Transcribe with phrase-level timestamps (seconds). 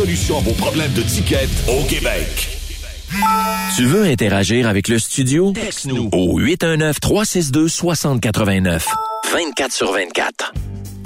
[0.00, 2.48] solution à vos problèmes de ticket au Québec.
[3.76, 5.52] Tu veux interagir avec le studio?
[5.52, 8.86] Texte-nous au 819-362-6089.
[9.30, 10.54] 24 sur 24.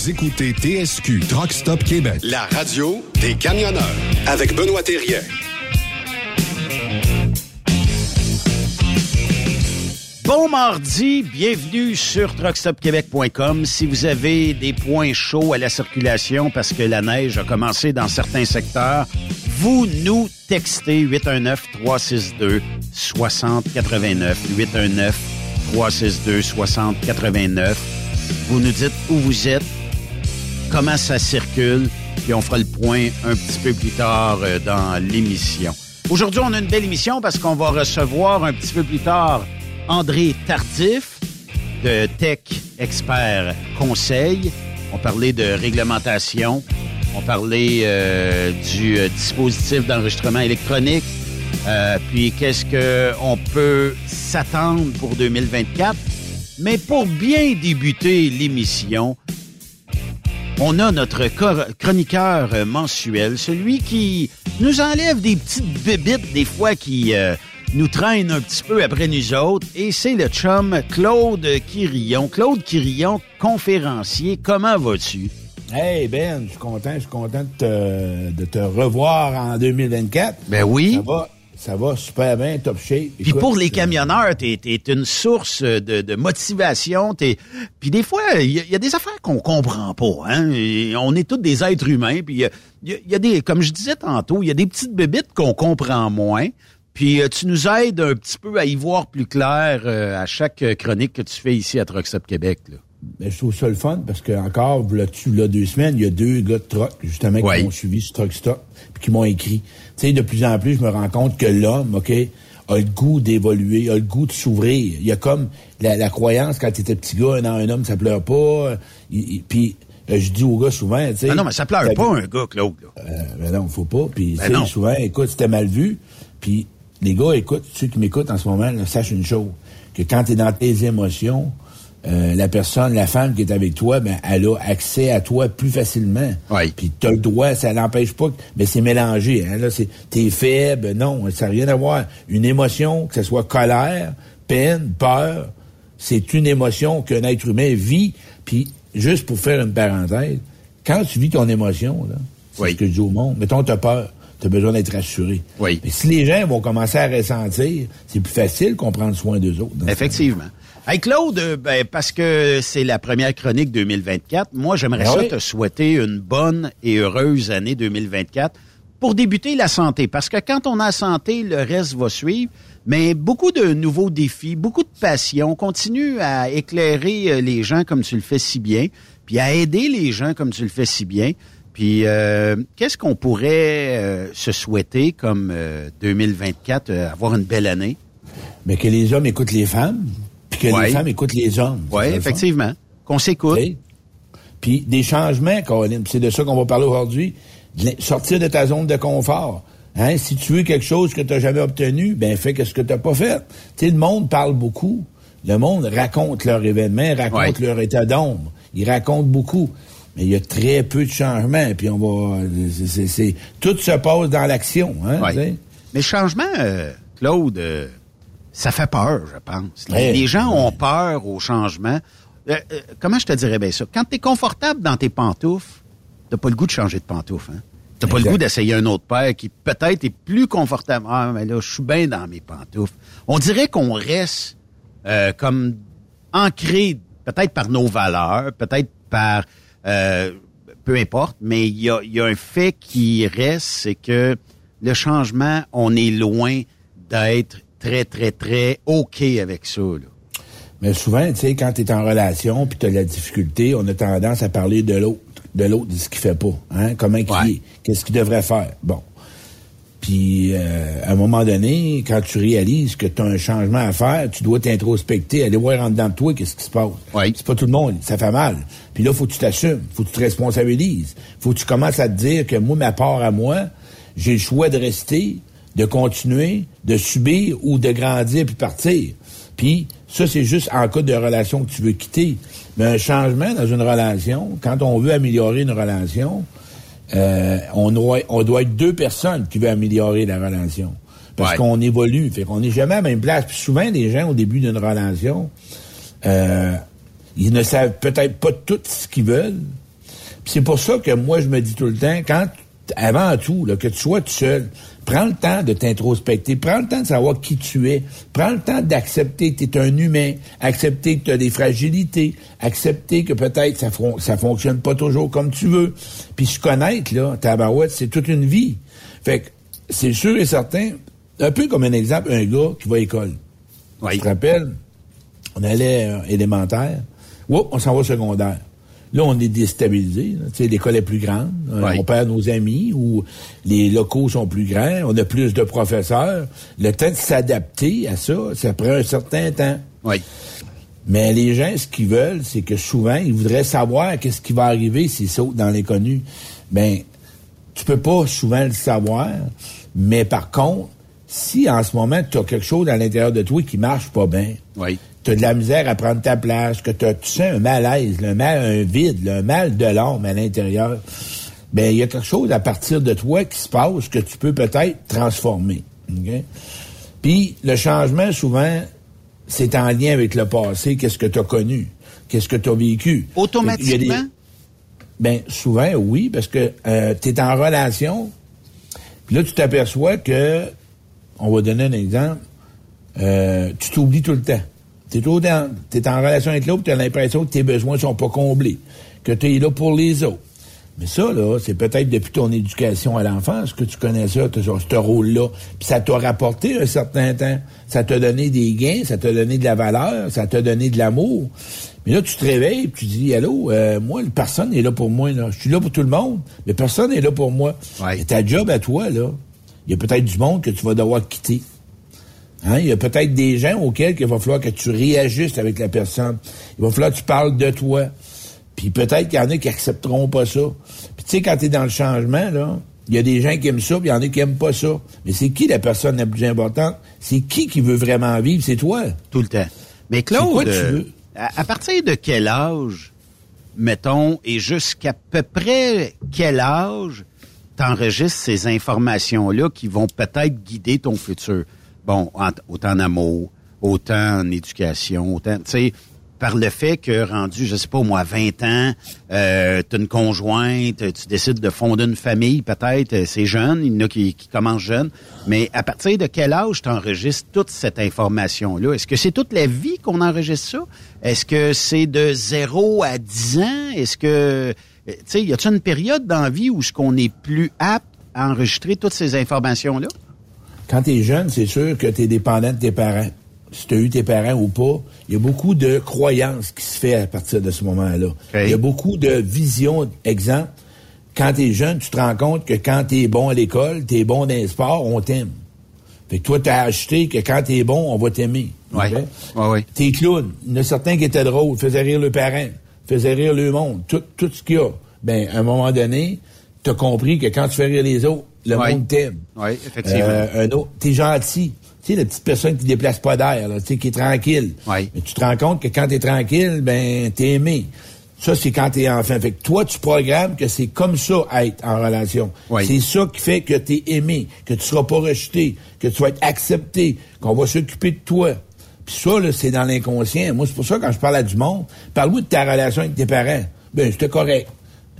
[0.00, 2.20] Vous écoutez TSQ Truck Stop Québec.
[2.22, 3.84] La radio des camionneurs
[4.26, 5.20] avec Benoît Thérien.
[10.24, 13.66] Bon mardi, bienvenue sur truckstopquebec.com.
[13.66, 17.92] Si vous avez des points chauds à la circulation parce que la neige a commencé
[17.92, 19.06] dans certains secteurs,
[19.58, 22.62] vous nous textez 819-362-6089.
[25.74, 27.76] 819-362-6089.
[28.48, 29.62] Vous nous dites où vous êtes,
[30.70, 31.88] comment ça circule,
[32.22, 35.74] puis on fera le point un petit peu plus tard euh, dans l'émission.
[36.08, 39.44] Aujourd'hui, on a une belle émission parce qu'on va recevoir un petit peu plus tard
[39.88, 41.18] André Tardif
[41.84, 42.40] de Tech
[42.78, 44.52] Expert Conseil.
[44.92, 46.62] On parlait de réglementation.
[47.16, 51.04] On parlait euh, du euh, dispositif d'enregistrement électronique.
[52.10, 55.94] Puis qu'est-ce qu'on peut s'attendre pour 2024.
[56.58, 59.16] Mais pour bien débuter l'émission,
[60.60, 61.26] on a notre
[61.78, 64.30] chroniqueur mensuel, celui qui
[64.60, 67.14] nous enlève des petites bébites des fois qui
[67.74, 72.28] nous traîne un petit peu après nous autres et c'est le chum Claude Quirillon.
[72.28, 75.30] Claude Quirillon, conférencier, comment vas-tu?
[75.72, 80.38] Hey Ben, je suis content, je suis content de te, revoir en 2024.
[80.48, 80.94] Ben oui.
[80.94, 81.28] Ça va,
[81.60, 83.10] ça va super bien, top shape.
[83.22, 87.14] Puis pour les camionneurs, t'es es une source de, motivation.
[87.14, 90.24] Puis des fois, il y, a des affaires qu'on comprend pas.
[90.26, 90.52] Hein?
[90.98, 92.22] on est tous des êtres humains.
[92.22, 92.46] Puis
[92.82, 95.52] il y, a, des, comme je disais tantôt, il y a des petites bébites qu'on
[95.52, 96.48] comprend moins.
[96.94, 100.24] Puis euh, tu nous aides un petit peu à y voir plus clair euh, à
[100.24, 102.60] chaque chronique que tu fais ici à Truck Québec.
[102.70, 102.78] Là.
[103.02, 106.06] Ben, je trouve ça le fun parce que encore, là-dessus, là, deux semaines, il y
[106.06, 108.62] a deux gars de truck, justement, qui m'ont suivi sur Truck Stop,
[108.92, 109.62] puis qui m'ont écrit.
[110.00, 112.84] Tu sais, de plus en plus, je me rends compte que l'homme, OK, a le
[112.84, 114.94] goût d'évoluer, a le goût de s'ouvrir.
[114.98, 115.48] Il y a comme
[115.82, 118.78] la, croyance, quand tu étais petit gars, non, un homme, ça pleure pas.
[119.10, 119.76] Puis
[120.08, 121.28] euh, je dis aux gars souvent, tu sais...
[121.30, 122.72] Ah non, mais ça pleure pas, un gars, Claude.
[122.96, 123.02] Euh,
[123.38, 124.06] ben non, faut pas.
[124.14, 125.98] Puis ben souvent, écoute, c'était mal vu.
[126.40, 126.66] Puis
[127.02, 129.48] les gars, écoute, ceux qui m'écoutent en ce moment, là, sache une chose,
[129.92, 131.52] que quand tu es dans tes émotions,
[132.06, 135.48] euh, la personne, la femme qui est avec toi, ben, elle a accès à toi
[135.48, 136.32] plus facilement.
[136.50, 136.72] Oui.
[136.74, 139.46] Puis t'as le droit, ça n'empêche pas, mais c'est mélangé.
[139.46, 142.04] Hein, là, c'est t'es faible, non, ça n'a rien à voir.
[142.28, 144.14] Une émotion, que ce soit colère,
[144.48, 145.50] peine, peur,
[145.98, 148.14] c'est une émotion qu'un être humain vit.
[148.46, 150.38] Puis juste pour faire une parenthèse,
[150.86, 152.16] quand tu vis ton émotion, là,
[152.54, 153.36] c'est ce que je dis au monde.
[153.38, 154.10] Mettons, t'as peur
[154.40, 155.42] tu as besoin d'être rassuré.
[155.58, 155.80] Oui.
[155.84, 159.60] Mais si les gens vont commencer à ressentir, c'est plus facile qu'on prenne soin d'eux
[159.60, 159.74] autres.
[159.86, 160.44] Effectivement.
[160.92, 165.24] Hey Claude, euh, ben, parce que c'est la première chronique 2024, moi j'aimerais ben ça
[165.24, 168.58] te souhaiter une bonne et heureuse année 2024
[168.98, 170.08] pour débuter la santé.
[170.08, 172.50] Parce que quand on a santé, le reste va suivre.
[172.86, 175.54] Mais beaucoup de nouveaux défis, beaucoup de passion.
[175.54, 178.88] Continue à éclairer euh, les gens comme tu le fais si bien,
[179.26, 181.34] puis à aider les gens comme tu le fais si bien.
[181.72, 185.54] Puis, euh, qu'est-ce qu'on pourrait euh, se souhaiter comme
[186.00, 187.96] 2024, euh, avoir une belle année?
[188.66, 190.04] Mais que les hommes écoutent les femmes,
[190.60, 191.86] que les femmes écoutent les hommes.
[191.90, 192.72] Oui, effectivement.
[193.04, 193.58] Qu'on s'écoute.
[194.60, 197.34] Puis des changements, Colin, c'est de ça qu'on va parler aujourd'hui.
[197.98, 199.64] Sortir de ta zone de confort.
[199.96, 200.16] Hein?
[200.18, 202.92] Si tu veux quelque chose que tu n'as jamais obtenu, ben fais ce que tu
[202.92, 203.38] n'as pas fait.
[203.76, 205.04] Tu sais, le monde parle beaucoup.
[205.46, 208.52] Le monde raconte leur événement, raconte leur état d'ombre.
[208.74, 209.70] Ils racontent beaucoup
[210.16, 211.72] mais il y a très peu de changements.
[211.76, 212.42] Puis on va,
[212.86, 214.96] c'est, tout se passe dans l'action.
[215.06, 215.56] Hein, Mais
[215.94, 217.88] le changement, euh, Claude, euh,
[218.60, 219.88] ça fait peur, je pense.
[219.88, 221.98] Les, gens ont peur au changement.
[222.48, 222.56] Euh,
[222.98, 223.86] comment je te dirais bien ça?
[223.92, 225.82] Quand tu es confortable dans tes pantoufles,
[226.28, 227.52] t'as pas le goût de changer de pantoufles.
[227.52, 227.62] Hein?
[227.98, 231.06] T'as pas le goût d'essayer un autre paire qui peut-être est plus confortable.
[231.08, 232.94] Ah, mais là, je suis bien dans mes pantoufles.
[233.28, 234.56] On dirait qu'on reste
[235.36, 235.76] comme
[236.32, 239.44] ancré peut-être par nos valeurs, peut-être par
[239.86, 240.32] euh,
[240.84, 244.36] peu importe, mais il y a, un fait qui reste, c'est que
[244.82, 246.62] le changement, on est loin
[247.08, 249.82] d'être très, très, très OK avec ça.
[250.82, 253.86] Mais souvent, tu sais, quand tu es en relation puis tu as la difficulté, on
[253.88, 255.20] a tendance à parler de l'autre,
[255.54, 256.54] de l'autre, de ce qu'il fait pas.
[256.70, 256.94] Hein?
[256.94, 258.72] Comment il est, qu'est-ce qu'il devrait faire?
[258.82, 259.02] Bon.
[260.00, 263.92] Puis, euh, à un moment donné, quand tu réalises que tu as un changement à
[263.92, 266.88] faire, tu dois t'introspecter, aller voir en dedans de toi qu'est-ce qui se passe.
[267.12, 267.32] Oui.
[267.36, 268.56] C'est pas tout le monde, ça fait mal.
[268.94, 271.14] Puis là, faut que tu t'assumes, faut que tu te responsabilises.
[271.38, 273.66] faut que tu commences à te dire que moi, ma part à moi,
[274.16, 275.36] j'ai le choix de rester,
[275.76, 279.14] de continuer, de subir ou de grandir puis partir.
[279.56, 282.36] Puis, ça, c'est juste en cas de relation que tu veux quitter.
[282.76, 286.44] Mais un changement dans une relation, quand on veut améliorer une relation,
[287.14, 290.94] euh, on, doit, on doit être deux personnes qui veulent améliorer la relation.
[291.36, 291.56] Parce Ouais.
[291.58, 292.30] qu'on évolue.
[292.30, 293.44] Fait qu'on n'est jamais à la même place.
[293.46, 295.50] Puis souvent, les gens, au début d'une relation,
[296.26, 296.74] euh,
[297.36, 299.60] ils ne savent peut-être pas tout ce qu'ils veulent.
[300.44, 302.46] Puis c'est pour ça que moi, je me dis tout le temps, quand,
[302.96, 304.68] avant tout, là, que tu sois tout seul,
[305.10, 308.02] prends le temps de t'introspecter, prends le temps de savoir qui tu es,
[308.32, 312.34] prends le temps d'accepter que tu es un humain, accepter que tu as des fragilités,
[312.60, 315.94] accepter que peut-être ça, fon- ça fonctionne pas toujours comme tu veux.
[316.36, 318.76] Puis se connaître, là, tabarouette, c'est toute une vie.
[319.24, 319.48] Fait que
[319.88, 320.90] c'est sûr et certain,
[321.40, 323.32] un peu comme un exemple, un gars qui va à l'école.
[324.02, 324.12] Oui.
[324.12, 324.72] Tu te rappelles,
[325.56, 327.00] on allait euh, élémentaire,
[327.48, 328.58] Oups, on s'en va au secondaire.
[329.12, 330.36] Là, on est déstabilisé.
[330.60, 331.50] l'école est plus grande.
[331.72, 331.96] euh, Oui.
[331.98, 333.24] On perd nos amis ou
[333.64, 335.00] les locaux sont plus grands.
[335.06, 336.46] On a plus de professeurs.
[336.78, 339.78] Le temps de s'adapter à ça, ça prend un certain temps.
[340.04, 340.22] Oui.
[341.08, 344.66] Mais les gens, ce qu'ils veulent, c'est que souvent, ils voudraient savoir qu'est-ce qui va
[344.66, 346.20] arriver s'ils sautent dans l'inconnu.
[346.70, 346.98] Ben,
[347.74, 349.28] tu peux pas souvent le savoir,
[349.96, 350.88] mais par contre,
[351.26, 354.26] si en ce moment, tu as quelque chose à l'intérieur de toi qui marche pas
[354.26, 354.98] bien, Oui.
[355.22, 358.34] Tu as de la misère à prendre ta place, que tu sens un malaise, un
[358.34, 360.98] mal, un vide, là, un mal de l'âme à l'intérieur,
[361.72, 364.38] ben il y a quelque chose à partir de toi qui se passe que tu
[364.38, 365.82] peux peut-être transformer.
[367.22, 368.80] Puis le changement, souvent,
[369.46, 371.88] c'est en lien avec le passé, qu'est-ce que tu as connu,
[372.28, 373.10] qu'est-ce que tu as vécu.
[373.10, 374.24] Il y a des- Automatiquement?
[375.20, 376.72] ben souvent oui, parce que
[377.20, 378.30] tu es en relation,
[379.26, 380.64] puis là tu t'aperçois que,
[381.38, 382.38] on va donner un exemple,
[383.20, 384.60] euh, tu t'oublies tout le temps.
[385.10, 388.78] Tu es, en relation avec l'autre, tu as l'impression que tes besoins sont pas comblés,
[389.24, 390.38] que tu es là pour les autres.
[391.00, 394.60] Mais ça, là, c'est peut-être depuis ton éducation à l'enfance que tu connais ça, t'as
[394.62, 395.48] ce rôle-là.
[395.78, 397.58] Puis ça t'a rapporté un certain temps.
[397.86, 400.98] Ça t'a donné des gains, ça t'a donné de la valeur, ça t'a donné de
[400.98, 401.48] l'amour.
[402.04, 405.08] Mais là, tu te réveilles puis tu dis, allô, euh, moi, personne n'est là pour
[405.08, 405.32] moi.
[405.32, 405.50] Là.
[405.50, 407.78] Je suis là pour tout le monde, mais personne n'est là pour moi.
[408.02, 408.20] Ouais.
[408.20, 409.30] Et ta job à toi, là,
[409.86, 411.62] il y a peut-être du monde que tu vas devoir quitter.
[412.64, 412.78] Hein?
[412.78, 415.88] Il y a peut-être des gens auxquels il va falloir que tu réajustes avec la
[415.88, 416.38] personne.
[416.78, 418.06] Il va falloir que tu parles de toi.
[418.76, 420.60] Puis peut-être qu'il y en a qui accepteront pas ça.
[421.16, 423.56] Puis tu sais, quand tu es dans le changement, là, il y a des gens
[423.56, 425.00] qui aiment ça, puis il y en a qui aiment pas ça.
[425.24, 426.96] Mais c'est qui la personne la plus importante?
[427.18, 428.62] C'est qui qui veut vraiment vivre?
[428.64, 429.04] C'est toi.
[429.30, 429.66] Tout le temps.
[430.10, 431.06] Mais Claude, quoi tu euh, veux?
[431.34, 433.12] à, à partir de quel âge,
[433.76, 437.24] mettons, et jusqu'à peu près quel âge
[437.76, 441.64] t'enregistres ces informations-là qui vont peut-être guider ton futur?
[442.04, 442.30] Bon,
[442.68, 443.50] autant en amour,
[443.82, 445.92] autant en éducation, autant, tu sais,
[446.40, 448.92] par le fait que rendu, je sais pas moi, 20 ans,
[449.30, 453.92] euh, tu une conjointe, tu décides de fonder une famille, peut-être, euh, c'est jeune, il
[453.92, 455.10] y en a qui, qui commencent jeunes,
[455.46, 458.94] mais à partir de quel âge tu enregistres toute cette information-là?
[458.94, 460.84] Est-ce que c'est toute la vie qu'on enregistre ça?
[461.22, 463.90] Est-ce que c'est de 0 à 10 ans?
[463.94, 464.72] Est-ce que, euh,
[465.06, 468.06] tu sais, y a-t-il une période dans la vie où ce qu'on est plus apte
[468.32, 470.08] à enregistrer toutes ces informations-là?
[470.90, 473.28] Quand tu es jeune, c'est sûr que tu es dépendant de tes parents.
[473.70, 476.84] Si tu as eu tes parents ou pas, il y a beaucoup de croyances qui
[476.84, 478.26] se fait à partir de ce moment-là.
[478.54, 480.10] Il y a beaucoup de visions.
[480.24, 480.70] Exemple,
[481.36, 484.04] quand tu es jeune, tu te rends compte que quand tu es bon à l'école,
[484.04, 485.50] tu es bon dans les sports, on t'aime.
[486.28, 488.70] Fait que toi, tu as acheté que quand tu es bon, on va t'aimer.
[488.92, 489.12] Ouais.
[489.54, 489.86] Ouais, ouais.
[489.94, 490.50] T'es clown.
[490.66, 492.68] Il y en a certains qui étaient drôles, faisaient rire leurs parents,
[493.06, 494.88] faisaient rire le monde, tout, tout ce qu'il y a.
[495.22, 496.40] Ben, à un moment donné,
[496.82, 498.92] tu as compris que quand tu fais rire les autres, le Ouais.
[498.92, 499.36] monde t'aime.
[499.56, 500.24] Oui, effectivement.
[500.28, 501.72] Euh, un autre, t'es gentil.
[502.04, 504.74] Tu sais, la petite personne qui déplace pas d'air, tu sais, qui est tranquille.
[504.86, 505.10] Ouais.
[505.14, 507.86] Mais tu te rends compte que quand t'es tranquille, ben, t'es aimé.
[508.38, 509.38] Ça, c'est quand t'es enfant.
[509.38, 512.50] Fait que toi, tu programmes que c'est comme ça être en relation.
[512.70, 512.86] Ouais.
[512.86, 516.28] C'est ça qui fait que t'es aimé, que tu seras pas rejeté, que tu vas
[516.28, 518.54] être accepté, qu'on va s'occuper de toi.
[519.04, 520.54] Puis ça, là, c'est dans l'inconscient.
[520.54, 523.14] Moi, c'est pour ça, quand je parle à du monde, parle-moi de ta relation avec
[523.14, 523.64] tes parents.
[523.92, 524.68] Ben, c'était correct.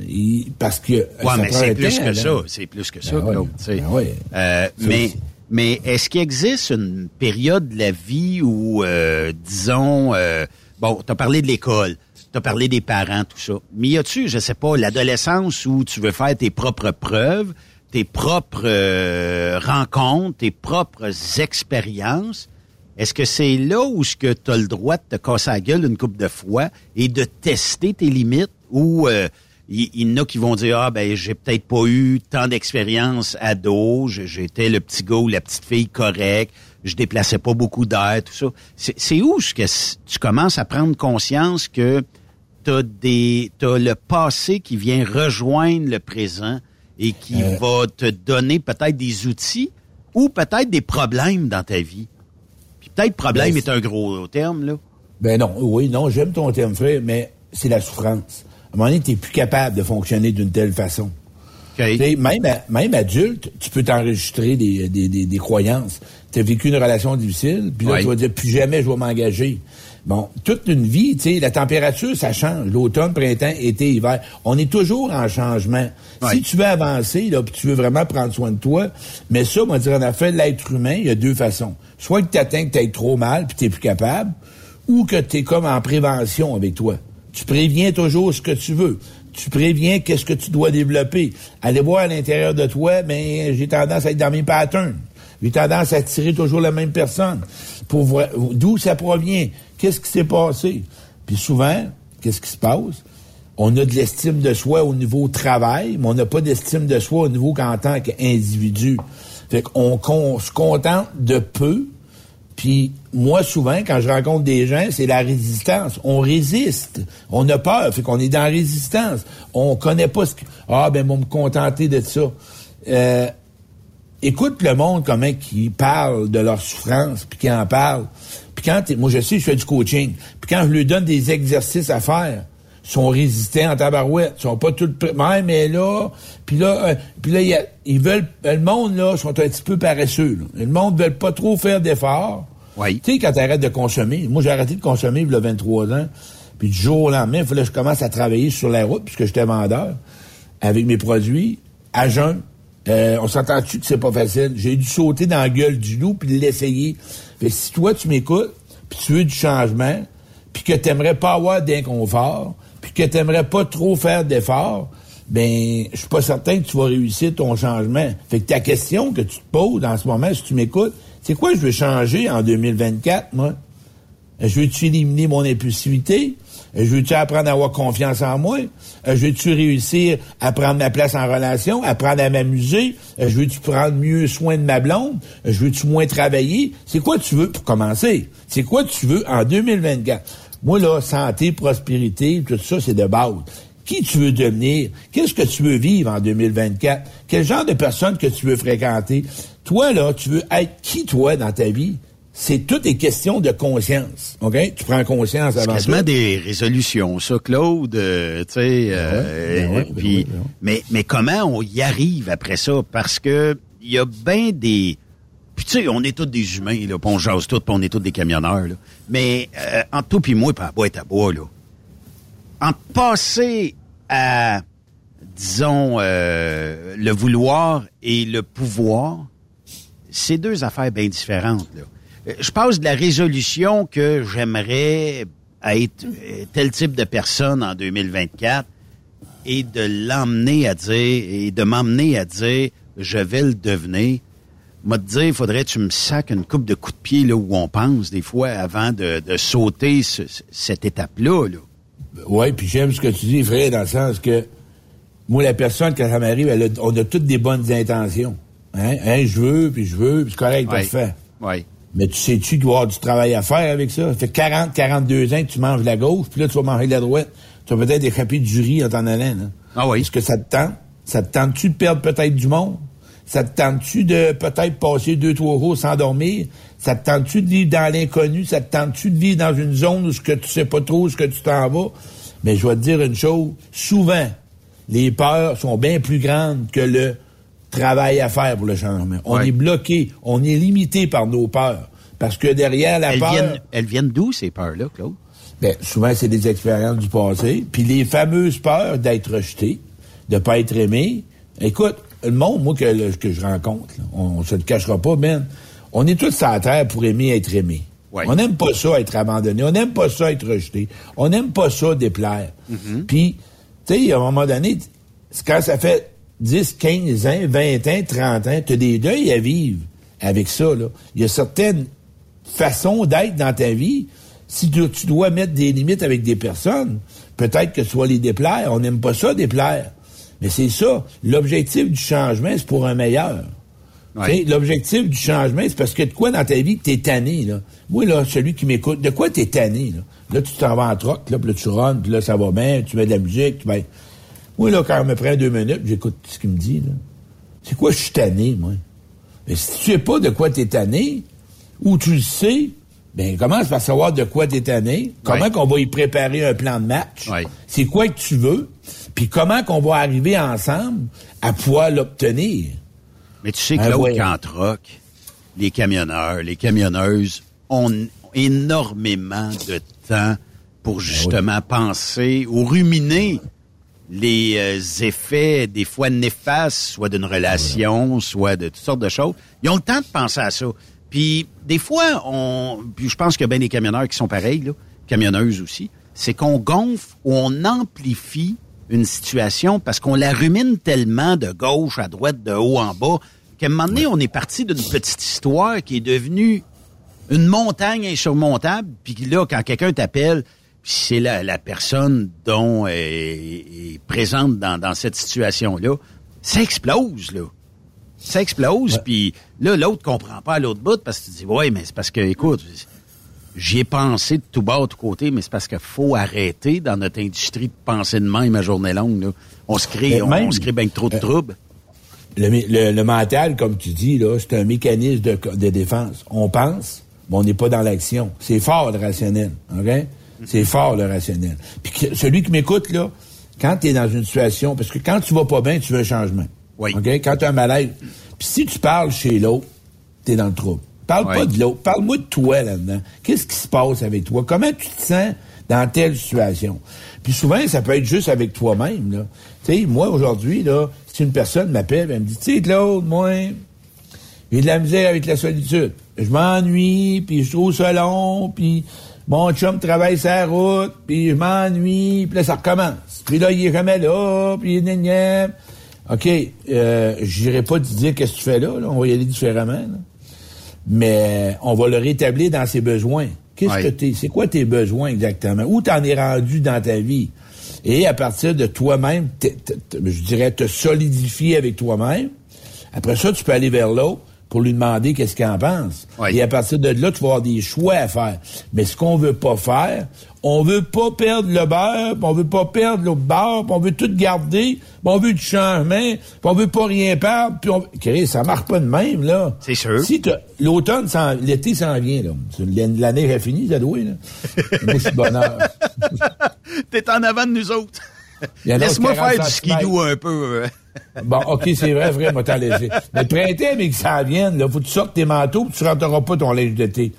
[0.08, 0.92] Il- parce que.
[0.92, 2.14] Ouais, ça mais prend c'est plus que là.
[2.14, 2.30] ça.
[2.46, 3.32] C'est plus que ça, Ben ouais.
[3.32, 3.48] Claude.
[3.66, 4.14] Ben ouais.
[4.34, 5.10] Euh, mais,
[5.50, 10.46] mais est-ce qu'il existe une période de la vie où, euh, disons, euh,
[10.78, 11.96] bon, t'as parlé de l'école,
[12.32, 13.54] t'as parlé des parents, tout ça.
[13.74, 17.52] Mais y a-tu, je sais pas, l'adolescence où tu veux faire tes propres preuves,
[17.90, 22.48] tes propres euh, rencontres, tes propres expériences?
[22.96, 25.60] Est-ce que c'est là où ce que tu as le droit de te casser la
[25.60, 29.28] gueule une coupe de fois et de tester tes limites ou euh,
[29.70, 32.48] il il y, en a qui vont dire ah ben j'ai peut-être pas eu tant
[32.48, 36.52] d'expérience ado, j'étais le petit gars ou la petite fille correct,
[36.84, 38.46] je déplaçais pas beaucoup d'air, tout ça.
[38.76, 39.62] C'est où ce que
[40.06, 42.02] tu commences à prendre conscience que
[42.64, 46.58] t'as des t'as le passé qui vient rejoindre le présent
[46.98, 47.56] et qui Euh.
[47.58, 49.70] va te donner peut-être des outils
[50.14, 52.08] ou peut-être des problèmes dans ta vie?
[52.80, 54.74] Puis peut-être problème Ben, est un gros terme là.
[55.20, 58.44] Ben non, oui, non, j'aime ton terme, frère, mais c'est la souffrance.
[58.72, 61.10] À un moment donné, t'es plus capable de fonctionner d'une telle façon.
[61.78, 66.00] Même, même adulte, tu peux t'enregistrer des, des, des, croyances.
[66.32, 68.96] Tu as vécu une relation difficile, puis là, tu vas dire, plus jamais je vais
[68.96, 69.58] m'engager.
[70.06, 72.68] Bon, toute une vie, tu sais, la température, ça change.
[72.70, 74.20] L'automne, printemps, été, hiver.
[74.44, 75.88] On est toujours en changement.
[76.30, 78.88] Si tu veux avancer, là, puis tu veux vraiment prendre soin de toi,
[79.30, 81.74] mais ça, moi, dire, en affaire l'être humain, il y a deux façons.
[81.98, 84.32] Soit que tu atteins que tu trop mal, puis tu plus capable,
[84.88, 86.96] ou que tu es comme en prévention avec toi.
[87.32, 88.98] Tu préviens toujours ce que tu veux.
[89.32, 91.32] Tu préviens qu'est-ce que tu dois développer.
[91.62, 94.96] Aller voir à l'intérieur de toi, mais j'ai tendance à être dans mes patterns.
[95.42, 97.40] J'ai tendance à attirer toujours la même personne.
[97.88, 99.48] Pour voir d'où ça provient.
[99.78, 100.82] Qu'est-ce qui s'est passé?
[101.26, 101.86] Puis souvent,
[102.20, 103.04] qu'est-ce qui se passe?
[103.56, 106.98] On a de l'estime de soi au niveau travail, mais on n'a pas d'estime de
[106.98, 108.96] soi au niveau qu'en tant qu'individu.
[109.50, 111.86] Fait qu'on se contente de peu,
[112.60, 115.98] puis moi, souvent, quand je rencontre des gens, c'est la résistance.
[116.04, 117.00] On résiste.
[117.30, 117.94] On a peur.
[117.94, 119.20] Fait qu'on est dans la résistance.
[119.54, 120.42] On connaît pas ce que...
[120.68, 122.20] Ah, ben, on me contenter de ça.
[122.86, 123.28] Euh,
[124.20, 128.08] écoute le monde comment qui parle de leur souffrance, puis qui en parle.
[128.54, 130.12] Puis quand, moi, je sais, je fais du coaching.
[130.38, 132.44] Puis quand je lui donne des exercices à faire,
[132.82, 136.10] sont résistants en tabarouette, sont pas tout même mais là,
[136.44, 140.40] puis là, euh, puis là, ils veulent, le monde là sont un petit peu paresseux.
[140.52, 142.46] Le monde veut pas trop faire d'efforts.
[142.88, 145.40] Tu sais, quand tu arrêtes de consommer, moi j'ai arrêté de consommer il y a
[145.40, 146.08] 23 ans,
[146.58, 149.04] puis du jour au lendemain, il fallait que je commence à travailler sur la route,
[149.04, 149.96] puisque j'étais vendeur,
[150.60, 151.58] avec mes produits,
[151.92, 152.42] à jeun.
[152.88, 154.52] Euh, on s'entend-tu que c'est pas facile?
[154.56, 156.96] J'ai dû sauter dans la gueule du loup puis l'essayer.
[157.38, 158.54] Fait si toi, tu m'écoutes,
[158.88, 160.02] puis tu veux du changement,
[160.52, 164.90] puis que t'aimerais pas avoir d'inconfort, puis que t'aimerais pas trop faire d'efforts,
[165.28, 168.10] ben, je suis pas certain que tu vas réussir ton changement.
[168.28, 171.34] Fait que ta question que tu te poses en ce moment, si tu m'écoutes, c'est
[171.34, 173.54] quoi je veux changer en 2024, moi?
[174.40, 176.36] Je veux-tu éliminer mon impulsivité?
[176.74, 178.58] Je veux-tu apprendre à avoir confiance en moi?
[179.04, 182.96] Je veux-tu réussir à prendre ma place en relation, apprendre à m'amuser?
[183.18, 185.18] Je veux-tu prendre mieux soin de ma blonde?
[185.44, 186.72] Je veux-tu moins travailler?
[186.86, 188.30] C'est quoi tu veux pour commencer?
[188.46, 190.22] C'est quoi tu veux en 2024?
[190.62, 193.34] Moi, là, santé, prospérité, tout ça, c'est de base.
[193.84, 194.90] Qui tu veux devenir?
[195.10, 197.10] Qu'est-ce que tu veux vivre en 2024?
[197.26, 199.24] Quel genre de personne que tu veux fréquenter?
[199.70, 201.94] Toi, là, tu veux être qui, toi, dans ta vie?
[202.32, 204.36] C'est toutes des questions de conscience.
[204.40, 204.56] OK?
[204.74, 207.94] Tu prends conscience avant C'est quasiment des résolutions, ça, Claude.
[207.94, 210.24] Euh, tu sais, euh, ben ben ben
[210.60, 212.80] mais, mais comment on y arrive après ça?
[212.90, 214.98] Parce que il y a bien des...
[215.54, 217.90] Puis tu sais, on est tous des humains, là, on jase tous, puis on est
[217.90, 218.74] tous des camionneurs, là.
[219.08, 221.44] Mais euh, entre toi et moi, puis à boîte à bois, là,
[222.60, 223.76] en passer
[224.08, 224.62] à,
[225.36, 229.26] disons, euh, le vouloir et le pouvoir,
[230.10, 231.68] c'est deux affaires bien différentes.
[231.74, 231.82] Là.
[232.28, 235.24] Euh, je passe de la résolution que j'aimerais
[235.64, 238.66] être euh, tel type de personne en 2024
[239.46, 244.20] et de l'emmener à dire et de m'emmener à dire je vais le devenir.
[244.82, 247.36] M'a te dire, faudrait que tu me sacs une coupe de coups de pied là
[247.36, 251.48] où on pense des fois avant de, sauter cette étape-là.
[251.48, 251.58] Là.
[252.26, 254.46] Oui, puis j'aime ce que tu dis, frère, dans le sens que
[255.28, 258.36] moi, la personne, quand ça m'arrive, on a toutes des bonnes intentions.
[258.74, 258.96] Hein?
[259.04, 260.82] hein je veux, puis je veux, puis c'est correct, ouais.
[260.82, 261.14] fait.
[261.40, 261.64] Oui.
[261.94, 264.12] Mais tu sais-tu qu'il doit avoir du travail à faire avec ça?
[264.12, 266.86] Ça fait 40, 42 ans que tu manges la gauche, puis là, tu vas manger
[266.86, 267.28] la droite.
[267.66, 269.34] Tu vas peut-être échapper du riz en t'en allant.
[269.74, 270.00] Ah oui.
[270.00, 270.74] Est-ce que ça te tente?
[271.04, 272.76] Ça te tente-tu de perdre peut-être du monde?
[273.26, 276.46] Ça te tente-tu de peut-être passer deux, trois jours sans dormir?
[276.78, 278.44] Ça te tente-tu de vivre dans l'inconnu?
[278.44, 281.02] Ça te tente-tu de vivre dans une zone où ce que tu sais pas trop
[281.02, 281.90] où ce que tu t'en vas?
[282.44, 283.52] Mais je vais te dire une chose.
[283.72, 284.28] Souvent,
[284.88, 287.16] les peurs sont bien plus grandes que le
[287.70, 289.18] travail à faire pour le changement.
[289.24, 291.88] On est bloqué, on est limité par nos peurs.
[292.18, 293.32] Parce que derrière la elles peur...
[293.32, 295.14] Viennent, elles viennent d'où, ces peurs-là, Claude?
[295.60, 297.64] Bien, souvent, c'est des expériences du passé.
[297.70, 299.80] Puis les fameuses peurs d'être rejeté,
[300.28, 301.24] de pas être aimé.
[301.60, 305.46] Écoute, le monde, moi, que, que je rencontre, on, se le cachera pas, man,
[305.92, 307.82] on est tous sur la terre pour aimer être aimé.
[308.12, 309.62] On n'aime pas ça être abandonné.
[309.62, 310.88] On n'aime pas ça être rejeté.
[311.16, 312.50] On n'aime pas ça déplaire.
[312.70, 313.04] Mm-hmm.
[313.04, 313.36] Puis,
[313.86, 314.78] tu sais, à un moment donné,
[315.46, 319.38] quand ça fait 10, 15 ans, 20 ans, 30 ans, tu as des deuils à
[319.38, 319.80] vivre
[320.20, 320.74] avec ça.
[320.74, 320.86] Là.
[321.14, 321.86] Il y a certaines
[322.44, 324.06] façons d'être dans ta vie.
[324.48, 326.98] Si tu, dois mettre des limites avec des personnes,
[327.36, 328.72] peut-être que tu vas les déplaire.
[328.72, 329.92] On n'aime pas ça, déplaire.
[330.40, 331.04] Mais c'est ça.
[331.22, 333.44] L'objectif du changement, c'est pour un meilleur.
[334.48, 337.60] L'objectif du changement, c'est parce que de quoi dans ta vie t'es tanné, là?
[337.88, 340.02] Moi, là, celui qui m'écoute, de quoi t'es tanné, là?
[340.34, 342.50] Là, tu t'en vas en troc, là, puis là, tu runs, puis là, ça va
[342.50, 343.84] bien, tu mets de la musique, tu ben...
[344.60, 346.92] Moi, là, quand on me prend deux minutes, j'écoute ce qu'il me dit, là.
[347.62, 348.72] C'est quoi je suis tanné, moi?
[349.48, 351.22] Mais si tu sais pas de quoi t'es tanné,
[351.82, 352.68] ou tu le sais,
[353.14, 356.78] ben commence par savoir de quoi t'es tanné, comment qu'on va y préparer un plan
[356.78, 357.30] de match,
[357.66, 358.68] c'est quoi que tu veux,
[359.14, 361.06] Puis comment qu'on va arriver ensemble
[361.40, 362.66] à pouvoir l'obtenir?
[363.42, 364.14] Mais tu sais que là, ouais.
[364.14, 364.80] quand troc,
[365.56, 367.90] les camionneurs, les camionneuses ont
[368.34, 370.36] énormément de temps
[370.82, 373.40] pour justement penser ou ruminer
[374.10, 379.34] les euh, effets des fois néfastes, soit d'une relation, soit de toutes sortes de choses.
[379.62, 380.66] Ils ont le temps de penser à ça.
[381.10, 384.28] Puis des fois, on, puis je pense qu'il y a bien des camionneurs qui sont
[384.28, 384.72] pareils, là,
[385.06, 388.56] camionneuses aussi, c'est qu'on gonfle ou on amplifie
[388.90, 393.18] une situation parce qu'on la rumine tellement de gauche à droite, de haut en bas,
[393.58, 396.64] qu'à un moment donné, on est parti d'une petite histoire qui est devenue
[397.30, 400.42] une montagne insurmontable, puis là, quand quelqu'un t'appelle,
[400.82, 405.96] c'est la, la personne dont est, est présente dans, dans cette situation-là,
[406.42, 407.42] ça explose, là.
[408.18, 411.70] Ça explose, puis là, l'autre comprend pas à l'autre bout, parce que tu dis, ouais,
[411.70, 412.62] mais c'est parce que, écoute,
[413.56, 416.80] j'y ai pensé de tout bas, de tout côté, mais c'est parce qu'il faut arrêter
[416.80, 419.30] dans notre industrie de penser de même à journée longue, là.
[419.68, 421.56] On se crée, on, se crée bien trop de troubles.
[422.36, 426.24] Le, mé- le- le mental, comme tu dis, là, c'est un mécanisme de, de défense.
[426.30, 428.30] On pense, mais on n'est pas dans l'action.
[428.38, 430.06] C'est fort le rationnel, OK?
[430.46, 431.56] C'est fort le rationnel.
[431.82, 433.10] Puis que- celui qui m'écoute, là,
[433.60, 436.00] quand tu es dans une situation, parce que quand tu vas pas bien, tu veux
[436.00, 436.46] un changement.
[436.78, 436.92] Oui.
[436.96, 437.06] OK?
[437.06, 437.90] Quand tu as un malaise.
[438.38, 439.66] Puis si tu parles chez l'autre,
[440.24, 440.80] tu es dans le trouble.
[441.06, 441.34] Parle Oui.
[441.36, 441.78] pas de l'autre.
[441.82, 443.00] Parle-moi de toi là-dedans.
[443.22, 444.44] Qu'est-ce qui se passe avec toi?
[444.46, 445.34] Comment tu te sens
[445.68, 446.80] dans telle situation?
[447.22, 449.12] Puis souvent, ça peut être juste avec toi-même.
[449.12, 449.26] là.
[449.64, 453.04] Tu sais, moi, aujourd'hui, là, si une personne m'appelle, elle me dit, tu sais, Claude,
[453.06, 453.30] moi,
[454.50, 455.92] j'ai de la misère avec la solitude.
[456.16, 458.84] Je m'ennuie, puis je trouve ça long, puis
[459.30, 463.22] mon chum travaille sa route, puis je m'ennuie, puis là, ça recommence.
[463.24, 465.48] Puis là, il est jamais là, puis gna gna.
[466.10, 466.28] OK,
[466.68, 469.24] euh, j'irai pas te dire qu'est-ce que tu fais là, là, on va y aller
[469.24, 469.72] différemment.
[469.72, 469.98] là.
[470.88, 473.28] Mais on va le rétablir dans ses besoins.
[473.54, 475.62] Qu'est-ce que t'es, c'est quoi tes besoins exactement?
[475.64, 477.30] Où t'en es rendu dans ta vie?
[477.84, 479.28] Et à partir de toi-même,
[479.92, 482.30] je dirais, te solidifier avec toi-même.
[482.92, 486.06] Après ça, tu peux aller vers l'autre pour lui demander qu'est-ce qu'il en pense.
[486.18, 486.34] Ouais.
[486.34, 488.38] Et à partir de là, tu vas avoir des choix à faire.
[488.74, 490.08] Mais ce qu'on veut pas faire,
[490.42, 493.78] on veut pas perdre le beurre, puis on veut pas perdre l'autre beurre, puis on
[493.78, 497.70] veut tout garder, puis on veut du changement, puis on veut pas rien perdre, puis
[497.70, 497.84] on...
[498.00, 499.56] Chris, ça marche pas de même, là.
[499.60, 500.02] C'est sûr.
[500.04, 500.20] Si
[500.58, 502.30] l'automne, s'en- l'été s'en vient, là.
[502.98, 504.12] L'année est finie, ça doit, là.
[504.82, 505.58] Moi, je suis de bonheur.
[506.90, 508.00] T'es en avant de nous autres.
[508.64, 510.62] Laisse-moi 40 faire du skidoo un peu.
[511.24, 512.88] Bon, OK, c'est vrai, vrai, t'en laisser.
[513.12, 515.74] Mais le printemps, mais que ça vienne, là, faut que tu sortes tes manteaux, puis
[515.76, 517.12] tu rentreras pas ton linge d'été.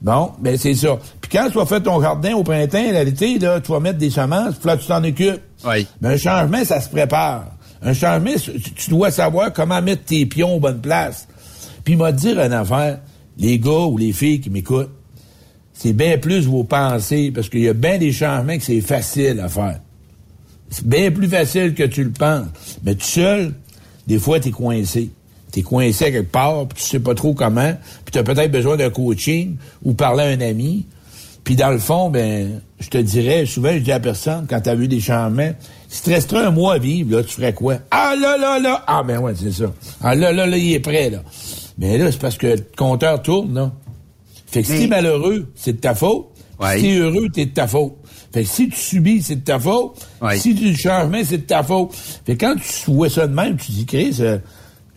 [0.00, 0.98] Bon, ben c'est ça.
[1.20, 4.10] Puis quand tu vas faire ton jardin au printemps, l'été, là, tu vas mettre des
[4.10, 5.40] semences, puis là, tu t'en occupes.
[5.64, 5.86] Oui.
[6.00, 7.46] Mais un changement, ça se prépare.
[7.82, 11.28] Un changement, tu tu dois savoir comment mettre tes pions aux bonnes places.
[11.84, 12.98] Puis il m'a dit une affaire,
[13.38, 14.90] les gars ou les filles qui m'écoutent,
[15.72, 19.40] c'est bien plus vos pensées, parce qu'il y a bien des changements que c'est facile
[19.40, 19.80] à faire.
[20.72, 22.48] C'est bien plus facile que tu le penses.
[22.82, 23.52] Mais tout seul,
[24.06, 25.10] des fois, t'es coincé.
[25.52, 27.74] T'es coincé quelque part, puis tu sais pas trop comment,
[28.06, 30.86] puis t'as peut-être besoin d'un coaching ou parler à un ami.
[31.44, 34.74] Puis dans le fond, ben, je te dirais, souvent, je dis à personne, quand t'as
[34.74, 35.52] vu des changements,
[35.88, 37.76] si tu resterais un mois à vivre, là, tu ferais quoi?
[37.90, 38.82] Ah là là là!
[38.86, 39.70] Ah ben ouais, c'est ça.
[40.00, 41.22] Ah là là là, il est prêt, là.
[41.76, 43.72] Mais là, c'est parce que le compteur tourne, là.
[44.46, 46.28] Fait que si t'es malheureux, c'est de ta faute.
[46.58, 46.76] Ouais.
[46.76, 47.94] Si t'es heureux, t'es de ta faute.
[48.32, 49.96] Fait que si tu subis, c'est de ta faute.
[50.20, 50.38] Ouais.
[50.38, 51.94] Si tu changement, c'est de ta faute.
[52.24, 54.38] Fait que quand tu vois ça de même, tu dis, Chris, euh,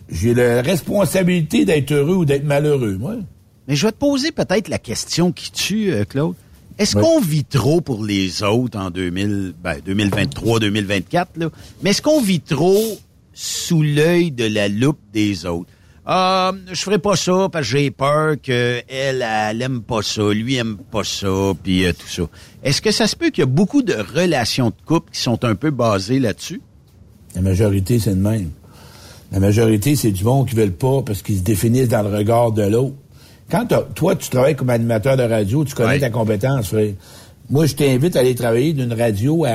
[0.08, 3.16] j'ai la responsabilité d'être heureux ou d'être malheureux, moi.
[3.68, 6.34] Mais je vais te poser peut-être la question qui tue, euh, Claude.
[6.78, 11.48] Est-ce qu'on vit trop pour les autres en 2000, ben, 2023, 2024, là?
[11.82, 12.98] Mais est-ce qu'on vit trop
[13.32, 15.70] sous l'œil de la loupe des autres?
[16.08, 20.22] Ah, je ferai pas ça parce que j'ai peur qu'elle, elle, elle aime pas ça,
[20.32, 21.26] lui aime pas ça,
[21.62, 22.22] puis euh, tout ça.
[22.62, 25.44] Est-ce que ça se peut qu'il y a beaucoup de relations de couple qui sont
[25.44, 26.60] un peu basées là-dessus?
[27.34, 28.50] La majorité, c'est le même.
[29.32, 32.52] La majorité, c'est du monde qui veulent pas parce qu'ils se définissent dans le regard
[32.52, 32.94] de l'autre.
[33.50, 35.98] Quand toi, tu travailles comme animateur de radio, tu connais Ouais.
[36.00, 36.92] ta compétence, frère.
[37.50, 39.50] Moi, je t'invite à aller travailler d'une radio à,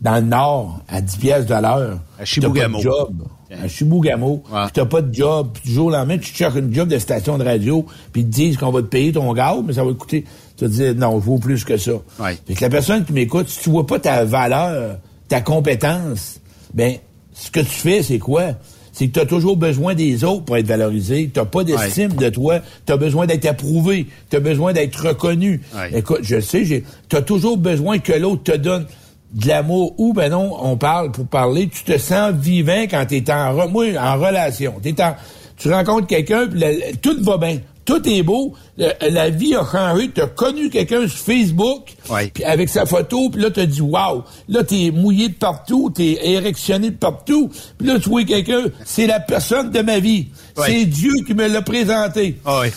[0.00, 1.98] dans le Nord, à 10 pièces de l'heure.
[2.18, 2.78] À Chibougamau.
[2.78, 3.22] T'as pas de job.
[3.50, 4.42] À Chibougamau.
[4.50, 4.64] Ouais.
[4.64, 5.50] Puis t'as pas de job.
[5.54, 8.22] Puis du jour au lendemain, tu te cherches une job de station de radio, puis
[8.22, 10.24] ils te disent qu'on va te payer ton gaz, mais ça va te coûter.
[10.56, 11.92] Tu vas te dire, non, je vaux plus que ça.
[12.20, 12.36] Ouais.
[12.46, 16.40] Fait que la personne qui m'écoute, si tu vois pas ta valeur, ta compétence,
[16.74, 16.96] ben,
[17.32, 18.52] ce que tu fais, c'est quoi?
[18.92, 21.30] C'est que tu as toujours besoin des autres pour être valorisé.
[21.32, 22.58] Tu pas d'estime de toi.
[22.84, 24.08] Tu as besoin d'être approuvé.
[24.28, 25.60] Tu as besoin d'être reconnu.
[25.72, 26.00] Ouais.
[26.00, 28.86] Écoute, je sais, tu as toujours besoin que l'autre te donne
[29.32, 29.94] de l'amour.
[29.98, 31.68] Ou, ben non, on parle pour parler.
[31.68, 34.74] Tu te sens vivant quand tu es en, re- moi, en relation.
[34.82, 35.14] T'es en,
[35.56, 36.62] tu rencontres quelqu'un, puis
[37.02, 37.58] tout va bien.
[37.84, 38.54] tout est beau.
[38.76, 40.10] la vie a changé.
[40.14, 41.94] Tu as connu quelqu'un sur Facebook,
[42.32, 45.34] puis avec sa photo, puis là, tu as dit, wow, là, tu es mouillé de
[45.34, 49.80] partout, tu es érectionné de partout, puis là, tu vois quelqu'un, c'est la personne de
[49.80, 50.28] ma vie.
[50.66, 52.38] C'est Dieu qui me l'a présenté.
[52.44, 52.68] Ah oui.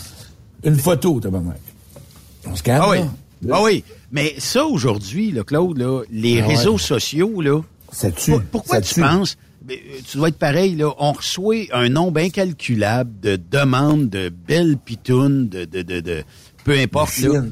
[0.63, 1.41] Une photo, t'as pas
[2.47, 2.99] On se calme, Ah oui.
[3.51, 3.83] Ah oui.
[4.11, 7.61] Mais ça, aujourd'hui, là, Claude, là, les ah réseaux sociaux, là.
[7.91, 8.33] Ça tue.
[8.51, 9.37] Pourquoi tu penses?
[9.69, 9.75] Euh,
[10.09, 10.93] tu dois être pareil, là.
[10.97, 16.23] On reçoit un nombre incalculable de demandes de belles pitounes, de, de, de,
[16.63, 17.43] peu importe, là.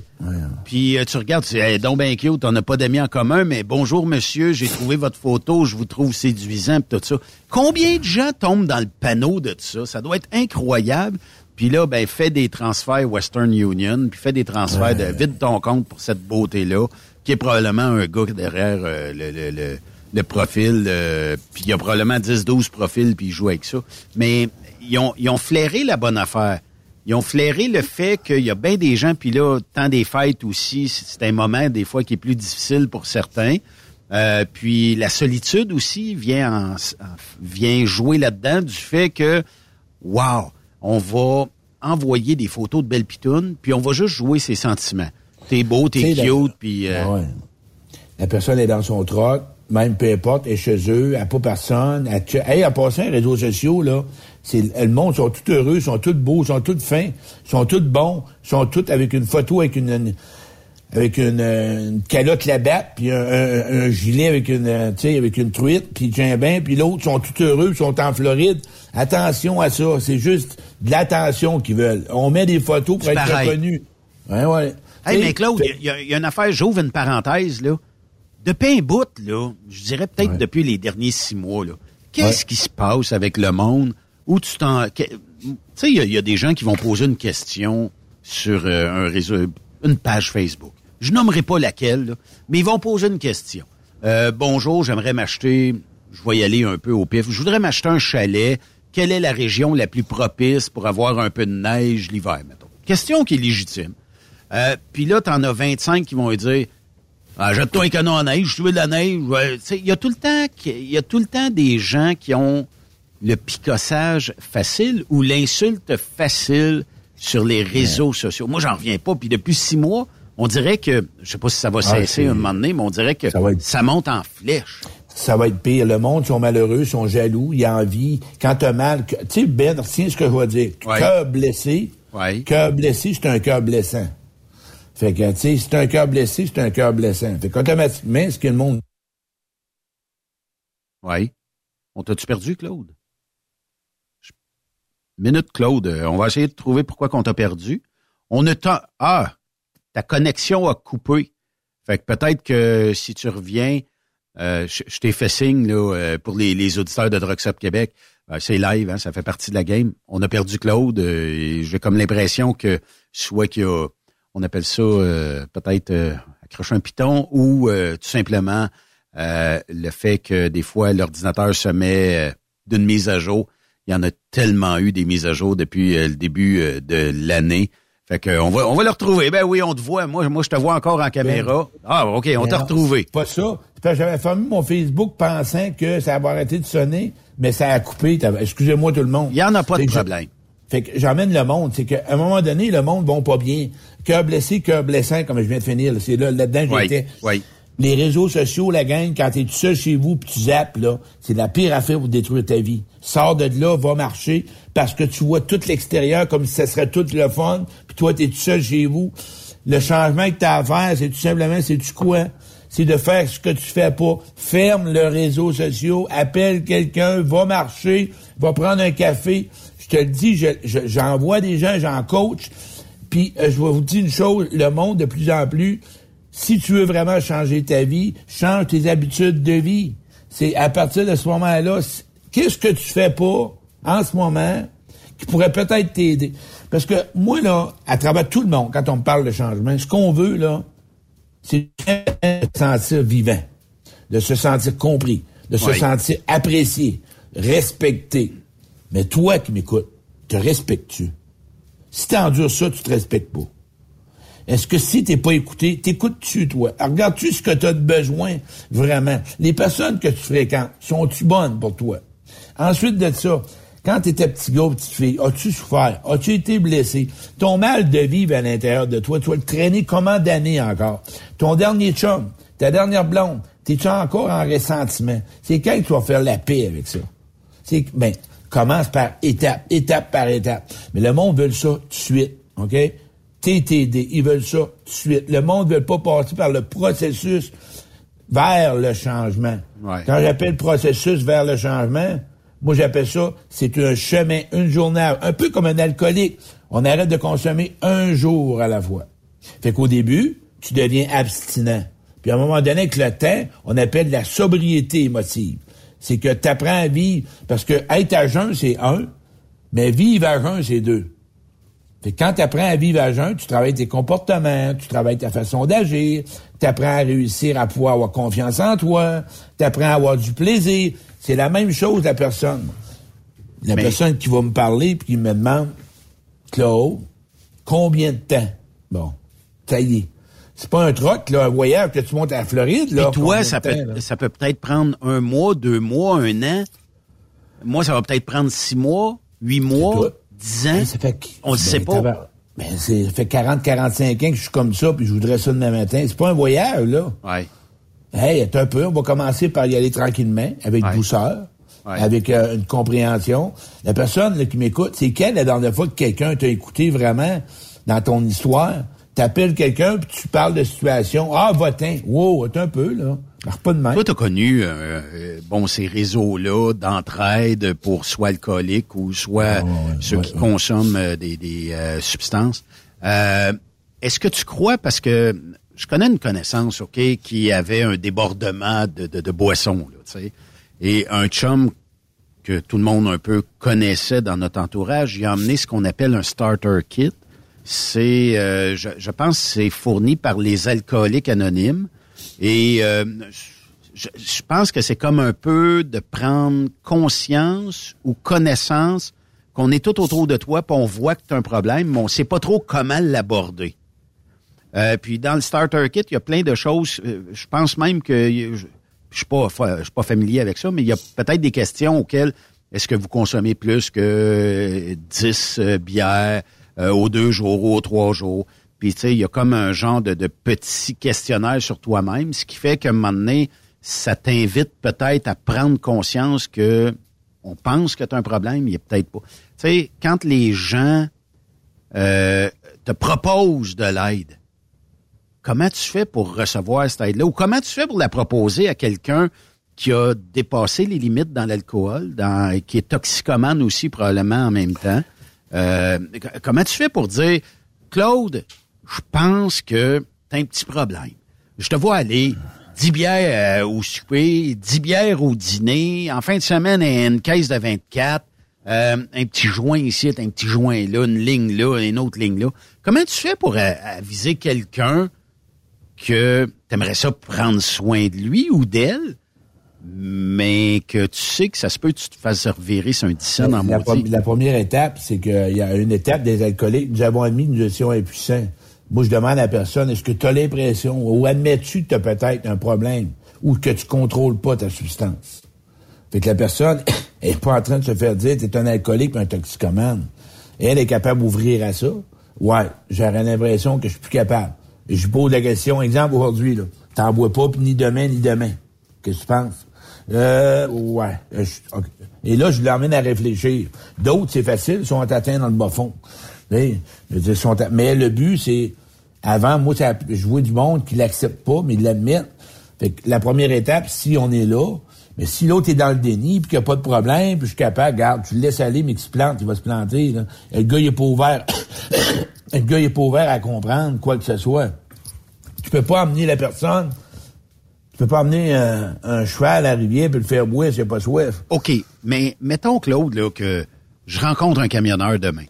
[0.65, 3.45] Puis euh, tu regardes, c'est hey, donc ben cute, on n'a pas d'amis en commun,
[3.45, 7.15] mais bonjour monsieur, j'ai trouvé votre photo, je vous trouve séduisant, pis tout ça.
[7.50, 9.86] Combien de gens tombent dans le panneau de tout ça?
[9.86, 11.17] Ça doit être incroyable.
[11.60, 15.60] Puis là, ben, fais des transferts Western Union, puis fais des transferts de vide ton
[15.60, 16.88] compte pour cette beauté-là,
[17.26, 19.78] qui est probablement un gars derrière euh, le, le,
[20.13, 23.80] le, profil, euh, puis il y a probablement 10-12 profils, puis il joue avec ça.
[24.15, 24.48] Mais
[24.82, 26.62] ils ont, ils ont flairé la bonne affaire.
[27.06, 30.06] Ils ont flairé le fait qu'il y a bien des gens, puis là, tant des
[30.06, 33.58] fêtes aussi, c'est un moment des fois qui est plus difficile pour certains.
[34.13, 36.78] Euh, puis la solitude aussi vient
[37.41, 39.43] vient jouer là-dedans du fait que,
[40.02, 41.46] wow, on va
[41.82, 45.10] envoyer des photos de belles pitounes, puis on va juste jouer ses sentiments.
[45.48, 46.88] T'es beau, t'es cute, puis...
[46.88, 47.22] Euh, ah
[48.20, 51.39] la personne est dans son troc, même peu importe, est chez eux, elle n'a pas
[51.39, 52.10] personne.
[52.12, 54.04] Elle, hey, en passant, les réseaux sociaux, là,
[54.44, 57.10] c'est, le monde sont tout heureux, sont tous beaux, sont tous fins,
[57.46, 60.15] sont tous bons, sont tous avec une photo, avec une,
[60.92, 66.36] avec une, une calotte là-bas, puis un, gilet avec une, avec une truite, puis un
[66.38, 68.60] bain, puis l'autre sont tout heureux, sont en Floride.
[68.94, 72.06] Attention à ça, c'est juste de l'attention qu'ils veulent.
[72.10, 73.82] On met des photos pour être reconnus.
[74.30, 74.76] Ouais, ouais.
[75.06, 77.78] Hey, mais Claude, il y, a une affaire, j'ouvre une parenthèse, là.
[78.46, 81.74] Depuis un bout, là, je dirais peut-être depuis les derniers six mois, là,
[82.12, 83.94] qu'est-ce qui se passe avec le monde
[84.28, 84.86] où tu t'en...
[84.89, 85.06] Tu
[85.76, 89.48] sais, il y, a des gens qui vont poser une question sur euh, un réseau,
[89.84, 90.74] une page Facebook.
[91.00, 92.15] Je nommerai pas laquelle,
[92.50, 93.65] mais ils vont poser une question.
[94.04, 95.76] Euh, bonjour, j'aimerais m'acheter,
[96.12, 98.60] je vais y aller un peu au pif, je voudrais m'acheter un chalet
[98.91, 102.67] quelle est la région la plus propice pour avoir un peu de neige l'hiver, mettons?
[102.86, 103.93] Question qui est légitime.
[104.52, 106.65] Euh, Puis là, t'en as 25 qui vont dire
[107.41, 109.21] ah, jette-toi un canon à neige, je veux de la neige.
[109.71, 112.36] Il y a tout le temps il y a tout le temps des gens qui
[112.36, 112.67] ont
[113.21, 116.84] le picossage facile ou l'insulte facile
[117.15, 118.47] sur les réseaux sociaux.
[118.47, 119.15] Moi, j'en reviens pas.
[119.15, 122.28] Puis depuis six mois, on dirait que, je sais pas si ça va ah, cesser
[122.28, 123.28] un moment donné, mais on dirait que
[123.60, 124.82] ça monte en flèche
[125.15, 125.86] ça va être pire.
[125.86, 128.19] Le monde sont malheureux, sont jaloux, ils ont envie.
[128.41, 130.80] Quand t'as mal, tu sais, Ben, retiens ce que je vais dire.
[130.80, 131.91] Cœur blessé.
[132.45, 134.08] Cœur blessé, c'est un cœur blessant.
[134.95, 137.38] Fait que, tu sais, c'est un cœur blessé, c'est un cœur blessant.
[137.39, 138.82] Fait qu'automatiquement, ce que le monde...
[141.04, 141.32] Oui.
[141.95, 142.93] On t'a-tu perdu, Claude?
[145.17, 145.88] Minute, Claude.
[145.88, 147.84] Euh, on va essayer de trouver pourquoi qu'on t'a perdu.
[148.30, 148.89] On ne t'a...
[149.00, 149.36] Ah!
[149.93, 151.34] Ta connexion a coupé.
[151.86, 153.80] Fait que peut-être que si tu reviens,
[154.39, 157.93] euh, je, t'ai fait signe là, euh, pour les, les, auditeurs de Drugs Québec.
[158.32, 159.93] Euh, c'est live, hein, ça fait partie de la game.
[160.08, 162.80] On a perdu Claude et j'ai comme l'impression que
[163.12, 163.88] soit qu'il y a,
[164.34, 164.84] on appelle ça
[165.52, 165.91] peut-être
[166.43, 168.69] accrocher un piton ou tout simplement
[169.15, 172.34] le fait que des fois l'ordinateur se met
[172.67, 173.49] d'une mise à jour.
[173.88, 177.71] Il y en a tellement eu des mises à jour depuis le début de l'année.
[178.10, 179.30] Fait que on va on va le retrouver.
[179.30, 180.08] Ben oui, on te voit.
[180.08, 181.69] Moi, moi je te vois encore en caméra.
[181.72, 183.08] Ben, ah, OK, on t'a retrouvé.
[183.12, 183.60] Pas ça.
[183.84, 188.19] J'avais fermé mon Facebook pensant que ça allait arrêté de sonner, mais ça a coupé.
[188.39, 189.30] Excusez-moi tout le monde.
[189.32, 190.26] Il n'y en a pas de problème.
[190.69, 191.72] Fait que j'emmène le monde.
[191.76, 193.69] C'est qu'à un moment donné, le monde va pas bien.
[194.04, 195.93] Cœur blessé, cœur blessant, comme je viens de finir.
[196.00, 197.08] C'est là, là-dedans que j'étais.
[197.24, 197.43] Oui.
[197.80, 201.00] Les réseaux sociaux, la gang, quand t'es tout seul chez vous puis tu zappes, là,
[201.22, 202.84] c'est la pire affaire pour détruire ta vie.
[203.00, 206.91] Sors de là, va marcher, parce que tu vois tout l'extérieur comme si ça serait
[206.91, 207.65] tout le fun,
[207.99, 209.12] toi, t'es tout seul chez vous.
[209.67, 212.25] Le changement que t'as à faire, c'est tout simplement, c'est tu quoi?
[212.69, 214.19] c'est de faire ce que tu fais pas.
[214.35, 219.49] Ferme le réseau social, appelle quelqu'un, va marcher, va prendre un café.
[219.79, 222.49] Je te le dis, j'envoie des gens, j'en coach.
[223.09, 225.81] Puis euh, je vais vous dire une chose, le monde de plus en plus,
[226.31, 229.95] si tu veux vraiment changer ta vie, change tes habitudes de vie.
[230.29, 231.79] C'est à partir de ce moment-là,
[232.31, 233.51] qu'est-ce que tu fais pas
[233.83, 234.67] en ce moment
[235.17, 236.33] qui pourrait peut-être t'aider?
[236.69, 239.77] Parce que moi, là, à travers tout le monde, quand on me parle de changement,
[239.77, 240.63] ce qu'on veut, là,
[241.41, 241.69] c'est
[242.23, 243.41] de se sentir vivant,
[244.10, 247.01] de se sentir compris, de se sentir apprécié,
[247.36, 248.34] respecté.
[248.91, 249.89] Mais toi qui m'écoutes,
[250.27, 251.12] te respectes-tu?
[251.91, 253.47] Si t'endures ça, tu te respectes pas.
[254.47, 256.71] Est-ce que si t'es pas écouté, t'écoutes-tu, toi?
[256.79, 258.38] Regarde-tu ce que tu as de besoin,
[258.71, 259.21] vraiment?
[259.39, 261.99] Les personnes que tu fréquentes, sont-tu bonnes pour toi?
[262.58, 263.41] Ensuite de ça,
[263.86, 266.02] Quand tu étais petit gars, petite fille, as-tu souffert?
[266.06, 267.08] As-tu été blessé?
[267.38, 271.02] Ton mal de vivre à l'intérieur de toi, tu vas le traîner comment d'années encore?
[271.38, 275.22] Ton dernier chum, ta dernière blonde, t'es-tu encore en ressentiment?
[275.42, 277.00] C'est quand que tu vas faire la paix avec ça?
[277.63, 278.13] C'est, ben,
[278.50, 280.72] commence par étape, étape par étape.
[280.94, 282.76] Mais le monde veut ça tout de suite, OK?
[283.42, 285.30] TTD, ils veulent ça tout de suite.
[285.30, 287.52] Le monde ne veut pas passer par le processus
[288.30, 289.58] vers le changement.
[289.82, 290.04] Ouais.
[290.06, 292.20] Quand j'appelle processus vers le changement,
[292.62, 296.39] moi j'appelle ça, c'est un chemin, une journée, un peu comme un alcoolique.
[296.69, 299.06] On arrête de consommer un jour à la fois.
[299.62, 301.86] Fait qu'au début, tu deviens abstinent.
[302.22, 305.60] Puis à un moment donné, avec le temps, on appelle la sobriété émotive.
[306.00, 309.08] C'est que tu apprends à vivre, parce que être à jeun, c'est un,
[309.72, 311.15] mais vivre à jeun, c'est deux.
[312.01, 315.17] Fait que quand tu apprends à vivre à jeun, tu travailles tes comportements, tu travailles
[315.17, 316.23] ta façon d'agir,
[316.59, 319.23] tu apprends à réussir à pouvoir avoir confiance en toi,
[319.57, 320.93] tu apprends à avoir du plaisir.
[321.19, 322.67] C'est la même chose la personne.
[323.63, 325.69] La Mais- personne qui va me parler puis qui me demande
[326.51, 326.99] Claude,
[327.65, 328.47] combien de temps?
[328.89, 329.12] Bon,
[329.69, 330.07] ça y est.
[330.55, 333.12] C'est pas un troc, là, un voyage que tu montes à la Floride, là.
[333.12, 334.01] Puis toi, ça temps, peut, là?
[334.01, 336.63] ça peut peut-être prendre un mois, deux mois, un an.
[337.63, 340.47] Moi, ça va peut-être prendre six mois, huit mois, toi.
[340.47, 340.73] dix ans?
[340.73, 341.93] Ben, ça fait, On ben, sait pas.
[341.95, 345.13] tabar- Ben, c'est, ça fait 40, 45 ans que je suis comme ça, puis je
[345.13, 346.04] voudrais ça demain matin.
[346.08, 347.12] C'est pas un voyage, là.
[347.23, 347.47] Ouais.
[348.13, 350.95] Hey, attends un peu, on va commencer par y aller tranquillement, avec Ouais.
[350.95, 351.47] douceur,
[351.86, 352.02] Ouais.
[352.02, 353.54] avec euh, une compréhension.
[353.86, 357.41] La personne là, qui m'écoute, c'est quelle la dernière fois que quelqu'un t'a écouté vraiment
[357.88, 358.73] dans ton histoire?
[359.15, 361.30] T'appelles quelqu'un, puis tu parles de situation.
[361.36, 361.97] Ah, votin.
[362.06, 363.17] Wow, attends un peu, là.
[363.45, 363.93] Marche pas de main.
[363.93, 364.67] Toi, tu as connu euh,
[365.13, 369.71] euh, bon ces réseaux-là d'entraide pour soit alcooliques ou soit Ah, ouais,
[370.02, 370.39] ceux ouais, qui ouais.
[370.39, 372.65] consomment euh, des, des euh, substances.
[373.04, 373.54] Euh,
[374.02, 375.34] Est-ce que tu crois, parce que
[375.75, 380.12] je connais une connaissance, OK, qui avait un débordement de, de, de boissons, là, tu
[380.12, 380.34] sais,
[380.82, 381.71] et un chum
[382.43, 385.86] que tout le monde un peu connaissait dans notre entourage, il a emmené ce qu'on
[385.86, 387.12] appelle un starter kit.
[387.63, 391.88] C'est, euh, je, je pense, que c'est fourni par les alcooliques anonymes.
[392.39, 393.06] Et euh,
[393.93, 399.13] je, je pense que c'est comme un peu de prendre conscience ou connaissance
[399.54, 401.97] qu'on est tout autour de toi, puis on voit que tu as un problème, mais
[401.97, 403.75] on sait pas trop comment l'aborder.
[404.75, 407.02] Euh, puis dans le starter kit, il y a plein de choses.
[407.06, 408.65] euh, Je pense même que je,
[409.10, 409.47] je suis pas
[409.78, 412.34] je suis pas familier avec ça, mais il y a peut-être des questions auxquelles
[412.71, 416.43] est-ce que vous consommez plus que 10 euh, bières
[416.78, 418.45] euh, aux deux jours ou aux trois jours?
[418.80, 422.46] Puis tu sais, il y a comme un genre de, petit questionnaire sur toi-même, ce
[422.46, 423.50] qui fait qu'à un moment donné,
[423.82, 426.94] ça t'invite peut-être à prendre conscience que
[427.44, 429.20] on pense que tu as un problème, il est peut-être pas.
[429.20, 431.08] Tu sais, quand les gens
[431.96, 432.50] euh,
[432.86, 434.38] te proposent de l'aide,
[435.42, 437.26] comment tu fais pour recevoir cette aide-là?
[437.26, 439.30] Ou comment tu fais pour la proposer à quelqu'un
[439.76, 444.74] qui a dépassé les limites dans l'alcool, dans, qui est toxicomane aussi probablement en même
[444.74, 445.04] temps?
[445.54, 446.00] Euh,
[446.44, 447.39] comment tu fais pour dire,
[447.89, 448.46] Claude,
[448.89, 449.99] je pense que
[450.30, 451.12] tu as un petit problème.
[451.58, 452.36] Je te vois aller
[452.78, 457.49] 10 bières euh, au souper, 10 bières au dîner, en fin de semaine, une caisse
[457.49, 458.25] de 24,
[458.67, 462.39] euh, un petit joint ici, un petit joint là, une ligne là, une autre ligne
[462.39, 462.47] là.
[462.82, 465.10] Comment tu fais pour euh, aviser quelqu'un
[465.97, 469.17] que t'aimerais ça prendre soin de lui ou d'elle,
[469.86, 473.13] mais que tu sais que ça se peut que tu te fasses revirer sur un
[473.13, 476.43] 17 dans la, mon pre- la première étape, c'est qu'il y a une étape des
[476.43, 476.91] alcooliques.
[476.91, 478.47] Nous avons admis que nous étions impuissants.
[478.91, 481.95] Moi, je demande à la personne, est-ce que tu as l'impression, ou admets-tu que tu
[481.95, 483.10] as peut-être un problème,
[483.43, 485.43] ou que tu contrôles pas ta substance?
[486.12, 486.82] Fait que la personne
[487.21, 490.08] est pas en train de se faire dire, t'es un alcoolique et un toxicomane.
[490.60, 491.88] Elle est capable d'ouvrir à ça.
[492.39, 494.54] Ouais, j'aurais l'impression que je suis plus capable.
[494.88, 496.63] Et je pose la question, exemple, aujourd'hui, là.
[496.95, 498.52] T'en bois pas, puis ni demain, ni demain.
[499.04, 499.67] Qu'est-ce que tu penses?
[500.12, 501.19] Euh, ouais.
[501.36, 501.45] Euh.
[502.23, 503.67] Et là, je l'emmène à réfléchir.
[503.99, 505.93] D'autres, c'est facile, sont atteints dans le bas fond.
[506.51, 508.73] Mais le but, c'est,
[509.23, 509.93] avant, moi, ça,
[510.25, 512.31] vois du monde qui l'accepte pas, mais ils l'admettent.
[512.79, 514.77] Fait que la première étape, si on est là,
[515.17, 517.41] mais si l'autre est dans le déni, puis qu'il n'y a pas de problème, puis
[517.41, 519.62] je suis capable, regarde, tu le laisses aller, mais qu'il se plante, il va se
[519.62, 520.13] planter.
[520.13, 520.25] Là.
[520.53, 521.45] Le gars, il est pas ouvert.
[522.53, 524.71] le gars, il est pas ouvert à comprendre quoi que ce soit.
[525.62, 526.89] Tu peux pas emmener la personne.
[527.91, 530.89] Tu peux pas emmener un, cheval à la rivière puis le faire boire s'il n'a
[530.89, 531.43] pas soif.
[531.49, 531.69] OK,
[532.02, 533.65] mais mettons, Claude, là, que
[534.06, 535.43] je rencontre un camionneur demain.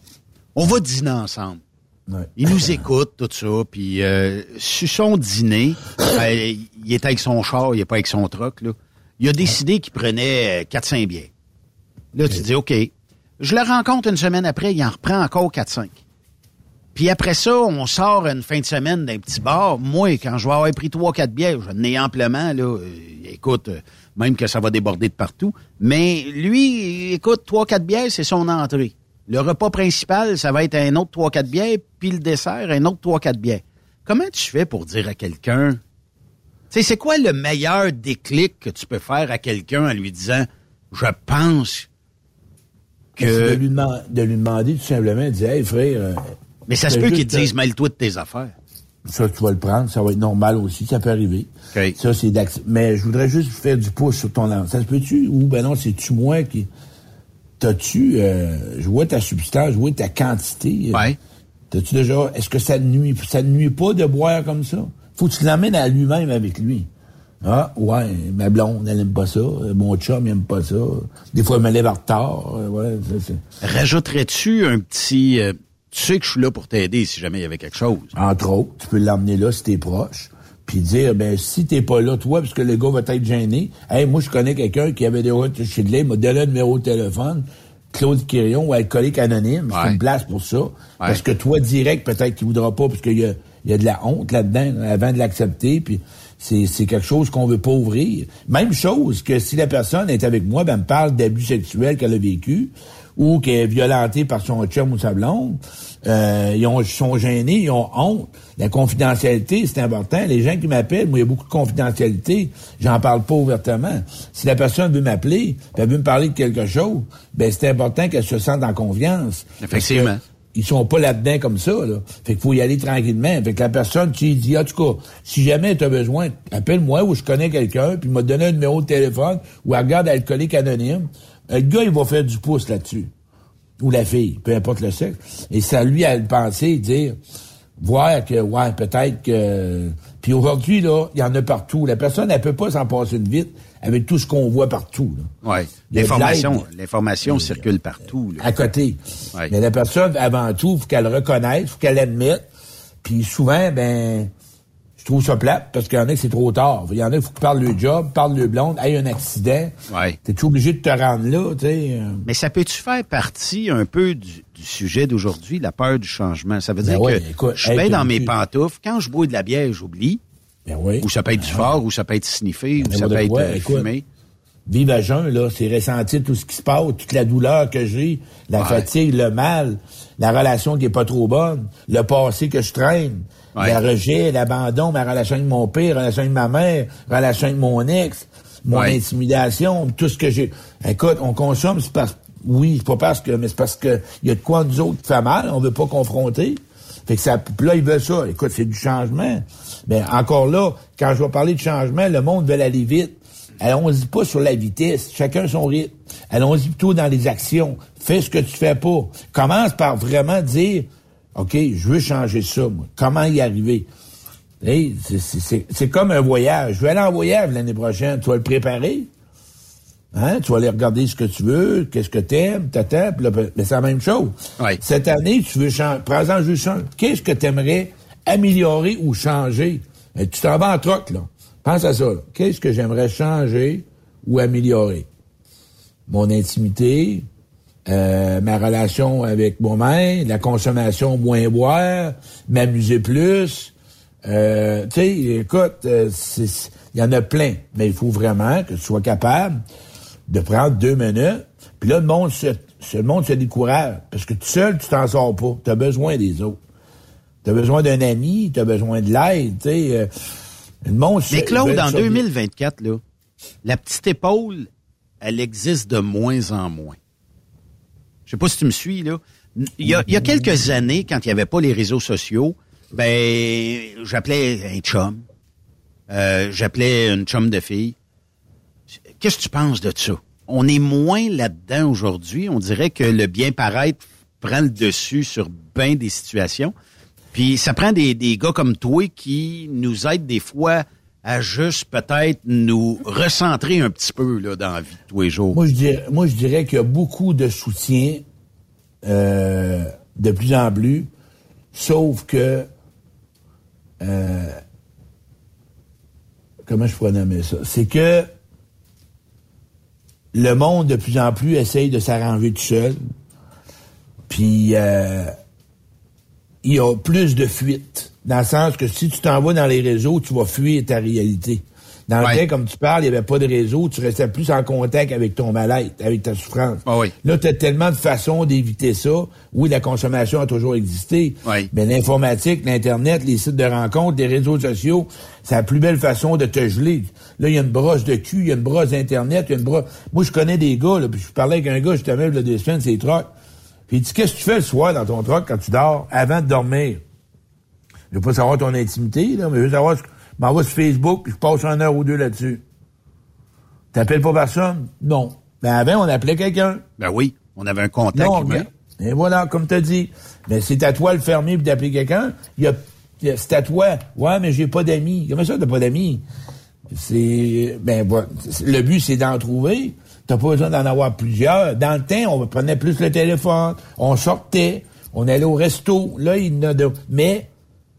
[0.54, 1.60] On va dîner ensemble.
[2.08, 2.26] Ouais.
[2.36, 7.42] Il nous écoute, tout ça, puis euh, sur son dîner, ben, il est avec son
[7.42, 8.72] char, il est pas avec son truck, là.
[9.20, 11.28] Il a décidé qu'il prenait 4-5 bières.
[12.14, 12.72] Là, tu dis, OK.
[13.38, 15.88] Je le rencontre une semaine après, il en reprend encore 4-5.
[16.94, 19.78] Puis après ça, on sort une fin de semaine d'un petit bar.
[19.78, 22.88] Moi, quand je vais avoir pris 3-4 bières, je n'ai amplement, là, euh,
[23.24, 23.80] écoute, euh,
[24.16, 25.52] même que ça va déborder de partout.
[25.78, 28.94] Mais lui, écoute, trois, quatre bières, c'est son entrée.
[29.30, 32.84] Le repas principal, ça va être un autre trois, quatre bières, puis le dessert, un
[32.84, 33.60] autre trois, quatre bières.
[34.04, 35.78] Comment tu fais pour dire à quelqu'un, tu
[36.70, 40.44] sais, c'est quoi le meilleur déclic que tu peux faire à quelqu'un en lui disant,
[40.92, 41.88] je pense
[43.14, 43.50] que...
[43.50, 46.00] De lui, demand- de lui demander tout simplement, de dire, hey frère...
[46.00, 46.14] euh,
[46.66, 48.50] Mais ça se fais peut qu'ils te disent, mêle-toi de tes affaires.
[49.04, 51.46] Ça, tu vas le prendre, ça va être normal aussi, ça peut arriver.
[51.96, 52.32] Ça, c'est
[52.66, 54.66] Mais je voudrais juste faire du pouce sur ton langue.
[54.66, 55.28] Ça se peut-tu?
[55.28, 56.66] Ou ben non, c'est-tu moi qui.
[57.60, 58.20] T'as-tu.
[58.20, 60.90] Euh, je vois ta substance, je vois ta quantité.
[60.92, 61.16] Ouais.
[61.70, 62.32] T'as-tu déjà.
[62.34, 64.78] Est-ce que ça nuit, ça nuit pas de boire comme ça?
[65.14, 66.86] Faut que tu l'emmènes à lui-même avec lui.
[67.44, 69.40] Ah, ouais, ma blonde, elle aime pas ça.
[69.74, 70.74] Mon chum, il aime pas ça.
[71.32, 72.54] Des fois, elle me lève en retard.
[72.56, 72.98] Euh, Ouais,
[73.62, 75.40] Rajouterais-tu un petit...
[75.40, 75.52] euh,
[75.90, 77.98] tu sais que je suis là pour t'aider si jamais il y avait quelque chose?
[78.16, 80.30] Entre autres, tu peux l'emmener là si t'es proche,
[80.70, 83.70] puis dire, ben si t'es pas là, toi, parce que le gars va être gêné,
[83.90, 86.46] hey, moi je connais quelqu'un qui avait des routes chez de il m'a donné le
[86.46, 87.42] numéro de téléphone,
[87.90, 89.78] Claude Quirion ou alcoolique anonyme, Ouais.
[89.82, 90.58] c'est une place pour ça.
[90.96, 93.32] Parce que toi, direct, peut-être qu'il voudra pas, parce qu'il y a,
[93.64, 95.98] il y a de la honte là-dedans, avant de l'accepter, puis
[96.38, 98.26] c'est, c'est quelque chose qu'on veut pas ouvrir.
[98.48, 101.96] Même chose que si la personne est avec moi, ben, elle me parle d'abus sexuels
[101.96, 102.70] qu'elle a vécu,
[103.16, 105.56] ou qu'elle est violentée par son chum ou sa blonde,
[106.06, 108.28] euh, ils, ont, ils sont gênés, ils ont honte.
[108.58, 110.20] La confidentialité, c'est important.
[110.26, 112.50] Les gens qui m'appellent, moi, il y a beaucoup de confidentialité.
[112.80, 114.02] J'en parle pas ouvertement.
[114.32, 117.02] Si la personne veut m'appeler, elle veut me parler de quelque chose,
[117.34, 119.46] ben c'est important qu'elle se sente en confiance.
[119.62, 120.18] Effectivement.
[120.56, 121.98] Ils sont pas là-dedans comme ça, là.
[122.24, 123.40] Fait qu'il faut y aller tranquillement.
[123.44, 127.04] Fait que la personne, tu dis, en tout cas, si jamais tu as besoin, appelle-moi
[127.04, 130.08] ou je connais quelqu'un, puis il m'a donné un numéro de téléphone, ou elle regarde
[130.08, 131.06] alcoolique anonyme.
[131.48, 133.06] Le gars, il va faire du pouce là-dessus
[133.80, 135.46] ou la fille, peu importe le sexe.
[135.50, 137.14] Et ça lui a le penser, dire,
[137.80, 139.90] voir que, ouais, peut-être que...
[140.20, 141.86] Puis aujourd'hui, là, il y en a partout.
[141.86, 143.48] La personne, elle peut pas s'en passer une vite
[143.82, 145.16] avec tout ce qu'on voit partout.
[145.42, 148.32] De L'information, l'information circule partout.
[148.36, 148.44] là.
[148.44, 148.96] À côté.
[149.34, 149.48] Ouais.
[149.50, 152.46] Mais la personne, avant tout, faut qu'elle reconnaisse, faut qu'elle admette.
[153.02, 154.28] Puis souvent, ben,
[155.00, 156.84] je trouve ça plate parce qu'il y en a que c'est trop tard.
[156.90, 159.06] Il y en a, il faut qu'ils parlent le job, parlent le blonde, aille un
[159.06, 159.70] accident.
[159.94, 160.18] Ouais.
[160.22, 161.98] T'es obligé de te rendre là, tu sais.
[162.00, 162.12] euh?
[162.26, 166.60] Mais ça peut-tu faire partie un peu du, du sujet d'aujourd'hui, la peur du changement?
[166.60, 168.78] Ça veut dire Ben ouais, que écoute, je suis bien dans mes pantoufles.
[168.84, 170.20] Quand je bois de la bière, j'oublie.
[170.66, 171.00] Ben oui.
[171.02, 173.38] Ou ça peut être du fort, ou ça peut être sniffé, ou ça peut être
[173.38, 174.04] euh, fumé.
[174.68, 177.86] Vivre à jeun, là, c'est ressentir tout ce qui se passe, toute la douleur que
[177.86, 178.20] j'ai,
[178.50, 179.78] la fatigue, le mal,
[180.18, 183.22] la relation qui est pas trop bonne, le passé que je traîne,
[183.56, 183.80] Ouais.
[183.80, 187.86] le rejet, l'abandon, ma relation avec mon père, relation avec ma mère, relation avec mon
[187.88, 188.26] ex,
[188.64, 188.96] mon Ouais.
[188.96, 190.50] intimidation, tout ce que j'ai.
[190.86, 194.28] Écoute, on consomme, c'est parce oui, c'est pas parce que, mais c'est parce que il
[194.28, 196.54] y a de quoi nous autres qui fait mal, on veut pas confronter.
[197.06, 198.24] Fait que ça, là, ils veulent ça.
[198.28, 199.42] Écoute, c'est du changement.
[199.88, 203.12] Mais encore là, quand je vais parler de changement, le monde veut aller vite.
[203.58, 205.10] Allons-y pas sur la vitesse.
[205.12, 205.92] Chacun son rythme.
[206.30, 207.76] Allons-y plutôt dans les actions.
[207.98, 209.08] Fais ce que tu fais pas.
[209.32, 210.84] Commence par vraiment dire,
[211.34, 212.86] OK, je veux changer ça, moi.
[212.96, 213.86] Comment y arriver?
[214.64, 216.76] Hey, c'est- comme un voyage.
[216.76, 218.20] Je vais aller en voyage l'année prochaine.
[218.20, 219.04] Tu vas le préparer.
[220.12, 220.40] Hein?
[220.40, 223.70] Tu vas aller regarder ce que tu veux, qu'est-ce que t'aimes, t'attends, là, ben, c'est
[223.70, 224.28] la même chose.
[224.58, 224.76] Ouais.
[224.82, 226.00] Cette année, tu veux changer.
[226.04, 226.82] Prends-en juste un.
[226.96, 227.92] Qu'est-ce que tu aimerais
[228.26, 229.80] améliorer ou changer?
[230.16, 231.20] Tu t'en vas en troc, là.
[231.62, 232.08] Pense à ça.
[232.34, 233.84] Qu'est-ce que j'aimerais changer
[234.26, 235.06] ou améliorer?
[236.08, 237.22] Mon intimité,
[237.88, 242.12] euh, ma relation avec moi-même, la consommation moins boire,
[242.48, 243.74] m'amuser plus.
[244.26, 246.10] Euh, tu sais, écoute, euh,
[246.94, 249.60] il y en a plein, mais il faut vraiment que tu sois capable
[250.28, 251.46] de prendre deux minutes.
[251.80, 252.48] Puis là, le monde se,
[252.80, 253.96] se- le monde se décourage.
[254.10, 255.56] Parce que tout seul, tu t'en sors pas.
[255.64, 256.58] Tu as besoin des autres.
[257.44, 259.58] Tu as besoin d'un ami, tu as besoin de l'aide.
[259.58, 259.96] tu sais.
[259.96, 260.06] euh,
[260.84, 262.98] le monde se- Mais Claude, veut en ça- 2024, là,
[263.64, 264.66] la petite épaule,
[265.20, 266.96] elle existe de moins en moins.
[268.30, 269.18] Je sais pas si tu me suis, là.
[269.76, 272.56] Il y a, quelques années, quand il n'y avait pas les réseaux sociaux,
[272.92, 275.22] ben, j'appelais un chum.
[276.12, 277.96] Euh, j'appelais une chum de fille.
[279.18, 280.12] Qu'est-ce que tu penses de ça?
[280.46, 282.48] On est moins là-dedans aujourd'hui.
[282.48, 284.06] On dirait que le bien paraître
[284.38, 286.72] prend le dessus sur bien des situations.
[287.32, 290.84] Puis ça prend des gars comme toi qui nous aident des fois
[291.22, 295.30] à juste peut-être nous recentrer un petit peu là, dans la vie de tous les
[295.30, 295.54] jours.
[295.54, 298.20] Moi, je dirais, moi, je dirais qu'il y a beaucoup de soutien
[299.06, 299.84] euh,
[300.16, 301.06] de plus en plus,
[301.72, 302.66] sauf que
[304.02, 304.50] euh,
[306.64, 307.58] comment je pourrais nommer ça?
[307.64, 308.24] C'est que
[310.32, 312.94] le monde de plus en plus essaye de s'arranger tout seul.
[314.28, 315.24] Puis euh,
[316.62, 318.09] il y a plus de fuite.
[318.24, 320.96] Dans le sens que si tu t'en vas dans les réseaux, tu vas fuir ta
[320.96, 321.62] réalité.
[322.08, 322.34] Dans Ouais.
[322.34, 324.64] le temps, comme tu parles, il n'y avait pas de réseau, tu restais plus en
[324.64, 326.78] contact avec ton mal-être, avec ta souffrance.
[326.84, 327.12] Ah oui.
[327.24, 329.10] Là, tu as tellement de façons d'éviter ça.
[329.52, 331.34] Oui, la consommation a toujours existé,
[331.72, 335.06] mais l'informatique, l'Internet, les sites de rencontres, les réseaux sociaux,
[335.44, 337.04] c'est la plus belle façon de te geler.
[337.38, 339.52] Là, il y a une brosse de cul, il y a une brosse d'Internet, il
[339.52, 339.84] y a une brosse...
[340.12, 342.38] Moi, je connais des gars, là, puis je parlais avec un gars, justement, il y
[342.38, 343.26] a deux semaines, c'est truck.
[343.86, 346.08] Puis il dit, qu'est-ce que tu fais le soir dans ton truck quand tu dors,
[346.10, 346.96] avant de dormir?
[348.10, 350.52] Je veux pas savoir ton intimité, là, mais je veux savoir, ce que- je m'en
[350.54, 352.62] vais sur Facebook, puis je passe une heure ou deux là-dessus.
[353.92, 354.88] T'appelles pas personne?
[355.02, 355.30] Non.
[355.62, 356.78] Mais avant, on appelait quelqu'un.
[356.98, 358.64] Ben oui, on avait un contact Non, humain.
[359.00, 360.10] et voilà, comme t'as dit.
[360.48, 362.32] Mais c'est à toi le fermer puis d'appeler quelqu'un.
[362.56, 363.98] Il y a, c'est à toi.
[364.16, 365.26] Ouais, mais j'ai pas d'amis.
[365.28, 366.20] Comment ça, t'as pas d'amis?
[366.94, 368.26] C'est, ben, voilà.
[368.64, 369.94] Le but, c'est d'en trouver.
[370.26, 371.76] T'as pas besoin d'en avoir plusieurs.
[371.76, 376.14] Dans le temps, on prenait plus le téléphone, on sortait, on allait au resto.
[376.18, 377.48] Là, il y en a de, mais,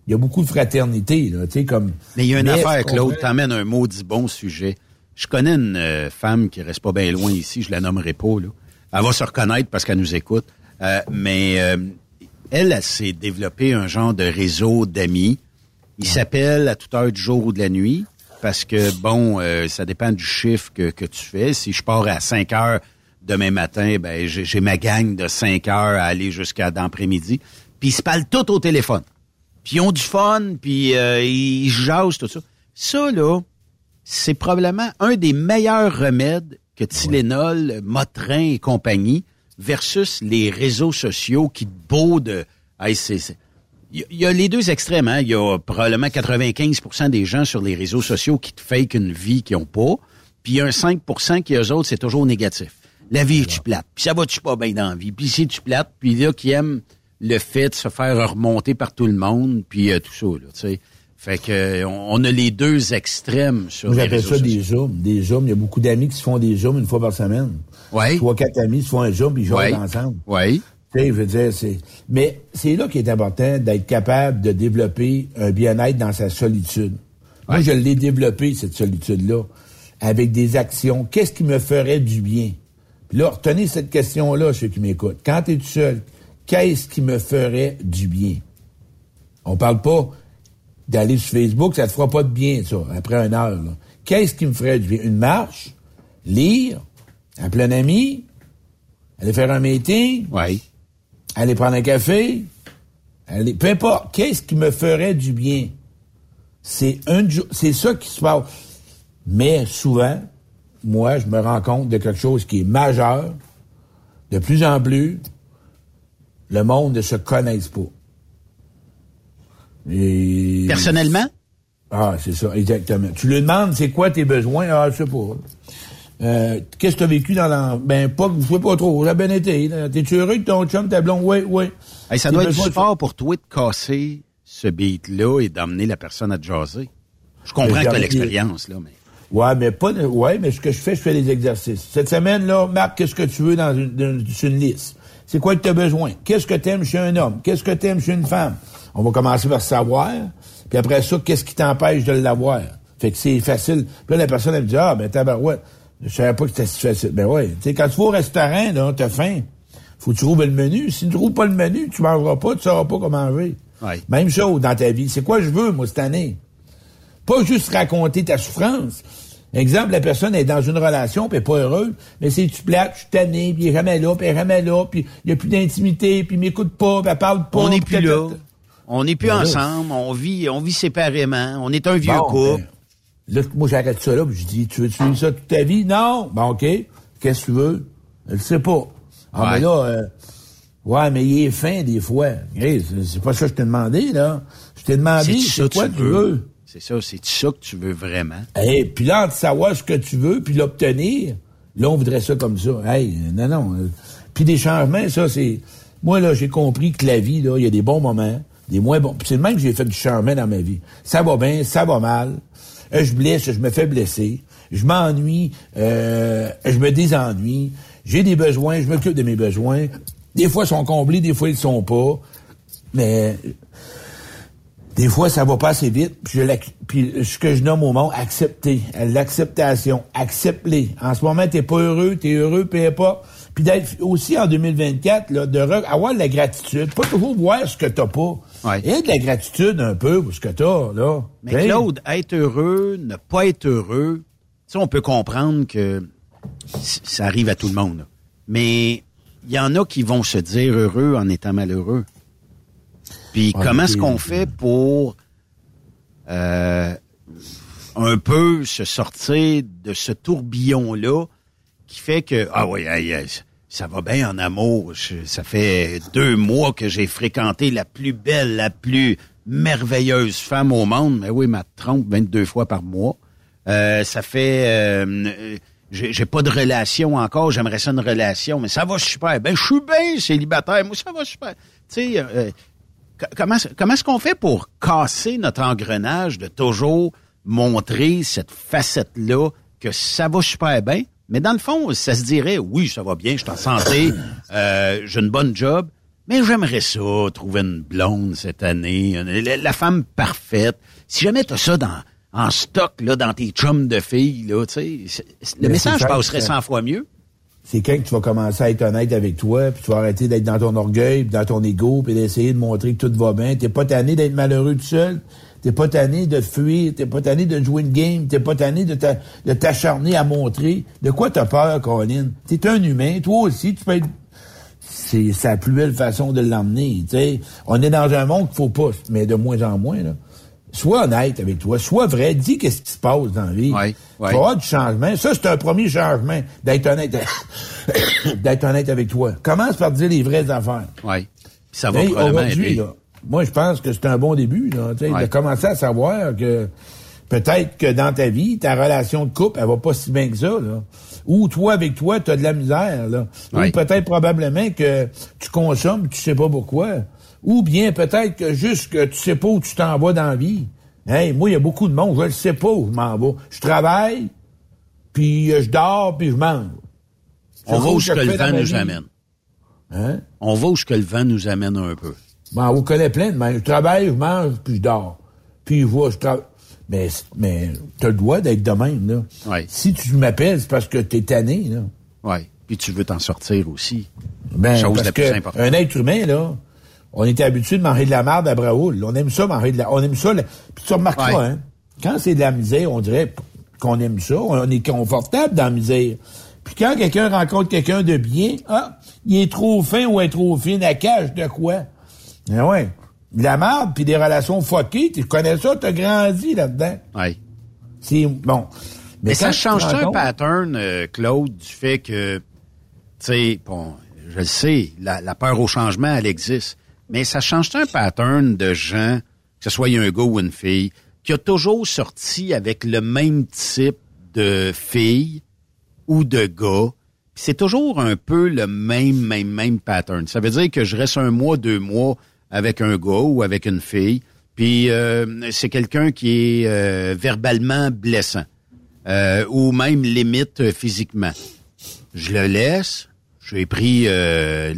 [0.08, 1.92] il y a beaucoup de fraternité, là, tu sais, comme.
[2.18, 4.76] Mais il y a une Mais, affaire, Claude, t'emmènes un maudit bon sujet.
[5.16, 8.40] Je connais une euh, femme qui reste pas bien loin ici, je la nommerai pas,
[8.40, 8.48] là.
[8.94, 10.46] Elle va se reconnaître parce qu'elle nous écoute.
[10.82, 11.78] Euh, mais euh,
[12.50, 15.38] elle, elle s'est développée un genre de réseau d'amis.
[16.00, 18.06] Il s'appelle à toute heure du jour ou de la nuit
[18.42, 19.40] parce que, bon,
[19.70, 21.54] ça dépend du chiffre que, que tu fais.
[21.54, 22.80] Si je pars à 5 heures
[23.22, 27.40] demain matin, ben j'ai j'ai ma gang de 5 heures à aller jusqu'à d'après-midi.
[27.80, 29.04] Puis ils se parlent tout au téléphone.
[29.64, 32.40] Puis ils ont du fun, puis euh, ils jasent, tout ça.
[32.74, 33.40] Ça, là,
[34.04, 39.24] c'est probablement un des meilleurs remèdes que Tylenol, Motrin et compagnie
[39.60, 42.46] versus les réseaux sociaux qui te beau de...
[42.80, 42.96] Hey,
[43.92, 45.08] Il y, a- il y a les deux extrêmes.
[45.08, 45.22] Hein?
[45.22, 49.12] Il y a probablement 95% des gens sur les réseaux sociaux qui te fake une
[49.12, 49.96] vie qu'ils n'ont pas.
[50.42, 52.72] Puis il y a un 5% qui, eux autres, c'est toujours négatif.
[53.12, 53.86] La vie est-tu plate?
[53.94, 55.12] Puis ça va-tu pas bien dans la vie?
[55.12, 55.94] Puis c'est tu plate?
[56.00, 56.82] Puis là, qui aiment
[57.22, 60.50] le fait de se faire remonter par tout le monde, puis euh, tout ça, là,
[60.54, 60.80] tu sais.
[61.18, 64.58] Fait que euh, on, on a les deux extrêmes sur Moi, les réseaux ça sociaux.
[64.58, 65.02] des zooms.
[65.02, 65.46] Des zooms.
[65.46, 67.52] Il y a beaucoup d'amis qui se font des zooms une fois par semaine.
[67.92, 68.18] Ouais.
[68.18, 70.18] Trois, quatre amis se font un zoom puis ils jouent ensemble.
[70.26, 70.64] Oui.
[70.92, 71.78] Tu sais, je veux dire, c'est.
[72.10, 76.94] Mais c'est là qu'il est important d'être capable de développer un bien-être dans sa solitude.
[77.48, 79.44] Moi, je l'ai développé, cette solitude-là,
[80.00, 81.06] avec des actions.
[81.06, 82.52] Qu'est-ce qui me ferait du bien?
[83.10, 85.20] Puis là, retenez cette question-là, ceux qui m'écoutent.
[85.24, 86.02] Quand tu es tout seul,
[86.52, 88.36] qu'est-ce qui me ferait du bien?
[89.46, 90.10] On parle pas
[90.86, 93.58] d'aller sur Facebook, ça te fera pas de bien, ça, après une heure.
[94.04, 95.02] Qu'est-ce qui me ferait du bien?
[95.02, 95.74] Une marche?
[96.26, 96.82] Lire?
[97.38, 98.26] Appeler un ami?
[99.20, 100.28] Aller faire un meeting?
[100.30, 100.62] Oui.
[101.36, 102.44] aller prendre un café,
[103.28, 105.70] aller, peu importe, qu'est-ce qui me ferait du bien?
[106.62, 108.44] C'est un, c'est ça qui se passe.
[109.26, 110.22] Mais souvent,
[110.84, 113.34] moi, je me rends compte de quelque chose qui est majeur.
[114.32, 115.22] De plus en plus,
[116.52, 117.82] le monde ne se connaisse pas.
[119.90, 120.66] Et...
[120.68, 121.26] Personnellement?
[121.90, 123.10] Ah, c'est ça, exactement.
[123.16, 124.68] Tu lui demandes, c'est quoi tes besoins?
[124.70, 125.36] Ah, je sais pas.
[126.22, 127.78] Euh, Qu'est-ce que tu as vécu dans l'en...
[127.78, 129.04] Ben, pas, je sais pas trop.
[129.06, 129.70] Ça a bien été.
[129.92, 131.22] T'es-tu heureux de ton chum, ta blonde?
[131.24, 131.66] Oui, oui.
[132.12, 135.98] Hey, ça doit être du sport pour toi de casser ce beat-là et d'emmener la
[135.98, 136.90] personne à te jaser.
[137.44, 138.92] Je comprends Mais que tu l'expérience, là, mais...
[139.32, 141.88] Ouais, mais pas de- ouais, mais ce que je fais, je fais des exercices.
[141.92, 144.98] Cette semaine, là, marque qu'est-ce que tu veux dans une, une liste?
[145.32, 146.12] C'est quoi que tu as besoin?
[146.26, 147.40] Qu'est-ce que tu aimes chez un homme?
[147.42, 148.58] Qu'est-ce que tu aimes chez une femme?
[148.94, 150.12] On va commencer par savoir.
[150.70, 152.60] Puis après ça, qu'est-ce qui t'empêche de l'avoir?
[153.00, 153.86] Fait que c'est facile.
[153.86, 155.62] Puis là, la personne, elle me dit, ah, ben, tabarouette,
[156.04, 157.12] je savais pas que c'était si facile.
[157.14, 157.48] Ben ouais.
[157.48, 159.40] Tu sais, quand tu vas au restaurant, là, t'as faim.
[160.00, 160.92] Faut que tu trouves le menu.
[160.92, 163.56] Si tu trouves pas le menu, tu mangeras pas, tu sauras pas comment manger.
[163.82, 164.02] Ouais.
[164.10, 165.08] Même chose dans ta vie.
[165.08, 166.40] C'est quoi je veux, moi, cette année?
[167.26, 169.02] Pas juste raconter ta souffrance.
[169.54, 171.92] Exemple, la personne est dans une relation, puis elle est pas heureuse,
[172.22, 174.36] mais c'est tu plate, je suis tanné, puis il est jamais là, puis il est
[174.36, 177.50] jamais là, puis il n'y a plus d'intimité, puis il m'écoute pas, puis elle parle
[177.50, 177.60] pas.
[177.60, 178.30] On n'est plus là.
[178.88, 179.92] On n'est plus Ben là, ensemble.
[179.92, 181.60] On vit, on vit séparément.
[181.62, 182.64] On est un vieux Bon, couple.
[183.28, 185.64] ben, là, moi, j'arrête ça là, puis je dis, tu veux-tu vivre ça toute ta
[185.64, 185.84] vie?
[185.86, 186.30] Non.
[186.34, 186.66] Bon, OK.
[187.20, 187.86] Qu'est-ce que tu veux?
[188.28, 188.88] Je le sais pas.
[189.34, 189.50] Ah, Ouais.
[189.54, 190.02] mais là, euh,
[190.86, 192.30] ouais, mais il est fin des fois.
[192.56, 194.44] Hey, c'est pas ça que je t'ai demandé, là.
[194.78, 196.48] Je t'ai demandé, c'est quoi que tu veux?
[196.74, 198.44] C'est ça, c'est ça que tu veux vraiment.
[198.56, 201.36] Hey, puis là, de savoir ce que tu veux, puis l'obtenir,
[201.76, 202.72] là, on voudrait ça comme ça.
[202.86, 203.74] Hey, non, non.
[203.74, 203.90] euh,
[204.34, 205.60] Puis des changements, ça, c'est...
[206.02, 208.80] Moi, là, j'ai compris que la vie, là, il y a des bons moments, des
[208.80, 209.16] moins bons.
[209.16, 210.80] Puis c'est le même que j'ai fait du changement dans ma vie.
[211.04, 212.40] Ça va bien, ça va mal.
[212.94, 214.42] Euh, je blesse, je me fais blesser.
[214.72, 217.74] Je m'ennuie, euh, je me désennuie.
[218.06, 219.88] J'ai des besoins, je m'occupe de mes besoins.
[220.36, 222.18] Des fois, ils sont comblés, des fois, ils ne sont pas.
[222.94, 223.36] Mais
[224.96, 226.18] des fois, ça va pas assez vite.
[226.24, 226.56] Puis, je
[226.88, 228.82] puis ce que je nomme au monde, accepter.
[229.00, 230.04] L'acceptation.
[230.14, 230.90] Accepte-les.
[231.02, 233.26] En ce moment, t'es pas heureux, t'es heureux, peu importe.
[233.54, 237.78] Puis d'être aussi en 2024, là, de avoir de la gratitude, pas toujours voir ce
[237.78, 238.40] que t'as pas.
[238.64, 238.80] Ouais.
[238.84, 241.22] Et de la gratitude un peu pour ce que t'as, là.
[241.44, 246.08] Mais Claude, être heureux, ne pas être heureux, tu sais, on peut comprendre que
[246.82, 248.06] ça arrive à tout le monde.
[248.48, 249.04] Mais
[249.48, 252.06] il y en a qui vont se dire heureux en étant malheureux.
[253.34, 255.16] Puis Ouais, comment est-ce qu'on fait pour
[256.30, 256.94] euh,
[257.96, 261.26] un peu se sortir de ce tourbillon-là
[261.88, 262.86] qui fait que, ah oui,
[263.68, 264.94] ça va bien en amour.
[264.94, 270.72] Je- ça fait deux mois que j'ai fréquenté la plus belle, la plus merveilleuse femme
[270.72, 271.20] au monde.
[271.20, 273.18] Mais oui, ma trompe 22 fois par mois.
[273.68, 274.66] Euh, ça fait...
[274.68, 275.58] euh,
[275.92, 279.42] j'ai pas de relation encore, j'aimerais ça une relation, mais ça va super.
[279.42, 281.54] Ben, je suis bien célibataire, moi, ça va super.
[281.54, 282.50] Tu sais, euh,
[283.38, 287.12] comment, comment est-ce qu'on fait pour casser notre engrenage de toujours
[287.46, 289.50] montrer cette facette-là
[289.80, 293.16] que ça va super bien, mais dans le fond, ça se dirait, oui, ça va
[293.16, 294.12] bien, je suis en santé,
[294.54, 295.90] euh, j'ai une bonne job,
[296.28, 297.00] mais j'aimerais ça,
[297.34, 300.78] trouver une blonde cette année, une- la, la femme parfaite.
[301.08, 301.98] Si jamais tu as ça dans,
[302.32, 305.08] en stock, là, dans tes chums de filles, là, le
[305.62, 307.08] Mais message passerait c'est- 100 fois mieux.
[307.64, 310.28] C'est quand que tu vas commencer à être honnête avec toi, puis tu vas arrêter
[310.28, 313.34] d'être dans ton orgueil, puis dans ton ego, puis d'essayer de montrer que tout va
[313.34, 313.56] bien.
[313.56, 315.22] T'es pas tanné d'être malheureux tout seul.
[315.62, 316.94] T'es pas tanné de fuir.
[316.96, 318.26] T'es pas tanné de jouer une game.
[318.28, 320.86] T'es pas tanné de t'a- de t'acharner à montrer.
[321.04, 322.30] De quoi t'as peur, Colin?
[322.48, 323.20] T'es un humain.
[323.22, 324.08] Toi aussi, tu peux être...
[324.80, 327.40] C'est c'est la plus belle façon de l'emmener, tu sais.
[327.68, 330.16] On est dans un monde qu'il faut pas, mais de moins en moins, là.
[330.72, 331.78] Sois honnête avec toi.
[331.78, 332.34] Sois vrai.
[332.34, 333.72] Dis qu'est-ce qui se passe dans la vie.
[333.72, 334.30] Ouais, ouais.
[334.30, 335.16] Tu avoir du changement.
[335.18, 337.16] Ça, c'est un premier changement, d'être honnête,
[338.38, 339.34] d'être honnête avec toi.
[339.44, 340.88] Commence par dire les vraies affaires.
[341.04, 341.28] Oui.
[341.72, 342.80] Ça va aujourd'hui,
[343.30, 345.22] moi, je pense que c'est un bon début, là, Ouais.
[345.22, 346.68] de commencer à savoir que
[347.30, 350.38] peut-être que dans ta vie, ta relation de couple, elle va pas si bien que
[350.38, 350.82] ça, là.
[351.28, 353.28] Ou toi, avec toi, tu as de la misère, là.
[353.54, 353.70] Ouais.
[353.70, 355.08] Ou peut-être probablement que
[355.40, 356.88] tu consommes, tu sais pas pourquoi.
[357.44, 360.36] Ou bien peut-être que juste que tu sais pas où tu t'en vas dans la
[360.36, 360.68] vie.
[361.08, 363.18] Hey, moi, il y a beaucoup de monde, je ne sais pas où je m'en
[363.18, 363.34] vais.
[363.50, 364.28] Je travaille,
[365.14, 366.68] puis euh, je dors, puis je mange.
[367.66, 368.76] On va où ce que le vent nous vie.
[368.76, 369.04] amène.
[369.92, 370.20] Hein?
[370.40, 372.14] On va où ce que le vent nous amène un peu.
[372.54, 373.56] Ben, on vous connaît plein de même.
[373.56, 375.18] Je travaille, je mange, puis je dors.
[375.66, 376.44] Puis je vois, je travaille.
[376.90, 379.24] Mais, mais t'as le droit d'être de même, là.
[379.52, 379.66] Ouais.
[379.70, 381.82] Si tu m'appelles, c'est parce que t'es tanné, là.
[382.24, 382.48] Oui.
[382.68, 384.10] Puis tu veux t'en sortir aussi.
[384.56, 385.62] Ben, Chose parce la plus que importante.
[385.62, 386.56] un être humain, là,
[387.14, 389.04] on était habitué de manger de la merde à Braoul.
[389.04, 389.92] On aime ça, manger de la...
[389.92, 390.34] On aime ça.
[390.34, 391.46] Puis tu remarqueras, Ouais.
[391.46, 391.60] hein,
[392.02, 393.34] quand c'est de la misère, on dirait
[393.80, 394.36] qu'on aime ça.
[394.42, 396.16] On est confortable dans la misère.
[396.64, 400.56] Puis quand quelqu'un rencontre quelqu'un de bien, ah, il est trop fin ou est trop
[400.58, 401.84] fine, à cage de quoi?
[402.48, 402.90] Ben ouais.
[403.32, 406.98] De La merde, puis des relations fuckées, tu connais ça, t'as grandi là-dedans.
[407.16, 407.40] Oui.
[408.00, 408.66] C'est bon.
[409.24, 412.44] Mais, ça change rends un pattern, euh, Claude, du fait que, tu
[413.20, 413.94] sais, bon,
[414.30, 416.78] je le sais, la, la peur au changement, elle existe.
[417.12, 419.20] Mais ça change un pattern de gens,
[419.60, 420.92] que ce soit un gars ou une fille,
[421.24, 423.98] qui a toujours sorti avec le même type
[424.34, 425.44] de fille
[426.08, 426.90] ou de gars.
[427.36, 430.26] C'est toujours un peu le même, même, même pattern.
[430.28, 432.16] Ça veut dire que je reste un mois, deux mois
[432.50, 434.22] avec un gars ou avec une fille,
[434.56, 438.44] puis euh, c'est quelqu'un qui est euh, verbalement blessant
[439.08, 441.32] euh, ou même limite physiquement.
[442.14, 443.10] Je le laisse,
[443.42, 444.08] j'ai pris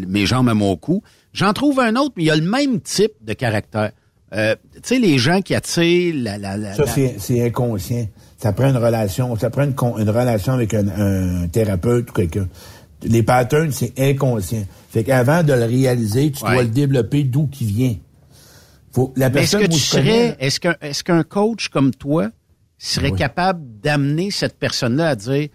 [0.07, 1.03] mes jambes à mon cou.
[1.33, 3.91] J'en trouve un autre, mais il a le même type de caractère.
[4.33, 6.37] Euh, tu sais, les gens qui attirent la...
[6.37, 8.07] la, la, Ça, la- c'est, inconscient.
[8.37, 12.47] Ça prend une relation, ça prend une, une relation avec un, un thérapeute ou quelqu'un.
[13.03, 14.65] Les patterns, c'est inconscient.
[14.89, 16.53] Fait qu'avant de le réaliser, tu Ouais.
[16.53, 17.95] dois le développer d'où qui vient.
[18.91, 22.29] Faut, la Mais est-ce personne que tu serais, est-ce qu'un, est-ce qu'un coach comme toi
[22.77, 23.17] serait Oui.
[23.17, 25.47] capable d'amener cette personne-là à dire,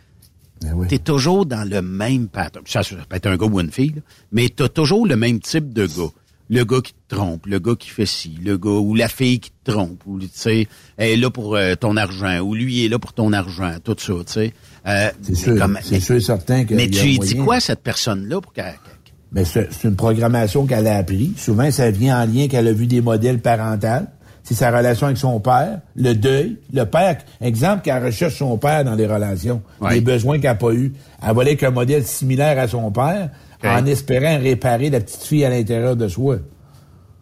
[0.75, 0.87] Oui.
[0.89, 2.65] t'es toujours dans le même pattern.
[2.67, 4.03] Ça, ça peut être un gars ou une fille, là,
[4.33, 6.11] mais t'as toujours le même type de gars.
[6.51, 9.39] Le gars qui te trompe, le gars qui fait ci, le gars ou la fille
[9.39, 12.85] qui te trompe, ou tu sais, elle est là pour euh, ton argent, ou lui
[12.85, 14.55] est là pour ton argent, tout ça, tu sais.
[14.87, 16.75] Euh, C'est mais sûr, comme- mais- sûr et certain que.
[16.75, 18.65] Mais tu lui dis quoi à cette personne-là pour qu'elle...
[18.65, 21.35] qu'elle- Ben, c'est, c'est une programmation qu'elle a appris.
[21.37, 24.07] Souvent, ça vient en lien qu'elle a vu des modèles parentaux.
[24.49, 26.57] C'est sa relation avec son père, le deuil.
[26.73, 29.97] Le père, exemple, qu'elle recherche son père dans les relations, Ouais.
[29.97, 30.95] les besoins qu'elle n'a pas eu.
[31.23, 33.29] Elle va aller avec un modèle similaire à son père,
[33.63, 36.37] en espérant réparer la petite fille à l'intérieur de soi.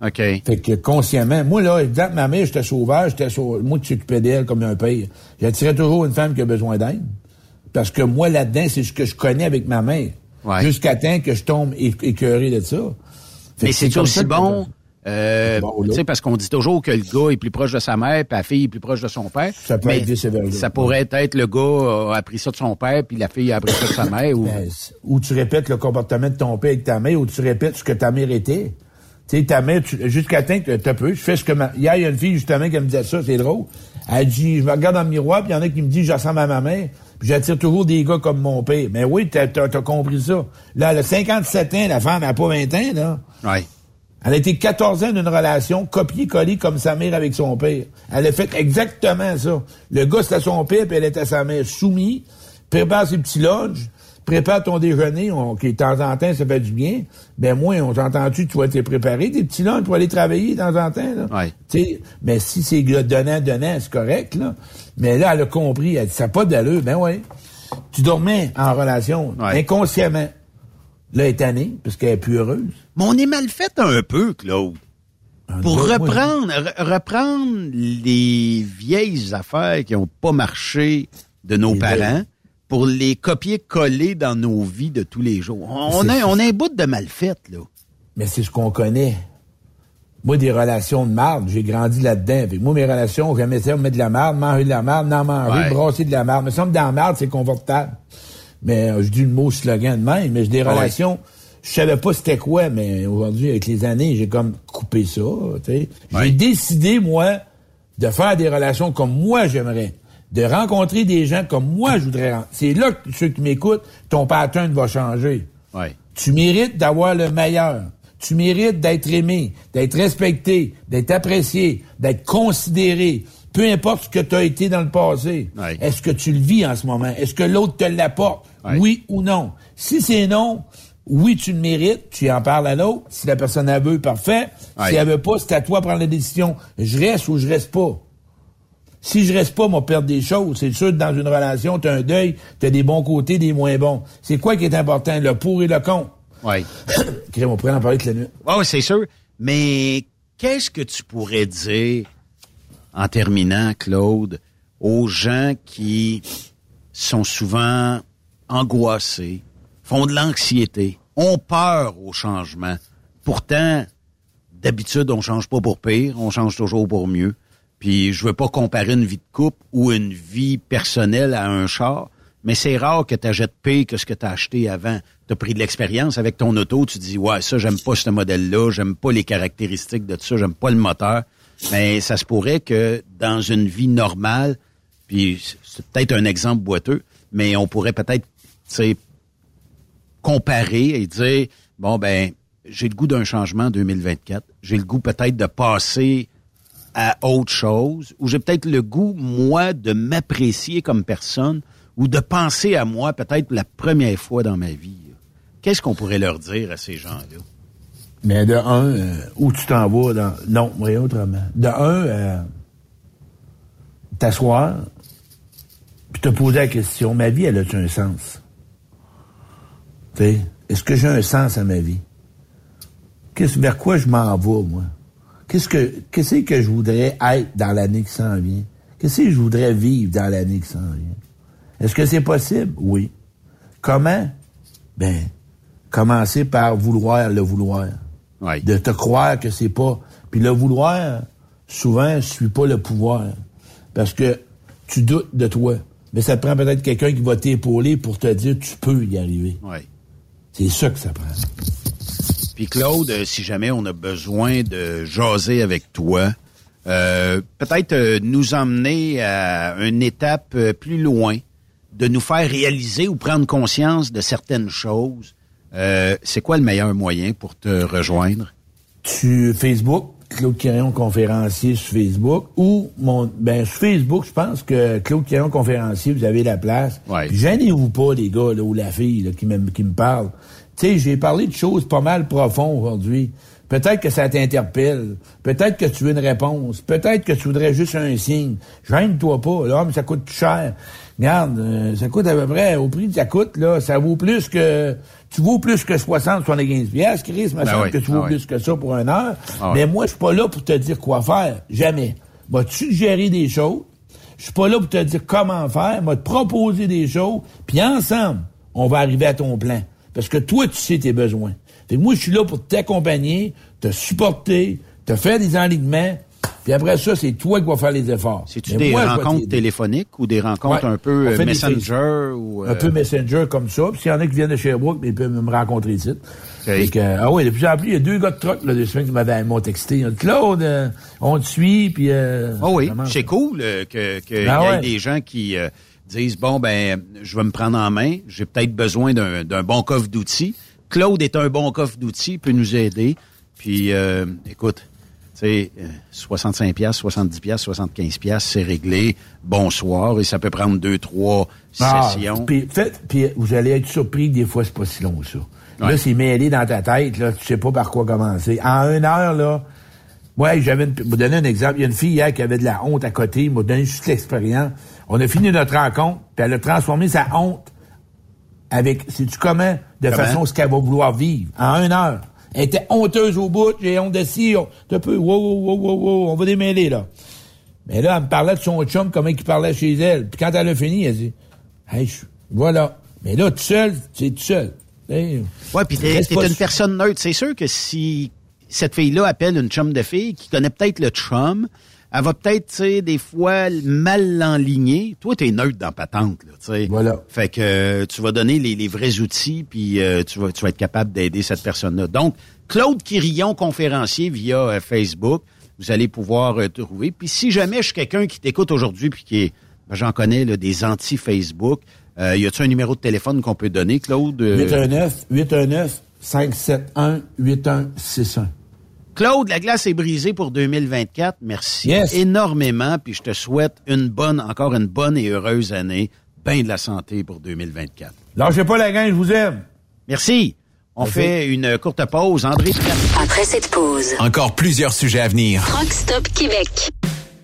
[0.05, 0.17] OK.
[0.19, 3.29] Fait que consciemment, moi là, exemple, ma mère, j'étais sauvage, j'étais
[3.63, 5.07] moi qui s'occupais d'elle comme un père.
[5.41, 7.03] J'attirais toujours une femme qui a besoin d'aide.
[7.73, 10.11] Parce que moi, là-dedans, c'est ce que je connais avec ma mère.
[10.45, 10.63] Ouais.
[10.63, 12.77] Jusqu'à temps que je tombe écœuré de ça.
[13.57, 14.69] Fait Mais c'est aussi bon
[15.07, 17.97] Euh, tu sais, parce qu'on dit toujours que le gars est plus proche de sa
[17.97, 19.53] mère, puis la fille est plus proche de son père.
[19.55, 20.07] Ça peut mais être.
[20.53, 23.57] Ça pourrait être le gars a appris ça de son père, puis la fille a
[23.57, 24.37] appris ça de sa mère.
[24.37, 24.45] Ou...
[24.45, 24.69] Ben,
[25.05, 27.85] ou tu répètes le comportement de ton père avec ta mère, ou tu répètes ce
[27.85, 28.75] que ta mère était.
[29.29, 31.73] Tu sais, ta mère, tu- jusqu'à temps que t'as peu, je fais ce que ma...
[31.77, 33.65] Hier, il y a une fille, justement, qui me disait ça, c'est drôle.
[34.09, 35.89] Elle dit, je me regarde dans le miroir, puis il y en a qui me
[35.89, 36.89] disent, je ressemble à ma mère,
[37.19, 38.87] puis j'attire toujours des gars comme mon père.
[38.93, 40.45] Mais oui, t'as, t'as compris ça.
[40.77, 43.19] Là, elle a 57 ans, la femme n'a pas 20 ans, là.
[43.45, 43.65] Ouais.
[44.25, 47.85] Elle a été 14 ans d'une relation copier-coller comme sa mère avec son père.
[48.13, 49.63] Elle a fait exactement ça.
[49.91, 51.65] Le gars, c'était son père, puis elle était sa mère.
[51.65, 52.25] Soumis,
[52.69, 53.79] prépare ses petits lunchs,
[54.25, 57.03] prépare ton déjeuner, on, qui de temps en temps, ça fait du bien.
[57.39, 60.59] Ben moi, on t'entend-tu, tu vas te préparer tes petits lunchs pour aller travailler de
[60.59, 61.27] temps en temps, là?
[61.75, 61.99] Ouais.
[62.23, 64.57] Mais si c'est donnant-donnant, c'est correct, là.
[64.99, 66.83] Mais là, elle a compris, elle dit, ça n'a pas d'allure.
[66.83, 67.21] Ben ouais.
[67.93, 69.61] Tu dormais en relation, Ouais.
[69.61, 70.27] inconsciemment.
[71.17, 72.63] Là, elle est tannée, parce qu'elle est plus heureuse.
[72.97, 74.75] Mais on est mal fait un peu, Claude.
[75.63, 81.09] Pour reprendre, re- reprendre les vieilles affaires qui n'ont pas marché
[81.45, 82.25] de nos Les parents, vieilles.
[82.69, 85.69] pour les copier-coller dans nos vies de tous les jours.
[85.71, 87.59] On a, on a un bout de mal fait, là.
[88.17, 89.17] Mais c'est ce qu'on connaît.
[90.25, 92.47] Moi, des relations de marde, j'ai grandi là-dedans.
[92.61, 95.61] Moi, mes relations, j'aimais ça, mettre de la marde, manger de la marde, n'en manger,
[95.61, 95.71] Ouais.
[95.71, 96.45] brasser de la marde.
[96.45, 97.93] Me semble dans la marde, c'est confortable.
[98.63, 100.75] Mais euh, je dis le mot slogan de même, mais j'ai des Ah ouais.
[100.75, 101.19] relations,
[101.63, 105.21] je savais pas c'était quoi, mais aujourd'hui, avec les années, j'ai comme coupé ça.
[105.67, 106.31] J'ai Ouais.
[106.31, 107.39] décidé, moi,
[107.99, 109.95] de faire des relations comme moi j'aimerais.
[110.33, 112.51] De rencontrer des gens comme moi je voudrais rencontrer.
[112.53, 115.47] C'est là que ceux qui m'écoutent, ton pattern va changer.
[115.73, 115.95] Ouais.
[116.15, 117.83] Tu mérites d'avoir le meilleur.
[118.19, 123.25] Tu mérites d'être aimé, d'être respecté, d'être apprécié, d'être considéré.
[123.57, 125.51] Peu importe ce que tu as été dans le passé.
[125.57, 125.79] Ouais.
[125.81, 127.11] Est-ce que tu le vis en ce moment?
[127.17, 128.45] Est-ce que l'autre te l'apporte?
[128.63, 128.77] Ouais.
[128.79, 129.53] Oui ou non?
[129.75, 130.63] Si c'est non,
[131.07, 133.05] oui, tu le mérites, tu en parles à l'autre.
[133.09, 134.49] Si la personne a veut, parfait.
[134.79, 134.91] Ouais.
[134.91, 136.57] Si elle veut pas, c'est à toi de prendre la décision.
[136.77, 137.99] Je reste ou je reste pas.
[139.01, 140.59] Si je reste pas, moi, perdre des choses.
[140.59, 143.39] C'est sûr que dans une relation, tu as un deuil, tu as des bons côtés,
[143.39, 144.03] des moins bons.
[144.21, 145.19] C'est quoi qui est important?
[145.19, 146.11] Le pour et le contre?
[147.33, 148.27] Crème, on pourrait en parler toute la nuit.
[148.47, 149.01] Ouais, c'est sûr.
[149.39, 150.05] Mais
[150.37, 152.05] qu'est-ce que tu pourrais dire,
[152.97, 154.41] en terminant, Claude,
[154.81, 156.23] aux gens qui
[156.93, 158.01] sont souvent
[158.49, 159.45] angoissés,
[159.83, 162.77] font de l'anxiété, ont peur au changement.
[163.23, 163.85] Pourtant,
[164.53, 167.35] d'habitude, on change pas pour pire, on change toujours pour mieux.
[167.79, 171.67] Puis je veux pas comparer une vie de couple ou une vie personnelle à un
[171.67, 172.09] char,
[172.45, 174.99] mais c'est rare que tu achètes pire que ce que tu as acheté avant.
[175.27, 178.09] Tu as pris de l'expérience avec ton auto, tu dis ouais, ça j'aime pas ce
[178.09, 181.25] modèle-là, j'aime pas les caractéristiques de ça, j'aime pas le moteur.
[181.71, 184.57] Mais ça se pourrait que dans une vie normale,
[185.07, 187.03] puis c'est peut-être un exemple boiteux,
[187.33, 188.27] mais on pourrait peut-être
[190.23, 191.47] comparer et dire
[191.79, 192.33] bon ben
[192.65, 196.29] j'ai le goût d'un changement en 2024, j'ai le goût peut-être de passer
[196.95, 201.61] à autre chose, ou j'ai peut-être le goût moi de m'apprécier comme personne
[201.97, 204.97] ou de penser à moi peut-être la première fois dans ma vie.
[205.63, 207.39] Qu'est-ce qu'on pourrait leur dire à ces gens-là?
[208.25, 210.35] Mais de un, euh, où tu t'en vas dans.
[210.49, 211.43] Non, oui, autrement.
[211.55, 212.43] De un, euh,
[214.19, 214.77] t'asseoir,
[216.13, 218.43] puis te poser la question, ma vie, elle a-tu un sens?
[220.19, 222.01] Est-ce que j'ai un sens à ma vie?
[223.35, 224.85] Qu'est-ce, vers quoi je m'en vais, moi?
[225.47, 228.65] Qu'est-ce que, qu'est-ce que je voudrais être dans l'année qui s'en vient?
[228.99, 231.15] Qu'est-ce que je voudrais vivre dans l'année qui s'en vient?
[231.79, 232.73] Est-ce que c'est possible?
[232.79, 233.13] Oui.
[233.83, 234.29] Comment?
[234.97, 235.29] Ben,
[235.91, 237.87] commencer par vouloir le vouloir.
[238.47, 238.61] Ouais.
[238.61, 240.01] De te croire que c'est pas.
[240.31, 241.23] Puis le vouloir,
[241.67, 243.25] souvent, suit pas le pouvoir.
[243.95, 244.41] Parce que
[244.87, 245.77] tu doutes de toi.
[246.13, 249.19] Mais ça te prend peut-être quelqu'un qui va t'épauler pour te dire tu peux y
[249.19, 249.59] arriver.
[249.63, 249.87] Ouais.
[250.53, 251.25] C'est ça que ça prend.
[252.55, 256.33] Puis Claude, euh, si jamais on a besoin de jaser avec toi,
[256.87, 261.37] euh, peut-être euh, nous emmener à une étape euh, plus loin,
[261.93, 265.35] de nous faire réaliser ou prendre conscience de certaines choses.
[265.75, 268.53] Euh, c'est quoi le meilleur moyen pour te rejoindre?
[269.03, 274.99] Tu Facebook, Claude Quirion conférencier sur Facebook ou mon ben sur Facebook, je pense que
[274.99, 277.01] Claude Quirion conférencier, vous avez la place.
[277.09, 277.29] Ouais.
[277.29, 280.31] Puis Gênez-vous pas les gars là, ou la fille là, qui me qui me parle.
[280.77, 283.31] Tu sais, j'ai parlé de choses pas mal profondes aujourd'hui.
[283.69, 285.17] Peut-être que ça t'interpelle.
[285.43, 286.81] Peut-être que tu veux une réponse.
[286.81, 288.57] Peut-être que tu voudrais juste un signe.
[288.89, 289.67] Gêne-toi pas.
[289.67, 290.75] Là, mais ça coûte cher.
[291.19, 294.17] Regarde, euh, ça coûte à peu près, au prix que ça coûte, là, ça vaut
[294.17, 294.95] plus que,
[295.31, 297.91] tu vaux plus que 60, 75 piastres, Chris, me Ben semble oui.
[297.91, 298.37] que tu vaux Ah oui.
[298.37, 299.35] plus que ça pour une heure.
[299.61, 299.91] Ah Mais oui.
[299.91, 301.61] moi, je suis pas là pour te dire quoi faire.
[301.69, 302.15] Jamais.
[302.49, 303.83] Va te suggérer des choses?
[304.39, 306.01] Je suis pas là pour te dire comment faire.
[306.03, 307.41] Va te proposer des choses.
[307.67, 308.41] Puis ensemble,
[308.75, 309.83] on va arriver à ton plan.
[310.15, 311.55] Parce que toi, tu sais tes besoins.
[311.89, 316.19] Fait que moi, je suis là pour t'accompagner, te supporter, Tu fait des enlignements,
[316.67, 318.45] puis après ça, c'est toi qui vas faire les efforts.
[318.49, 320.91] C'est-tu des moi, rencontres téléphoniques ou des rencontres Ouais.
[320.91, 322.65] un peu euh, des Messenger ou...
[322.65, 323.85] Un euh, peu Messenger comme ça.
[323.93, 326.11] Puis s'il y en a qui viennent de Sherbrooke, ils peuvent me rencontrer ici.
[326.65, 328.65] Fait que, ah oui, de plus en plus, il y a deux gars de truck,
[328.65, 330.05] là, deux semaines qui m'avaient m'ont texté.
[330.19, 330.89] Claude, euh,
[331.21, 332.11] on te suit, puis...
[332.11, 334.81] Euh, Ah oui, c'est cool euh, que qu'il Ah y ait ouais.
[334.81, 335.69] des gens qui euh,
[336.09, 339.83] disent bon ben je vais me prendre en main, j'ai peut-être besoin d'un d'un bon
[339.83, 340.57] coffre d'outils.
[340.89, 343.15] Claude est un bon coffre d'outils, il peut nous aider.
[343.59, 344.83] Puis euh, écoute,
[345.41, 349.17] sais euh, 65 pièces, 70 pièces, 75 pièces, c'est réglé.
[349.45, 351.49] Bonsoir et ça peut prendre deux trois
[351.81, 352.45] Ah, sessions.
[352.45, 352.69] Puis,
[353.09, 355.39] puis vous allez être surpris que des fois, c'est pas si long, ça.
[355.81, 355.93] Ouais.
[355.93, 357.33] Là, c'est mêlé dans ta tête, là.
[357.33, 358.59] Tu sais pas par quoi commencer.
[358.65, 359.63] En une heure, là,
[360.39, 361.75] ouais, j'avais une, vous donner un exemple.
[361.77, 363.45] Il y a une fille hier qui avait de la honte à côté.
[363.45, 364.73] Il m'a donné juste l'expérience.
[365.09, 367.71] On a fini notre rencontre, puis elle a transformé sa honte
[368.71, 369.79] avec, sais-tu comment?
[370.01, 370.17] De Comment?
[370.17, 371.51] façon ce qu'elle va vouloir vivre.
[371.59, 372.21] En une heure.
[372.57, 373.75] Elle était honteuse au bout.
[373.81, 374.55] J'ai honte de ci.
[374.57, 377.07] On, un peu, wow, wow, wow, wow, on va démêler, là.
[377.87, 380.29] Mais là, elle me parlait de son chum, comment il parlait chez elle.
[380.29, 381.33] Puis quand elle a fini, elle dit,
[381.93, 382.99] hey, je- voilà.
[383.23, 384.73] Mais là, tout seul, c'est tout seul.
[385.09, 387.21] Hey, Ouais, puis t'es une su- personne neutre.
[387.21, 388.33] C'est sûr que si
[388.69, 391.69] cette fille-là appelle une chum de fille qui connaît peut-être le chum,
[392.13, 395.17] elle va peut-être, tu sais, des fois mal l'enligner.
[395.21, 396.87] Toi, t'es neutre dans patente, là, tu sais.
[396.87, 397.23] Voilà.
[397.29, 400.63] Fait que euh, tu vas donner les, les vrais outils, puis euh, tu, vas, tu
[400.63, 402.07] vas être capable d'aider cette personne-là.
[402.07, 402.35] Donc,
[402.69, 405.43] Claude Quirillon, conférencier via euh, Facebook,
[405.79, 407.11] vous allez pouvoir euh, trouver.
[407.11, 409.53] Puis si jamais je suis quelqu'un qui t'écoute aujourd'hui, puis qui est,
[409.89, 411.81] ben, j'en connais, là, des anti-Facebook,
[412.19, 414.41] y a-tu un numéro de téléphone qu'on peut donner, Claude?
[416.23, 418.47] 819-819-571-8161.
[419.17, 421.39] Claude, la glace est brisée pour 2024.
[421.41, 422.13] Merci Yes.
[422.15, 422.99] énormément.
[423.03, 426.11] Puis je te souhaite une bonne, encore une bonne et heureuse année.
[426.45, 428.13] Ben de la santé pour 2024.
[428.37, 429.63] Lâchez pas la gang, je vous aime.
[430.07, 430.55] Merci.
[430.95, 431.15] On Merci.
[431.19, 432.45] fait une courte pause.
[432.45, 432.71] André.
[433.21, 435.65] Après cette pause, Encore plusieurs sujets à venir.
[435.67, 436.91] Truck Stop Québec.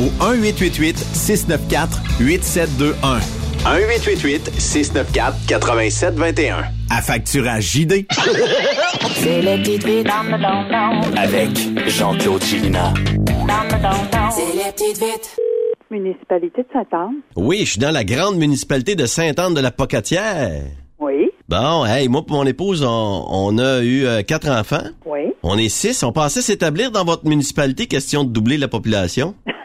[0.00, 3.20] au 1-888-694-8721.
[3.64, 6.64] 1-888-694-8721.
[6.88, 7.02] À
[7.60, 8.06] JD.
[9.14, 9.58] C'est le
[10.02, 10.64] dans le don
[11.16, 11.50] Avec
[11.88, 12.94] Jean-Claude Chilina.
[14.30, 15.36] C'est.
[15.90, 17.16] Municipalité de Saint-Anne.
[17.36, 20.62] Oui, je suis dans la grande municipalité de Sainte-Anne de la Pocatière.
[21.00, 21.28] Oui.
[21.48, 24.84] Bon, hey, moi et mon épouse, on, on a eu euh, quatre enfants.
[25.04, 25.32] Oui.
[25.42, 26.04] On est six.
[26.04, 29.34] On pensait s'établir dans votre municipalité, question de doubler la population.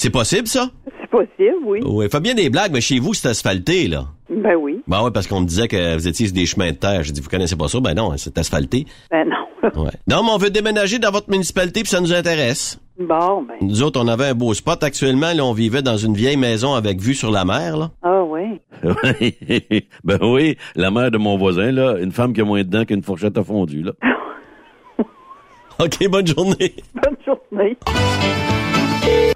[0.00, 0.70] c'est possible, ça?
[0.98, 1.80] C'est possible, oui.
[1.84, 2.08] Oui.
[2.08, 4.06] Fait bien des blagues, mais chez vous, c'est asphalté, là.
[4.30, 4.80] Ben oui.
[4.88, 7.02] Ben ouais, parce qu'on me disait que vous étiez sur des chemins de terre.
[7.02, 7.80] J'ai dit, vous connaissez pas ça?
[7.80, 8.86] Ben non, c'est asphalté.
[9.10, 9.36] Ben non.
[9.76, 9.90] Ouais.
[10.08, 12.80] Non, mais on veut déménager dans votre municipalité, puis ça nous intéresse.
[12.98, 13.56] Bon, ben.
[13.60, 14.82] Nous autres, on avait un beau spot.
[14.82, 17.90] Actuellement, là, on vivait dans une vieille maison avec vue sur la mer, là.
[18.02, 18.58] Ah oui.
[20.02, 22.86] ben oui, la mère de mon voisin, là, une femme qui a moins de dents
[22.86, 23.92] qu'une fourchette à fondu, là.
[25.78, 26.74] OK, bonne journée.
[26.94, 27.76] Bonne journée.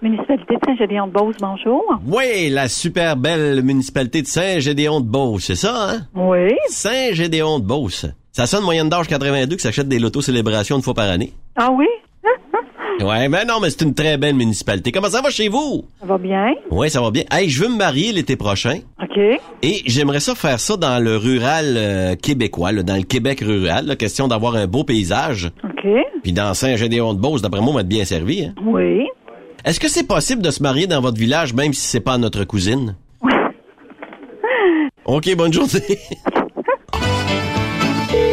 [0.05, 1.83] Municipalité de Saint-Gédéon-de-Beauce, bonjour.
[2.07, 6.01] Oui, la super belle municipalité de Saint-Gédéon-de-Beauce, c'est ça, hein?
[6.15, 6.51] Oui.
[6.69, 8.05] Saint-Gédéon-de-Beauce.
[8.31, 11.33] Ça sonne moyenne d'âge 82 qui s'achète des lotos célébrations une fois par année.
[11.57, 11.87] Ah oui?
[13.03, 14.93] Ouais, mais non, mais c'est une très belle municipalité.
[14.93, 15.85] Comment ça va chez vous?
[16.01, 16.53] Ça va bien?
[16.71, 17.25] Oui, ça va bien.
[17.31, 18.81] Hey, je veux me marier l'été prochain.
[19.03, 19.19] OK.
[19.63, 23.87] Et j'aimerais ça faire ça dans le rural euh, québécois, là, dans le Québec rural.
[23.87, 25.51] là, question d'avoir un beau paysage.
[25.65, 25.89] OK.
[26.23, 28.45] Puis dans Saint-Gédéon-de-Beauce, d'après moi, on va être bien servi.
[28.45, 28.55] Hein?
[28.65, 29.07] Oui.
[29.65, 32.45] Est-ce que c'est possible de se marier dans votre village, même si c'est pas notre
[32.45, 32.97] cousine?
[35.07, 35.99] OK, bonne journée.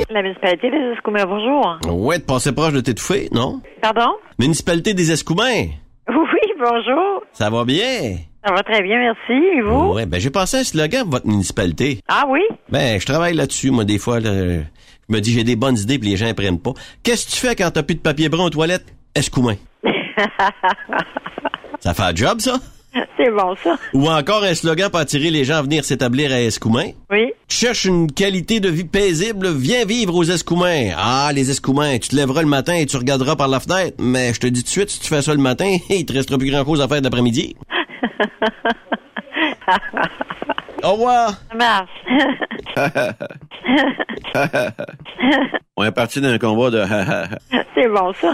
[0.10, 1.80] La municipalité des Escoumins, bonjour.
[2.06, 3.62] ouais, de passer proche de t'étouffer, non?
[3.82, 4.12] Pardon?
[4.40, 5.68] Municipalité des Escoumins.
[6.10, 7.24] Oui, bonjour.
[7.32, 8.18] Ça va bien?
[8.46, 9.32] Ça va très bien, merci.
[9.58, 9.94] Et vous?
[9.94, 12.02] Ouais, ben j'ai pensé à un slogan pour votre municipalité.
[12.10, 12.42] Ah oui?
[12.70, 14.20] Ben, je travaille là-dessus, moi, des fois.
[14.20, 14.62] Là, je
[15.10, 16.74] me dis, j'ai des bonnes idées, puis les gens ne prennent pas.
[17.04, 18.94] Qu'est-ce que tu fais quand t'as plus de papier brun aux toilettes?
[19.16, 19.56] Escoumins.
[21.80, 22.60] Ça fait un job, ça?
[23.18, 23.78] C'est bon, ça.
[23.94, 26.92] Ou encore un slogan pour attirer les gens à venir s'établir à Escoumins?
[27.10, 27.32] Oui.
[27.48, 30.90] Tu cherches une qualité de vie paisible, viens vivre aux Escoumins.
[30.98, 33.96] Ah, les Escoumins, tu te lèveras le matin et tu regarderas par la fenêtre.
[34.00, 36.12] Mais je te dis tout de suite, si tu fais ça le matin, il te
[36.14, 37.56] restera plus grand-chose à faire d'après-midi.
[40.84, 41.34] Au revoir.
[41.50, 41.90] Ça marche.
[45.78, 46.84] On est parti d'un convoi de...
[47.76, 48.34] C'est bon, ça.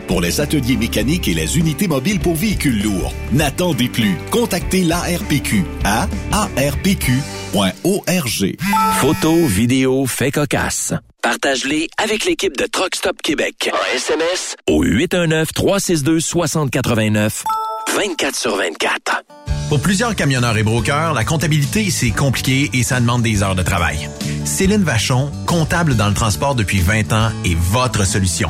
[0.11, 3.13] pour les ateliers mécaniques et les unités mobiles pour véhicules lourds.
[3.31, 4.17] N'attendez plus.
[4.29, 7.21] Contactez l'ARPQ à arpq.org.
[8.99, 10.93] Photos, vidéos, faits cocasse.
[11.21, 13.71] Partage-les avec l'équipe de Truck Stop Québec.
[13.71, 17.45] En SMS au 819-362-6089.
[17.95, 19.23] 24 sur 24.
[19.69, 23.63] Pour plusieurs camionneurs et brokers, la comptabilité, c'est compliqué et ça demande des heures de
[23.63, 24.09] travail.
[24.43, 28.49] Céline Vachon, comptable dans le transport depuis 20 ans, est votre solution.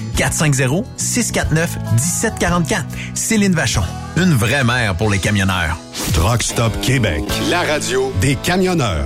[0.11, 2.83] 450-649-1744.
[3.13, 3.83] Céline Vachon.
[4.17, 5.77] Une vraie mère pour les camionneurs.
[6.13, 7.23] Truck Stop Québec.
[7.49, 9.05] La radio Des camionneurs.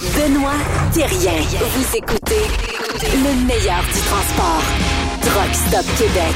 [0.00, 0.56] Benoît
[0.94, 1.42] Thérien.
[1.42, 2.46] Vous écoutez
[3.02, 4.62] le meilleur du transport.
[5.20, 6.34] Truck Stop Québec.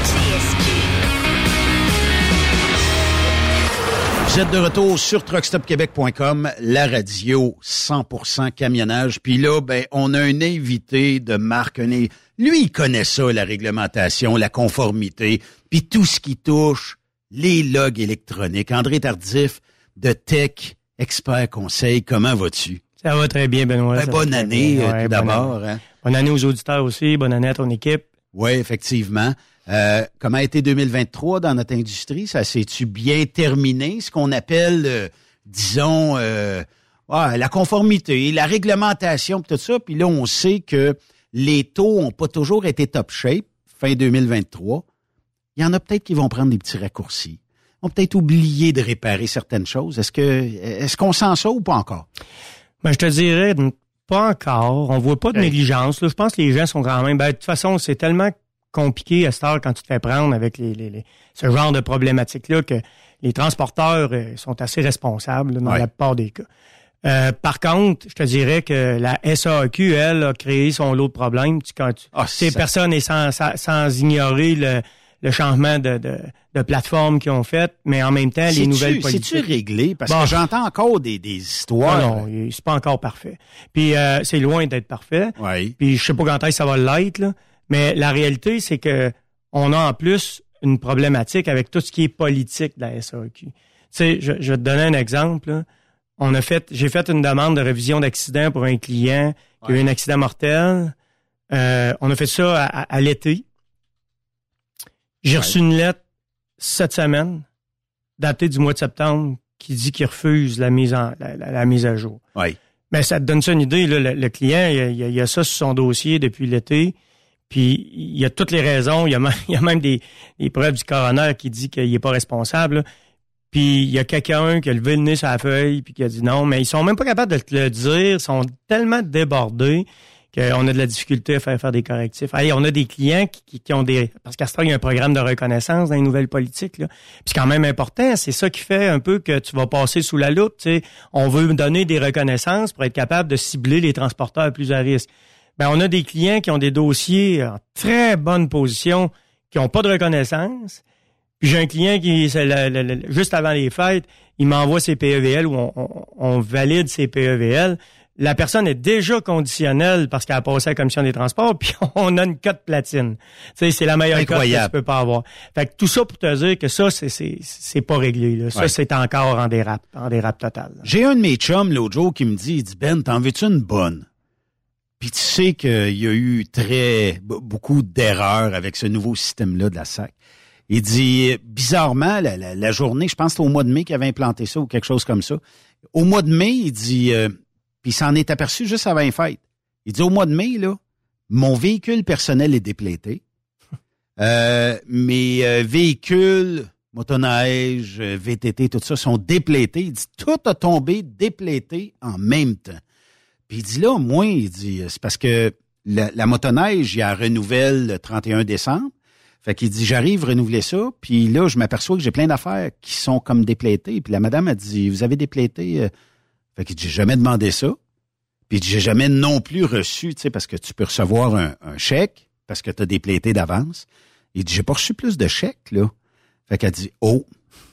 [4.51, 9.19] De retour sur truckstopquebec.com, la radio 100% camionnage.
[9.19, 11.79] Puis là, ben, on a un invité de marque.
[11.79, 15.41] Lui, il connaît ça, la réglementation, la conformité,
[15.71, 16.97] puis tout ce qui touche
[17.31, 18.71] les logs électroniques.
[18.71, 19.59] André Tardif
[19.97, 22.84] de Tech Expert Conseil, comment vas-tu?
[23.05, 23.97] Ça va très bien, Benoît.
[23.97, 25.63] Ben, bonne année, euh, Ouais, tout d'abord.
[25.63, 25.79] hein.
[26.03, 27.17] Bonne année aux auditeurs aussi.
[27.17, 28.03] Bonne année à ton équipe.
[28.33, 29.31] Oui, effectivement.
[29.69, 32.25] Euh, comment a été 2023 dans notre industrie?
[32.25, 34.01] Ça s'est-tu bien terminé?
[34.01, 35.07] Ce qu'on appelle, euh,
[35.45, 36.63] disons, euh,
[37.09, 39.79] la conformité, la réglementation, tout ça.
[39.79, 40.97] Puis là, on sait que
[41.31, 43.45] les taux ont pas toujours été top shape
[43.79, 44.83] fin 2023.
[45.57, 47.39] Il y en a peut-être qui vont prendre des petits raccourcis.
[47.39, 49.99] Ils vont peut-être oublier de réparer certaines choses.
[49.99, 52.07] Est-ce que est-ce qu'on sent ça ou pas encore?
[52.85, 53.53] Ben, je te dirais,
[54.07, 54.91] pas encore.
[54.91, 56.01] On voit pas de négligence.
[56.01, 56.07] là.
[56.07, 57.17] Je pense que les gens sont quand même.
[57.17, 58.29] Ben, de toute façon, c'est tellement
[58.71, 61.71] compliqué à cette heure quand tu te fais prendre avec les, les- les- ce genre
[61.71, 62.75] de problématiques-là que
[63.23, 65.79] les transporteurs euh, sont assez responsables là, dans Ouais.
[65.79, 66.43] la plupart des cas.
[67.07, 71.13] Euh, par contre, je te dirais que la SAQ, elle, a créé son lot de
[71.13, 71.61] problèmes.
[71.61, 74.81] Tu, quand tu, ces ça- personnes, et sans, sans, sans ignorer le,
[75.21, 76.17] le changement de, de,
[76.53, 79.25] de plateforme qu'ils ont fait, mais en même temps, les nouvelles politiques.
[79.25, 79.95] C'est-tu réglé?
[79.95, 80.21] Parce Bon.
[80.21, 81.99] que j'entends encore des, des histoires.
[82.01, 83.37] Non, non, c'est pas encore parfait.
[83.73, 85.29] Puis euh, c'est loin d'être parfait.
[85.39, 85.75] Oui.
[85.77, 87.33] Puis je sais pas quand est-ce que ça va l'être, là.
[87.69, 89.11] Mais la réalité, c'est que
[89.51, 93.45] on a en plus une problématique avec tout ce qui est politique de la SAQ.
[93.45, 93.51] Tu
[93.89, 95.49] sais, je, je vais te donner un exemple.
[95.49, 95.63] là.
[96.17, 99.33] On a fait, j'ai fait une demande de révision d'accident pour un client
[99.65, 100.95] qui a eu un accident mortel.
[101.53, 103.45] Euh, on a fait ça à, à- à l'été.
[105.25, 105.99] J'ai reçu une lettre
[106.57, 107.41] cette semaine,
[108.19, 111.65] datée du mois de septembre, qui dit qu'il refuse la mise en la, la- la
[111.65, 112.19] mise à jour.
[112.35, 112.57] Oui.
[112.91, 113.87] Mais ça te donne ça une idée.
[113.87, 116.45] Là, le, le client, il y, a, il il a ça sur son dossier depuis
[116.47, 116.95] l'été.
[117.49, 119.07] Puis il y a toutes les raisons.
[119.07, 120.01] Il y a même, il y a même des,
[120.39, 122.75] des preuves du coroner qui dit qu'il n'est pas responsable.
[122.75, 122.83] là.
[123.51, 126.03] Puis il y a quelqu'un qui a levé le nez sur la feuille puis qui
[126.03, 126.45] a dit non.
[126.45, 128.15] Mais ils sont même pas capables de te le dire.
[128.15, 129.85] Ils sont tellement débordés
[130.35, 132.33] qu'on a de la difficulté à faire des correctifs.
[132.33, 134.11] Hey, on a des clients qui, qui- ont des...
[134.23, 136.77] Parce qu'à ce temps, il y a un programme de reconnaissance dans les nouvelles politiques.
[136.77, 136.87] Là.
[136.87, 138.15] Puis c'est quand même important.
[138.15, 140.55] C'est ça qui fait un peu que tu vas passer sous la loupe.
[141.13, 145.09] On veut donner des reconnaissances pour être capable de cibler les transporteurs plus à risque.
[145.57, 149.09] Ben, on a des clients qui ont des dossiers en très bonne position,
[149.51, 150.83] qui n'ont pas de reconnaissance.
[151.39, 154.03] Puis j'ai un client qui, le- juste avant les fêtes,
[154.37, 155.71] il m'envoie ses PEVL ou
[156.17, 157.77] on valide ses PEVL.
[158.17, 161.73] La personne est déjà conditionnelle parce qu'elle a passé à la commission des transports, puis
[161.95, 163.17] on a une cote platine.
[163.17, 163.23] Tu
[163.55, 165.23] sais, c'est la meilleure cote que tu peux pas avoir.
[165.53, 168.35] Fait que tout ça pour te dire que ça, c'est, c'est, c'est pas réglé.
[168.37, 168.49] Là.
[168.49, 168.67] Ça, Ouais.
[168.69, 170.71] c'est encore en dérap, en dérap total.
[170.75, 170.81] là.
[170.85, 173.45] J'ai un de mes chums l'autre jour qui me dit, il dit, Ben, t'en veux-tu
[173.45, 174.05] une bonne?
[174.99, 179.75] Puis tu sais qu'il y a eu très beaucoup d'erreurs avec ce nouveau système-là de
[179.75, 180.13] la SAC.
[180.69, 183.83] Il dit, bizarrement, la, la- la journée, je pense que c'était au mois de mai
[183.83, 185.35] qu'il avait implanté ça ou quelque chose comme ça.
[185.93, 187.27] Au mois de mai, il dit, euh,
[187.85, 189.39] puis il s'en est aperçu juste avant les fêtes.
[189.85, 190.75] Il dit, au mois de mai, là,
[191.29, 193.21] mon véhicule personnel est déplété.
[194.21, 199.81] Euh, mes euh, véhicules, motoneige, euh, VTT, tout ça, sont déplétés.
[199.81, 202.79] Il dit, tout a tombé déplété en même temps.
[203.49, 207.01] Puis il dit là, moi, il dit, c'est parce que la, la motoneige, il y
[207.01, 208.89] a renouvelle le 31 décembre.
[209.41, 212.93] Fait qu'il dit, j'arrive renouveler ça, puis là, je m'aperçois que j'ai plein d'affaires qui
[212.93, 213.99] sont comme déplétées.
[213.99, 215.89] Puis la madame a dit, vous avez déplété?
[216.55, 217.73] Fait qu'il dit, j'ai jamais demandé ça.
[218.49, 221.77] Puis j'ai jamais non plus reçu, tu sais, parce que tu peux recevoir un, un
[221.77, 223.87] chèque parce que tu as déplété d'avance.
[224.33, 225.89] Il dit, j'ai pas reçu plus de chèques, là.
[226.47, 227.25] Fait qu'elle dit, oh.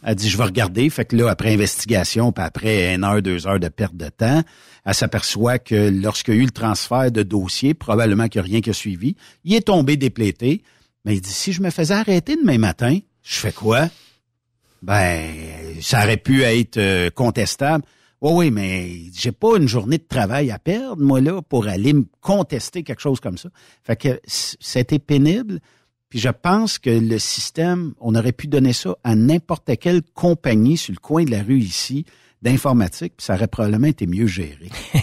[0.04, 0.88] Elle dit, je vais regarder.
[0.90, 4.42] Fait que là, après investigation, puis après une heure, deux heures de perte de temps,
[4.84, 8.50] elle s'aperçoit que lorsqu'il y a eu le transfert de dossier, probablement qu'il n'y a
[8.50, 10.62] rien qui a suivi, il est tombé déplété.
[11.04, 13.88] Mais il dit, si je me faisais arrêter demain matin, je fais quoi?
[14.82, 15.30] Ben,
[15.80, 17.84] ça aurait pu être euh, contestable.
[18.22, 21.92] Oui, oui, mais j'ai pas une journée de travail à perdre, moi, là, pour aller
[21.92, 23.48] me contester quelque chose comme ça.
[23.82, 25.58] Fait que c'était pénible.
[26.08, 30.76] Puis je pense que le système, on aurait pu donner ça à n'importe quelle compagnie
[30.76, 32.04] sur le coin de la rue ici
[32.42, 34.68] d'informatique, puis ça aurait probablement été mieux géré.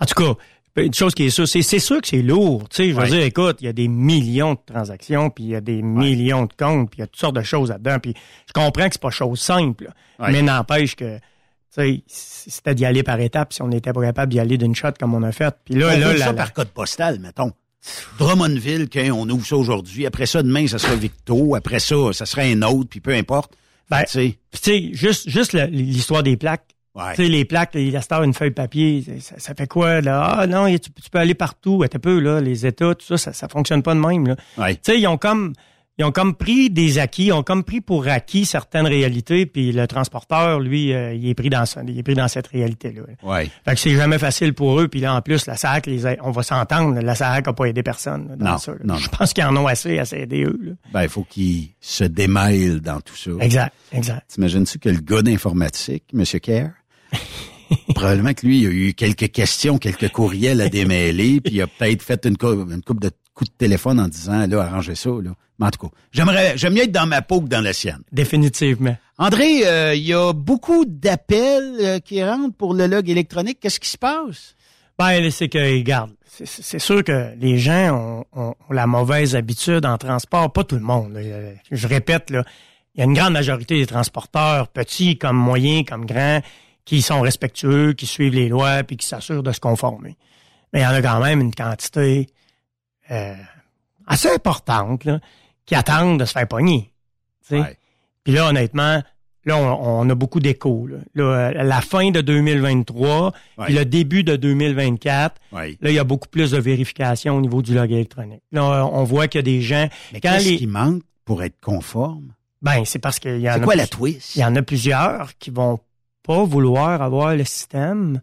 [0.00, 2.68] En tout cas, une chose qui est sûre, c'est, c'est sûr que c'est lourd.
[2.68, 3.08] Tu sais, je veux Ouais.
[3.08, 6.46] dire, écoute, il y a des millions de transactions, puis il y a des millions
[6.46, 7.98] de comptes, puis il y a toutes sortes de choses là-dedans.
[8.02, 8.12] Puis
[8.48, 9.90] je comprends que c'est pas chose simple, là.
[10.26, 10.32] Ouais.
[10.32, 11.18] mais n'empêche que,
[12.06, 15.14] c'était d'y aller par étapes si on n'était pas capable d'y aller d'une shot comme
[15.14, 15.54] on a fait.
[15.64, 17.52] Puis là, on là, ça par code postal, mettons.
[18.18, 20.06] Drummondville, on ouvre ça aujourd'hui.
[20.06, 21.54] Après ça, demain, ça sera Victo.
[21.54, 23.52] Après ça, ça sera un autre, puis peu importe.
[23.90, 26.64] Ben, tu sais, Puis tu sais, juste, juste l'histoire des plaques.
[26.94, 27.10] Ouais.
[27.16, 30.36] Tu sais, les plaques, il reste une feuille de papier, ça, ça fait quoi, là?
[30.38, 33.32] Ah non, tu, tu peux aller partout, un peu, là, les États, tout ça, ça,
[33.32, 34.36] ça fonctionne pas de même, là.
[34.56, 34.76] Ouais.
[34.76, 35.54] Tu sais, ils ont comme,
[35.96, 39.70] ils ont comme pris des acquis, ils ont comme pris pour acquis certaines réalités, puis
[39.70, 43.02] le transporteur, lui, euh, il est pris dans, ça- il est pris dans cette réalité-là.
[43.22, 43.48] ouais.
[43.64, 46.16] Fait que c'est jamais facile pour eux, puis là, en plus, la SAC, les a-
[46.22, 48.78] on va s'entendre, la SAC a pas aidé personne, là, dans Non, ça, là.
[48.84, 50.72] non, Je pense qu'ils en ont assez à s'aider eux, là.
[50.92, 53.30] Ben, il faut qu'il se démêle dans tout ça.
[53.40, 54.22] Exact, exact.
[54.34, 56.24] T'imagines-tu que le gars d'informatique, M.
[56.40, 56.70] Kerr,
[57.94, 61.66] probablement que lui, il a eu quelques questions, quelques courriels à démêler, puis il a
[61.66, 65.10] peut-être fait une, cou- une coupe de coups de téléphone en disant, là, arrangez ça,
[65.10, 65.30] là.
[65.58, 68.02] Mais en tout cas, j'aimerais, j'aime mieux être dans ma peau que dans la sienne.
[68.10, 68.96] Définitivement.
[69.18, 73.58] André, euh, il y a beaucoup d'appels euh, qui rentrent pour le log électronique.
[73.60, 74.56] Qu'est-ce qui se passe?
[74.98, 79.86] Ben, c'est que, regarde, c'est- sûr que les gens ont, ont- ont la mauvaise habitude
[79.86, 80.52] en transport.
[80.52, 81.12] Pas tout le monde.
[81.12, 81.20] là.
[81.20, 82.44] Euh, Je répète, là,
[82.94, 86.40] il y a une grande majorité des transporteurs, petits comme moyens, comme grands,
[86.84, 90.16] qui sont respectueux, qui suivent les lois, puis qui s'assurent de se conformer.
[90.72, 92.26] Mais il y en a quand même une quantité
[93.10, 93.34] euh,
[94.06, 95.20] assez importante là,
[95.66, 96.90] qui attendent de se faire pogner.
[97.50, 97.76] Ouais.
[98.22, 99.02] Puis là, honnêtement,
[99.44, 100.86] là, on, on a beaucoup d'échos.
[100.86, 100.96] Là.
[101.14, 103.64] Là, euh, la fin de 2023, Ouais.
[103.66, 105.76] puis le début de 2024, Oui.
[105.80, 108.42] là, il y a beaucoup plus de vérification au niveau du log électronique.
[108.52, 109.88] Là, on voit qu'il y a des gens...
[110.12, 112.32] Mais qu'est-ce les- qui manque pour être conforme?
[112.62, 113.64] Ben, c'est parce qu'il y en C'est a...
[113.64, 114.36] quoi plus- la twist?
[114.36, 115.78] Il y en a plusieurs qui vont
[116.22, 118.22] pas vouloir avoir le système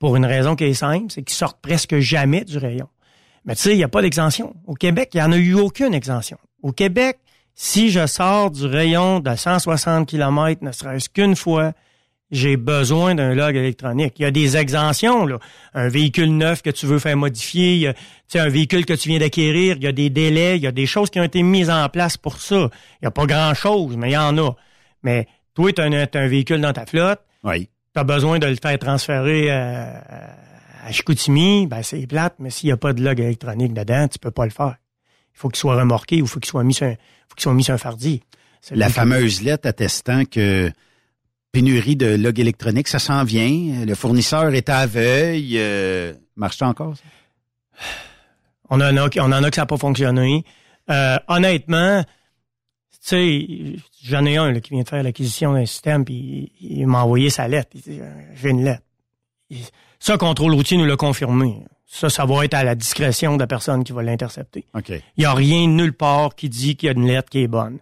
[0.00, 2.88] pour une raison qui est simple, c'est qu'ils sortent presque jamais du rayon.
[3.48, 4.54] Mais tu sais, il n'y a pas d'exemption.
[4.66, 6.36] Au Québec, il n'y en a eu aucune exemption.
[6.62, 7.18] Au Québec,
[7.54, 11.72] si je sors du rayon de 160 km, ne serait-ce qu'une fois,
[12.30, 14.16] j'ai besoin d'un log électronique.
[14.18, 15.38] Il y a des exemptions, là.
[15.72, 18.84] Un véhicule neuf que tu veux faire modifier, il y a, tu sais, un véhicule
[18.84, 21.18] que tu viens d'acquérir, il y a des délais, il y a des choses qui
[21.18, 22.68] ont été mises en place pour ça.
[23.00, 24.50] Il n'y a pas grand-chose, mais il y en a.
[25.02, 27.22] Mais toi, tu as, un véhicule dans ta flotte.
[27.44, 27.70] Oui.
[27.94, 30.04] Tu as besoin de le faire transférer à,
[30.88, 34.18] à Chicoutimi, ben c'est plate, mais s'il n'y a pas de log électronique dedans, tu
[34.18, 34.76] peux pas le faire.
[35.34, 36.94] Il faut qu'il soit remorqué ou il faut qu'il soit mis sur un,
[37.28, 38.22] faut qu'il soit mis sur un fardier.
[38.70, 40.72] La fameuse lettre attestant que
[41.52, 43.84] pénurie de log électronique, ça s'en vient.
[43.84, 45.56] Le fournisseur est à veuille.
[45.58, 47.04] Euh, marche encore, ça?
[48.70, 50.44] On en a, on en a que ça n'a pas fonctionné.
[50.90, 56.52] Euh, honnêtement, tu sais, j'en ai un qui vient de faire l'acquisition d'un système, puis
[56.60, 57.70] il, m'a envoyé sa lettre.
[57.76, 58.00] Il dit,
[58.34, 58.82] j'ai une lettre.
[59.98, 61.64] Ça, Contrôle routier nous l'a confirmé.
[61.86, 64.66] Ça, ça va être à la discrétion de la personne qui va l'intercepter.
[64.88, 67.48] Il n'y a rien nulle part qui dit qu'il y a une lettre qui est
[67.48, 67.78] bonne.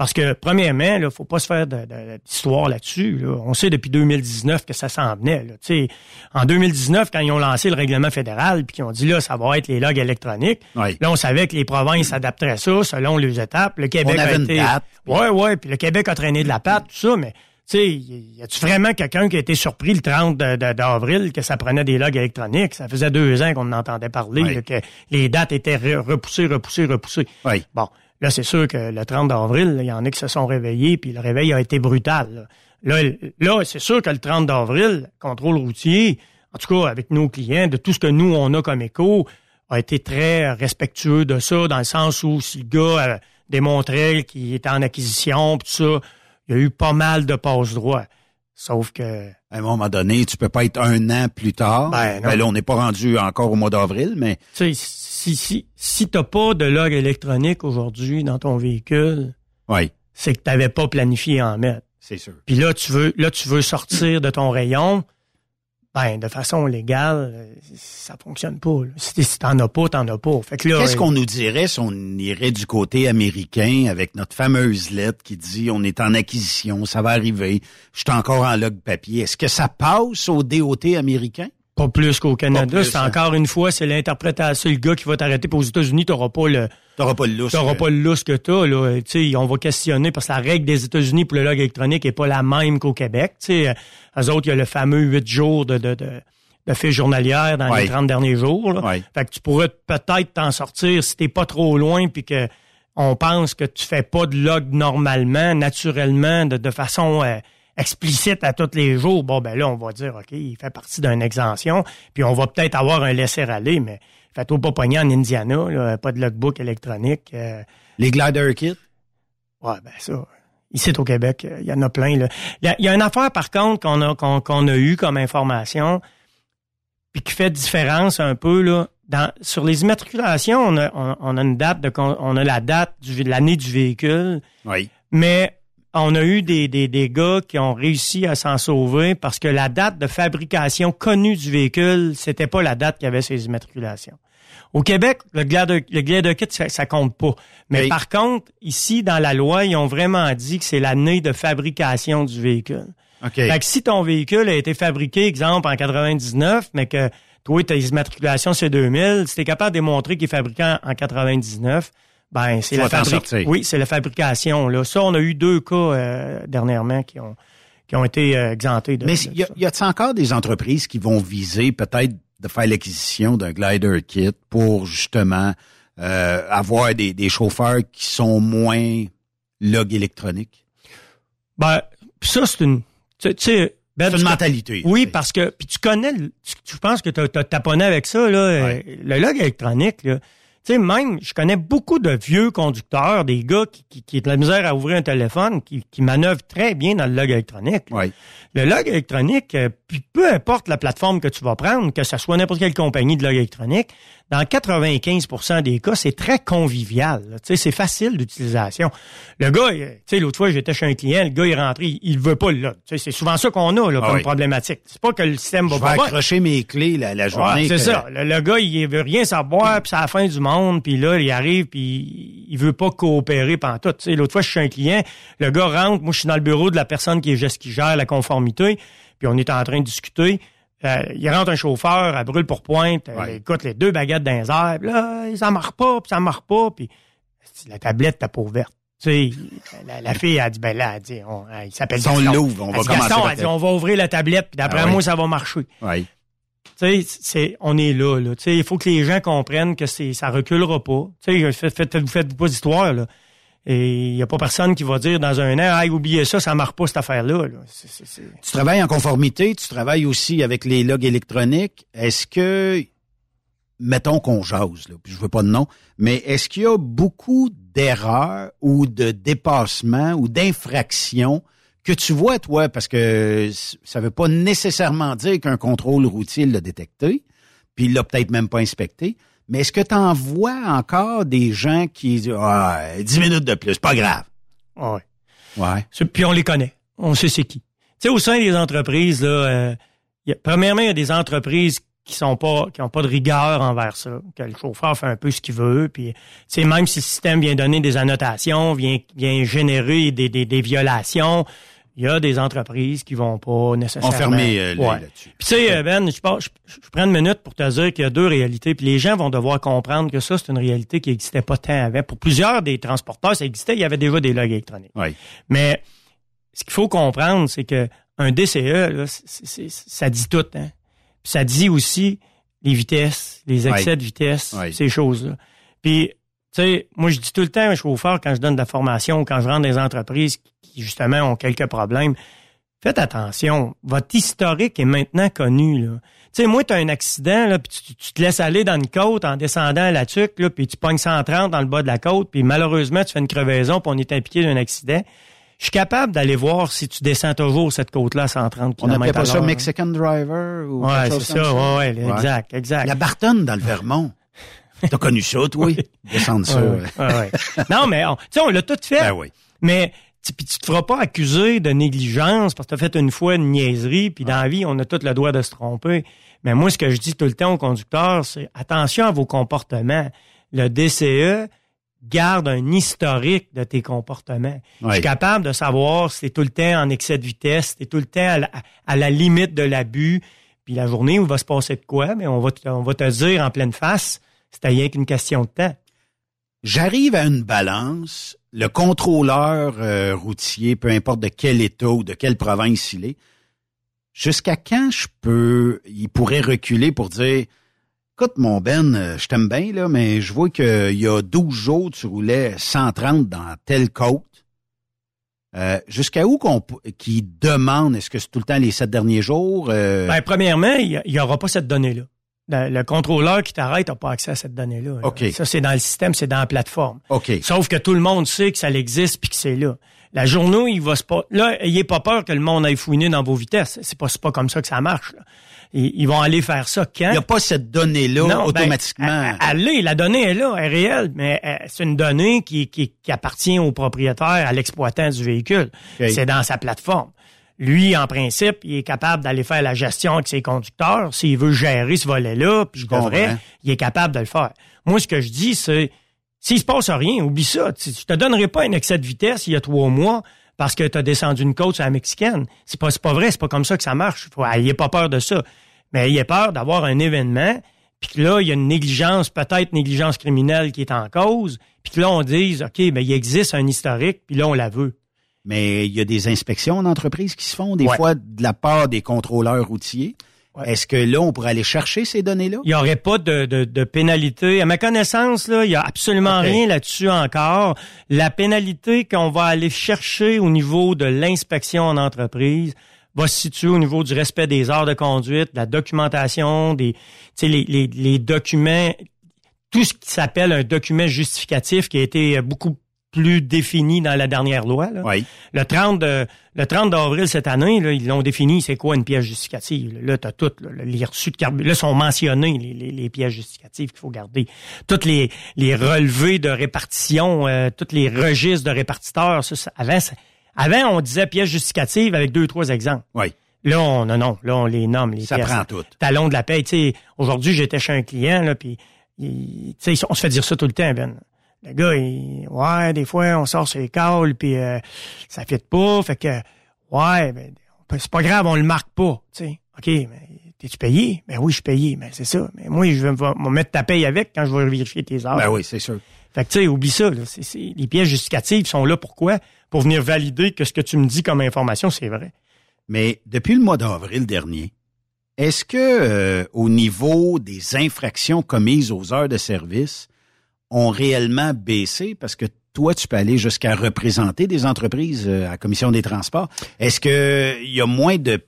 [0.00, 3.22] Parce que, premièrement, il ne faut pas se faire d'histoire là-dessus.
[3.44, 5.44] On sait depuis 2019 que ça s'en venait.
[5.44, 5.86] Là.
[6.32, 9.36] En 2019, quand ils ont lancé le règlement fédéral, puis qu'ils ont dit là, ça
[9.36, 13.38] va être les logs électroniques, là, on savait que les provinces adapteraient ça selon les
[13.40, 13.78] étapes.
[13.78, 14.62] Le Québec on avait a été.
[15.06, 17.34] Ouais, ouais, puis le Québec a traîné de la patte, tout ça, mais
[17.78, 21.84] sais, y a-tu vraiment quelqu'un qui a été surpris le 30 d'avril que ça prenait
[21.84, 22.74] des logs électroniques?
[22.74, 24.80] Ça faisait deux ans qu'on en entendait parler, là, que
[25.10, 27.26] les dates étaient repoussées, repoussées, repoussées.
[27.44, 27.64] Oui.
[27.74, 27.88] Bon.
[28.20, 30.98] Là, c'est sûr que le 30 d'avril, il y en a qui se sont réveillés,
[30.98, 32.48] puis le réveil a été brutal.
[32.82, 33.02] Là,
[33.38, 36.18] là, c'est sûr que le 30 d'avril, contrôle routier,
[36.52, 39.26] en tout cas avec nos clients, de tout ce que nous, on a comme écho,
[39.70, 43.18] a été très respectueux de ça, dans le sens où si le gars euh,
[43.48, 46.00] démontrait qu'il était en acquisition, tout ça,
[46.50, 48.04] il y a eu pas mal de passe droit.
[48.54, 49.30] Sauf que...
[49.50, 51.90] À un moment donné, tu peux pas être un an plus tard.
[51.90, 52.28] Ben, non.
[52.28, 54.36] Ben là, on n'est pas rendu encore au mois d'avril, mais...
[54.54, 59.34] Tu sais, si, si, si t'as pas de log électronique aujourd'hui dans ton véhicule,
[59.68, 59.92] oui.
[60.12, 61.86] c'est que t'avais pas planifié en mettre.
[62.00, 62.34] C'est sûr.
[62.44, 65.04] Puis là, tu veux, là, tu veux sortir de ton rayon,
[65.92, 68.84] ben, de façon légale, euh, ça fonctionne pas.
[68.84, 68.92] là.
[68.96, 70.40] Si, si t'en as pas, t'en as pas.
[70.42, 74.14] Fait que là, Qu'est-ce euh, qu'on nous dirait si on irait du côté américain avec
[74.14, 77.60] notre fameuse lettre qui dit on est en acquisition, ça va arriver,
[77.92, 79.22] je suis encore en log papier.
[79.22, 81.48] Est-ce que ça passe au DOT américain?
[81.80, 82.76] Pas plus qu'au Canada.
[82.80, 83.06] Plus, hein.
[83.06, 84.68] encore une fois, c'est l'interprétation.
[84.68, 85.48] Le gars qui va t'arrêter.
[85.48, 86.68] Puis aux États-Unis, t'auras pas le.
[86.98, 87.52] T'auras pas le lousse.
[87.52, 89.00] T'auras euh, pas le lousse que t'as, là.
[89.00, 92.04] Tu sais, on va questionner parce que la règle des États-Unis pour le log électronique
[92.04, 93.36] est pas la même qu'au Québec.
[93.40, 93.74] Tu sais,
[94.18, 96.20] eux autres, il y a le fameux 8 jours de, de, de,
[96.66, 97.84] de fiche journalière dans Ouais.
[97.84, 98.82] les 30 derniers jours, là.
[98.82, 99.02] Ouais.
[99.14, 102.46] Fait que tu pourrais peut-être t'en sortir si t'es pas trop loin puis que
[102.94, 107.38] on pense que tu fais pas de log normalement, naturellement, de, de façon euh,
[107.76, 109.24] explicite à tous les jours.
[109.24, 111.84] Bon, ben là, on va dire, OK, il fait partie d'une exemption,
[112.14, 114.00] puis on va peut-être avoir un laisser-aller, mais
[114.34, 117.30] fais-toi pas pogner en Indiana, là, pas de logbook électronique.
[117.34, 117.62] euh,
[117.98, 118.76] Les glider kits?
[119.62, 120.26] Ouais, ben ça.
[120.72, 122.16] Ici au Québec, euh, il y en a plein.
[122.16, 122.28] là.
[122.62, 126.00] Il y a, une affaire, par contre, qu'on a, qu'on, qu'on a eu comme information,
[127.12, 128.88] puis qui fait différence un peu là.
[129.08, 132.60] Dans, sur les immatriculations, on a, on, on a une date de on a la
[132.60, 134.88] date de l'année du véhicule, Oui.
[135.10, 135.58] mais
[135.94, 139.48] on a eu des, des, des gars qui ont réussi à s'en sauver parce que
[139.48, 143.34] la date de fabrication connue du véhicule, c'était pas la date qu'il y avait sur
[143.34, 144.16] les immatriculations.
[144.72, 147.34] Au Québec, le glider, le glider kit, ça, ça compte pas.
[147.70, 147.88] Mais Oui.
[147.88, 152.24] par contre, ici, dans la loi, ils ont vraiment dit que c'est l'année de fabrication
[152.24, 152.86] du véhicule.
[153.24, 153.32] OK.
[153.34, 157.10] Fait que si ton véhicule a été fabriqué, exemple, en 99, mais que
[157.42, 160.94] toi, tes immatriculations, c'est 2000, si t'es capable de démontrer qu'il est fabriqué en, en
[160.94, 161.90] 99,
[162.32, 163.46] ben, c'est la sortir.
[163.46, 164.84] Oui, c'est la fabrication, là.
[164.84, 167.34] Ça, on a eu deux cas, euh, dernièrement qui ont,
[167.88, 169.52] qui ont été euh, exemptés de, Mais de y a, ça.
[169.56, 174.30] y a-t-il encore des entreprises qui vont viser peut-être de faire l'acquisition d'un glider kit
[174.48, 175.52] pour justement
[175.98, 179.04] euh, avoir des, des chauffeurs qui sont moins
[179.60, 180.64] log électroniques?
[181.58, 181.82] Ben,
[182.20, 182.82] pis ça, c'est une,
[183.18, 184.82] tu tu sais, Ben, C'est une mentalité.
[184.84, 188.30] Oui, parce que puis tu connais, tu, tu penses que tu as taponné avec ça
[188.30, 190.20] là, euh, le log électronique là.
[190.70, 194.28] Sais, même, je connais beaucoup de vieux conducteurs, des gars qui, qui, qui ont de
[194.28, 197.86] la misère à ouvrir un téléphone, qui, qui manœuvrent très bien dans le log électronique.
[198.54, 202.16] Le log électronique, euh, puis peu importe la plateforme que tu vas prendre, que ce
[202.18, 203.88] soit n'importe quelle compagnie de log électronique,
[204.30, 207.22] dans 95% des cas, c'est très convivial.
[207.30, 207.38] là.
[207.40, 208.90] Tu sais, c'est facile d'utilisation.
[209.38, 211.56] Le gars, euh, tu sais, l'autre fois, j'étais chez un client, le gars, il est
[211.60, 212.74] rentré, il, veut pas le log.
[212.86, 214.22] Tu sais, c'est souvent ça qu'on a là, Ah comme oui.
[214.22, 214.80] problématique.
[214.86, 216.04] C'est pas que le système va Je pas vais bien.
[216.04, 217.62] accrocher mes clés la, la journée.
[217.62, 218.04] Ouais, c'est que- ça.
[218.10, 221.18] Le, le gars, il veut rien savoir, puis c'est la fin du monde, puis là,
[221.18, 223.92] il arrive, puis il veut pas coopérer pendant tout.
[223.92, 225.02] Tu sais, l'autre fois, je suis chez un client,
[225.40, 227.72] le gars rentre, moi, je suis dans le bureau de la personne qui, est- qui
[227.72, 228.78] gère la conformité,
[229.18, 230.40] puis on est en train de discuter.
[230.84, 234.32] Euh, il rentre un chauffeur, à brûle pour pointe, euh, écoute, les deux baguettes dans
[234.40, 236.88] les airs, puis là, ça marche pas, puis ça marche pas, puis
[237.68, 238.72] la tablette t'as pas ouverte.
[239.02, 239.30] Tu sais,
[239.86, 242.64] la, la fille a dit, ben là, elle dit, on- elle- il s'appelle on l'ouvre,
[242.64, 244.80] on Elle va dit, commencer Gaston, elle dit, on va ouvrir la tablette, puis d'après
[244.80, 244.92] Ah oui.
[244.92, 245.66] moi, ça va marcher.
[245.82, 246.06] Oui.
[246.78, 248.34] Tu sais, c'est, on est là, là.
[248.36, 251.08] Tu sais, il faut que les gens comprennent que c'est, ça reculera pas.
[251.24, 253.06] Tu sais, faites, faites, faites, faites pas d'histoire, là.
[253.66, 256.40] Et il y a pas personne qui va dire dans un an, ah, oubliez ça,
[256.40, 257.48] ça marche pas, cette affaire-là,
[258.42, 261.86] Tu travailles en conformité, tu travailles aussi avec les logs électroniques.
[261.92, 262.82] Est-ce que,
[263.78, 265.66] mettons qu'on jase, puis je veux pas de nom,
[265.98, 271.42] mais est-ce qu'il y a beaucoup d'erreurs ou de dépassements ou d'infractions
[271.84, 273.50] que tu vois, toi, parce que
[273.84, 277.24] ça veut pas nécessairement dire qu'un contrôle routier l'a détecté,
[277.74, 279.16] puis il l'a peut-être même pas inspecté,
[279.50, 283.54] mais est-ce que tu en vois encore des gens qui disent ah, 10 minutes de
[283.54, 284.22] plus, pas grave.
[284.76, 285.00] Ouais.
[285.56, 285.86] Ouais.
[285.90, 286.74] C'est- Puis on les connaît.
[286.96, 287.60] On sait c'est qui.
[287.60, 287.64] Tu
[287.98, 289.74] sais, au sein des entreprises, là, euh,
[290.26, 293.02] il y a- premièrement, il y a des entreprises qui sont pas, qui ont pas
[293.02, 296.18] de rigueur envers ça, que le chauffeur fait un peu ce qu'il veut, puis tu
[296.48, 300.60] sais, même si le système vient donner des annotations, vient, vient générer des, des, des
[300.62, 301.44] violations,
[301.96, 304.08] il y a des entreprises qui vont pas nécessairement.
[304.08, 305.00] Enfermer, euh, Ouais.
[305.00, 305.30] là-dessus.
[305.38, 307.92] Puis tu sais, euh, Ben, je, pense- je, je prends une minute pour te dire
[307.92, 310.58] qu'il y a deux réalités, puis les gens vont devoir comprendre que ça, c'est une
[310.58, 312.02] réalité qui n'existait pas tant avant.
[312.02, 314.92] Pour plusieurs des transporteurs, ça existait, il y avait déjà des logs électroniques.
[314.94, 315.14] Oui.
[315.48, 315.82] Mais
[316.52, 317.88] ce qu'il faut comprendre, c'est que
[318.18, 320.44] un DCE, là, c'est- ça dit tout.
[320.54, 320.70] Hein?
[321.22, 322.18] Puis ça dit aussi
[322.62, 325.36] les vitesses, les excès de vitesse, ces choses-là.
[325.80, 326.08] Puis,
[326.54, 328.58] tu sais, moi, je dis tout le temps à un chauffeur, quand je donne de
[328.60, 330.38] la formation, quand je rentre dans des entreprises
[330.80, 332.14] qui, justement, ont quelques problèmes,
[332.82, 333.74] faites attention.
[333.82, 335.84] Votre historique est maintenant connu.
[335.86, 335.92] Là.
[336.34, 338.76] Tu sais, moi, tu as un accident, là, puis tu, tu te laisses aller dans
[338.76, 341.82] une côte en descendant à la tuque, là, puis tu pognes 130 dans le bas
[341.82, 345.02] de la côte, puis malheureusement, tu fais une crevaison, puis on est impliqué d'un accident.
[345.58, 348.98] Je suis capable d'aller voir si tu descends toujours cette côte-là à 130 On km
[348.98, 349.40] n'appelait pas ça.
[349.42, 352.86] Mexican Driver ou Ouais, quelque chose c'est comme ça, ouais, ouais, exact, exact.
[352.86, 354.10] La Bartonne dans le Vermont.
[354.90, 355.70] T'as connu ça, toi?
[356.10, 356.62] Descendre ça.
[356.62, 357.30] Ouais, ouais, ouais.
[357.68, 359.00] non, mais on, tu sais, on l'a tout fait.
[359.00, 359.30] Ben oui.
[359.60, 359.92] Mais
[360.32, 363.34] puis tu te feras pas accuser de négligence parce que tu as fait une fois
[363.36, 366.04] une niaiserie, puis dans la vie, on a tout le droit de se tromper.
[366.44, 369.26] Mais moi, ce que je dis tout le temps aux conducteurs, c'est attention à vos
[369.26, 370.10] comportements.
[370.52, 371.48] Le DCE
[372.02, 374.60] garde un historique de tes comportements.
[374.80, 377.68] Je suis capable de savoir si tu es tout le temps en excès de vitesse,
[377.70, 378.50] si tu es tout le temps à la,
[378.86, 380.22] à la limite de l'abus,
[380.64, 382.82] puis la journée où il va se passer de quoi, mais on va, te- on
[382.82, 384.20] va te dire en pleine face,
[384.50, 385.74] c'est rien qu'une question de temps.
[386.62, 388.36] J'arrive à une balance.
[388.52, 393.16] Le contrôleur euh, routier, peu importe de quel État ou de quelle province il est,
[394.12, 397.44] jusqu'à quand je peux, il pourrait reculer pour dire,
[398.16, 401.54] écoute mon Ben, euh, je t'aime bien là, mais je vois qu'il y a 12
[401.54, 404.24] jours tu roulais 130 dans telle côte.
[405.56, 406.62] Euh, jusqu'à où qu'on
[406.96, 409.68] qui demande, est-ce que c'est tout le temps les sept derniers jours?
[409.70, 412.02] Euh, Ben, premièrement, il n'y aura pas cette donnée-là.
[412.50, 415.00] Le, le contrôleur qui t'arrête n'a pas accès à cette donnée-là.
[415.32, 416.98] Ça, c'est dans le système, c'est dans la plateforme.
[417.42, 419.76] Sauf que tout le monde sait que ça existe puis que c'est là.
[420.12, 421.22] La journée il va se pas.
[421.30, 423.78] Là, ayez pas peur que le monde aille fouiner dans vos vitesses.
[423.82, 425.12] C'est pas, pas comme ça que ça marche.
[425.16, 425.22] là.
[425.72, 427.04] Ils, ils vont aller faire ça quand?
[427.06, 429.06] Il n'y a pas cette donnée-là ben, automatiquement.
[429.40, 432.42] elle- elle l'est, la donnée est là, elle est réelle, mais euh, c'est une donnée
[432.42, 435.70] qui, qui, qui appartient au propriétaire, à l'exploitant du véhicule.
[436.10, 437.10] C'est dans sa plateforme.
[437.60, 441.12] Lui, en principe, il est capable d'aller faire la gestion avec ses conducteurs.
[441.14, 443.38] S'il veut gérer ce volet-là, puis devrait, comprends.
[443.62, 444.50] il est capable de le faire.
[444.86, 445.90] Moi, ce que je dis, c'est,
[446.40, 447.72] s'il se passe rien, oublie ça.
[447.74, 450.22] Tu- Je te donnerai pas un excès de vitesse il y a trois mois
[450.56, 452.46] parce que tu as descendu une côte sur la mexicaine.
[452.64, 454.28] C'est pas, c'est pas vrai, c'est pas comme ça que ça marche.
[454.34, 455.42] Faut, ayez pas peur de ça.
[455.92, 457.60] Mais ayez peur d'avoir un événement,
[458.00, 461.58] puis que là, il y a une négligence, peut-être négligence criminelle qui est en cause,
[461.82, 464.70] puis que là, on dise, OK, mais il existe un historique, puis là, on la
[464.70, 464.96] veut.
[465.44, 467.96] Mais il y a des inspections en entreprise qui se font, des Ouais.
[467.96, 470.16] fois de la part des contrôleurs routiers.
[470.66, 472.58] Est-ce que là, on pourrait aller chercher ces données-là?
[472.64, 474.60] Il n'y aurait pas de, de, de pénalité.
[474.60, 477.76] À ma connaissance, là, il n'y a absolument rien là-dessus encore.
[478.10, 482.74] La pénalité qu'on va aller chercher au niveau de l'inspection en entreprise
[483.14, 486.92] va se situer au niveau du respect des heures de conduite, de la documentation, des,
[486.92, 486.98] tu
[487.36, 488.92] sais, les, les, les documents,
[489.70, 492.76] tout ce qui s'appelle un document justificatif qui a été beaucoup
[493.10, 494.90] plus défini dans la dernière loi.
[494.92, 495.02] là.
[495.04, 495.24] Oui.
[495.52, 499.04] Le 30 de, le 30 d'avril cette année, là, ils l'ont défini, c'est quoi une
[499.04, 499.98] pièce justificative?
[500.02, 501.68] Là, tu as tout, là, les reçus de carburant.
[501.68, 504.46] Là, sont mentionnés les, les, les pièces justificatives qu'il faut garder.
[504.86, 509.42] Toutes les, les relevés de répartition, euh, tous les registres de répartiteurs.
[509.44, 510.14] Ça, ça- avant, ça-
[510.56, 513.04] avant, on disait pièce justificative avec deux, trois exemples.
[513.14, 513.32] Oui.
[513.64, 515.48] Là, on, non, non, là, on les nomme, les Ça pièces.
[515.48, 515.84] prend tout.
[515.98, 518.78] Talon de la sais, aujourd'hui, j'étais chez un client, là, puis,
[519.18, 521.14] il- tu sais, on se fait dire ça tout le temps, Ben.
[521.62, 524.78] Le gars, il, ouais, des fois, on sort ses calls, puis euh,
[525.28, 526.40] ça fit pas, fait que,
[526.90, 527.54] ouais, ben,
[527.98, 529.60] c'est pas grave, on le marque pas, tu sais.
[529.76, 530.28] OK, mais
[530.58, 531.22] t'es-tu payé?
[531.26, 532.50] Ben oui, je suis payé, mais c'est ça.
[532.54, 535.36] Mais moi, je vais me mettre ta paye avec quand je vais vérifier tes heures.
[535.36, 535.98] Ben oui, c'est sûr.
[536.32, 537.10] Fait que, tu sais, oublie ça.
[537.10, 537.22] Là.
[537.54, 539.38] Les pièces justificatives sont là pourquoi?
[539.68, 542.32] Pour venir valider que ce que tu me dis comme information, c'est vrai.
[542.88, 544.72] Mais depuis le mois d'avril dernier,
[545.38, 550.08] est-ce que euh, au niveau des infractions commises aux heures de service
[550.70, 552.14] ont réellement baissé?
[552.14, 556.02] Parce que toi, tu peux aller jusqu'à représenter des entreprises euh, à la Commission des
[556.02, 556.48] transports.
[556.78, 558.40] Est-ce qu'il y a moins de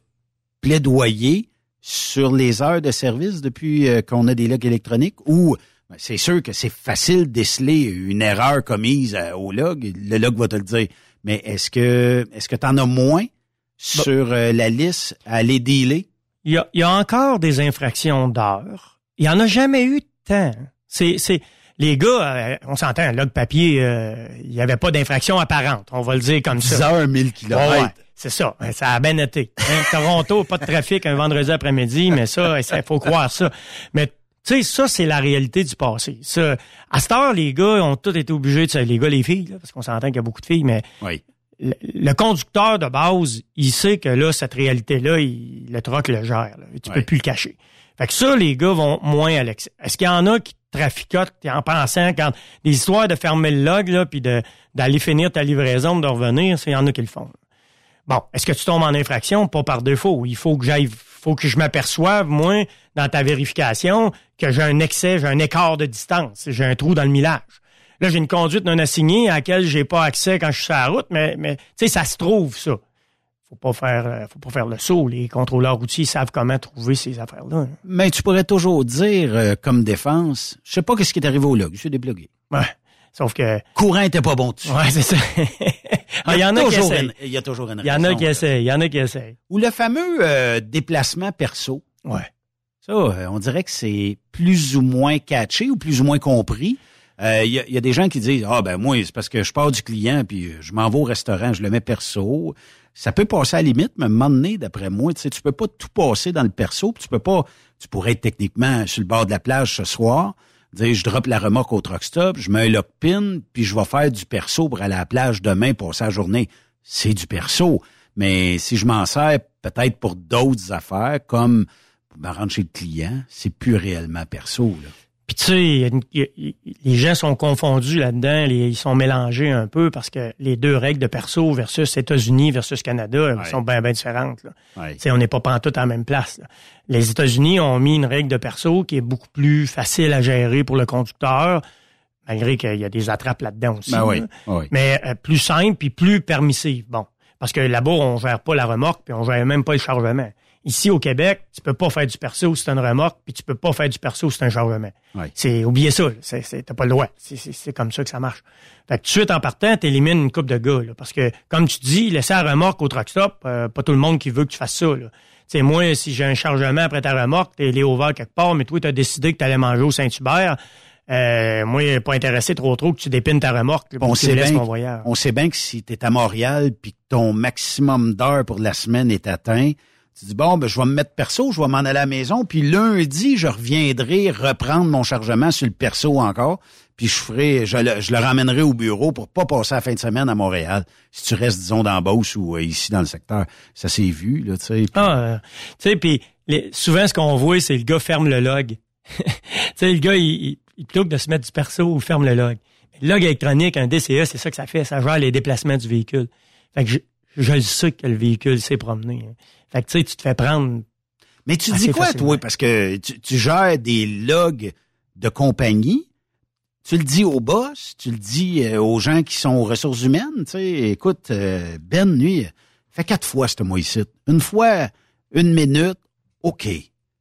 [0.60, 1.48] plaidoyer
[1.80, 5.56] sur les heures de service depuis euh, qu'on a des logs électroniques ou
[5.90, 10.18] ben, c'est sûr que c'est facile de déceler une erreur commise euh, au log, le
[10.18, 10.86] log va te le dire.
[11.24, 13.24] Mais est-ce que est-ce que tu en as moins
[13.76, 16.06] sur la liste à aller dealer?
[16.44, 19.00] Il y a, il y a encore des infractions d'heures.
[19.18, 20.52] Il y en a jamais eu tant.
[20.88, 21.40] C'est, c'est,
[21.82, 25.88] les gars, euh, on s'entend, un log papier, euh, il n'y avait pas d'infraction apparente.
[25.92, 26.92] On va le dire comme 10 ça.
[26.94, 27.70] heures, 1000 kilomètres.
[27.82, 28.56] Ouais, c'est ça.
[28.72, 29.52] Ça a bien été.
[29.58, 33.50] Hein, Toronto, pas de trafic un vendredi après-midi, mais ça, il faut croire ça.
[33.94, 34.12] Mais tu
[34.56, 36.18] sais, ça, c'est la réalité du passé.
[36.22, 36.56] Ça,
[36.90, 38.78] à cette heure, les gars ont tous été obligés de...
[38.80, 40.82] Les gars, les filles, là, parce qu'on s'entend qu'il y a beaucoup de filles, mais
[41.00, 41.22] Oui.
[41.60, 46.56] le, le conducteur de base, il sait que là, cette réalité-là, le troc le gère.
[46.58, 47.56] Là, tu peux plus le cacher.
[47.98, 49.70] Fait que ça, les gars vont moins à l'excès.
[49.82, 52.32] Est-ce qu'il y en a qui traficotent en pensant quand
[52.64, 56.72] des histoires de fermer le log, là, puis d'aller finir ta livraison, de revenir, il
[56.72, 57.28] y en a qui le font.
[58.06, 59.46] Bon, est-ce que tu tombes en infraction?
[59.46, 60.24] Pas par défaut.
[60.26, 62.64] Il faut que j'aille, faut que je m'aperçoive, moi,
[62.96, 66.94] dans ta vérification, que j'ai un excès, j'ai un écart de distance, j'ai un trou
[66.94, 67.40] dans le millage.
[68.00, 70.74] Là, j'ai une conduite non assignée à laquelle j'ai pas accès quand je suis sur
[70.74, 72.72] la route, mais, mais tu sais, ça se trouve, ça.
[73.52, 75.08] Faut pas faire, euh, faut pas faire le saut.
[75.08, 77.66] Les contrôleurs routiers savent comment trouver ces affaires-là.
[77.84, 81.44] Mais tu pourrais toujours dire, euh, comme défense, je sais pas qu'est-ce qui est arrivé
[81.44, 82.30] au log, je suis débloqué.
[82.50, 82.64] Ouais.
[83.12, 83.60] Sauf que.
[83.74, 84.70] Courant était pas bon dessus.
[84.70, 85.16] Ouais, c'est ça.
[86.24, 87.10] Ah, Il y en a qui essayent.
[87.22, 88.62] Il y a toujours une Il y en a qui essayent.
[88.62, 89.36] Il y en a qui essayent.
[89.48, 91.82] Ou le fameux euh, déplacement perso.
[92.04, 92.20] Ouais.
[92.86, 96.78] Ça, on dirait que c'est plus ou moins catché ou plus ou moins compris.
[97.20, 99.28] Euh, Il y, a, y a des gens qui disent ah ben moi c'est parce
[99.28, 102.54] que je pars du client puis je m'en vais au restaurant je le mets perso
[102.94, 105.30] ça peut passer à la limite mais à un moment donné d'après moi tu sais
[105.30, 107.44] tu peux pas tout passer dans le perso puis tu peux pas
[107.78, 110.34] tu pourrais être techniquement sur le bord de la plage ce soir
[110.72, 113.74] dire je drop la remorque au truck stop je mets un lock pin puis je
[113.74, 116.48] vais faire du perso pour aller à la plage demain passer la journée
[116.82, 117.80] c'est du perso
[118.16, 121.66] mais si je m'en sers peut-être pour d'autres affaires comme
[122.08, 124.88] pour me rendre chez le client c'est plus réellement perso là.
[125.26, 126.54] Puis tu sais, y a y
[126.84, 130.76] les gens sont confondus là-dedans, les- ils sont mélangés un peu parce que les deux
[130.76, 134.42] règles de perso versus États-Unis versus Canada elles sont bien bien différentes.
[134.44, 134.50] Là.
[134.76, 134.96] Ouais.
[135.10, 136.38] On n'est pas pantoute à la même place.
[136.38, 136.46] là.
[136.88, 140.64] Les États-Unis ont mis une règle de perso qui est beaucoup plus facile à gérer
[140.64, 141.62] pour le conducteur,
[142.26, 143.92] malgré qu'il y a des attrapes là-dedans aussi.
[143.92, 144.26] Ben oui, là.
[144.48, 144.66] oui.
[144.72, 146.84] Mais euh, plus simple puis plus permissive.
[146.88, 147.06] Bon,
[147.38, 150.30] parce que là-bas on gère pas la remorque puis on gère même pas le chargement.
[150.64, 153.42] Ici au Québec, tu peux pas faire du perso si c'est une remorque, puis tu
[153.42, 154.92] peux pas faire du perso si c'est un chargement.
[155.16, 155.24] Oui.
[155.34, 157.08] C'est oubliez ça, c'est t'as pas le droit.
[157.16, 158.44] C'est- comme ça que ça marche.
[158.88, 161.30] Fait que tout de suite en partant, t'élimines une coupe de gars, là, parce que
[161.48, 164.30] comme tu dis, laisser la remorque au truck stop, euh, pas tout le monde qui
[164.30, 164.86] veut que tu fasses ça.
[164.86, 165.08] Là.
[165.50, 168.54] Tu sais, moi, si j'ai un chargement après ta remorque, t'es les ouvert quelque part,
[168.54, 170.56] mais toi, t'as décidé que t'allais manger au Saint-Hubert.
[171.10, 174.62] Euh, moi, pas intéressé trop trop que tu dépines ta remorque, On sait, bien, mon
[174.64, 175.02] voyage.
[175.04, 178.60] on sait bien que si tu es à Montréal puis que ton maximum d'heures pour
[178.60, 179.72] la semaine est atteint,
[180.18, 182.06] tu dis bon ben je vais me mettre perso, je vais m'en aller à la
[182.06, 186.60] maison puis lundi je reviendrai reprendre mon chargement sur le perso encore
[186.96, 190.28] puis je ferai je le, ramènerai au bureau pour pas passer la fin de semaine
[190.28, 190.84] à Montréal.
[191.10, 194.42] Si tu restes disons dans Beauce ou euh, ici dans le secteur, ça s'est vu
[194.42, 194.84] là, tu sais.
[194.94, 195.38] Ah, euh,
[195.78, 196.20] tu sais, puis
[196.72, 198.76] souvent ce qu'on voit, c'est le gars ferme le log.
[199.16, 199.24] tu
[199.76, 202.34] sais, le gars, il, il, plutôt que de se mettre du perso, il ferme le
[202.34, 202.58] log.
[203.00, 205.88] Le log électronique, un DCE, c'est ça que ça fait, ça gère les déplacements du
[205.88, 206.28] véhicule.
[206.74, 206.98] Fait que je,
[207.36, 209.26] je le sais que le véhicule s'est promené.
[209.28, 209.34] hein.
[209.72, 210.82] Fait que tu sais, tu te fais prendre.
[211.46, 212.28] Mais tu dis quoi, facilement.
[212.28, 212.38] toi?
[212.38, 214.72] Parce que tu, tu gères des logs
[215.16, 216.08] de compagnie.
[216.84, 220.02] Tu le dis au boss, tu le dis euh, aux gens qui sont aux ressources
[220.02, 220.44] humaines.
[220.44, 222.46] Tu sais, écoute, euh, Ben, lui,
[222.90, 224.02] fait quatre fois ce mois ici.
[224.26, 224.88] Une fois,
[225.32, 225.98] une minute,
[226.42, 226.68] OK.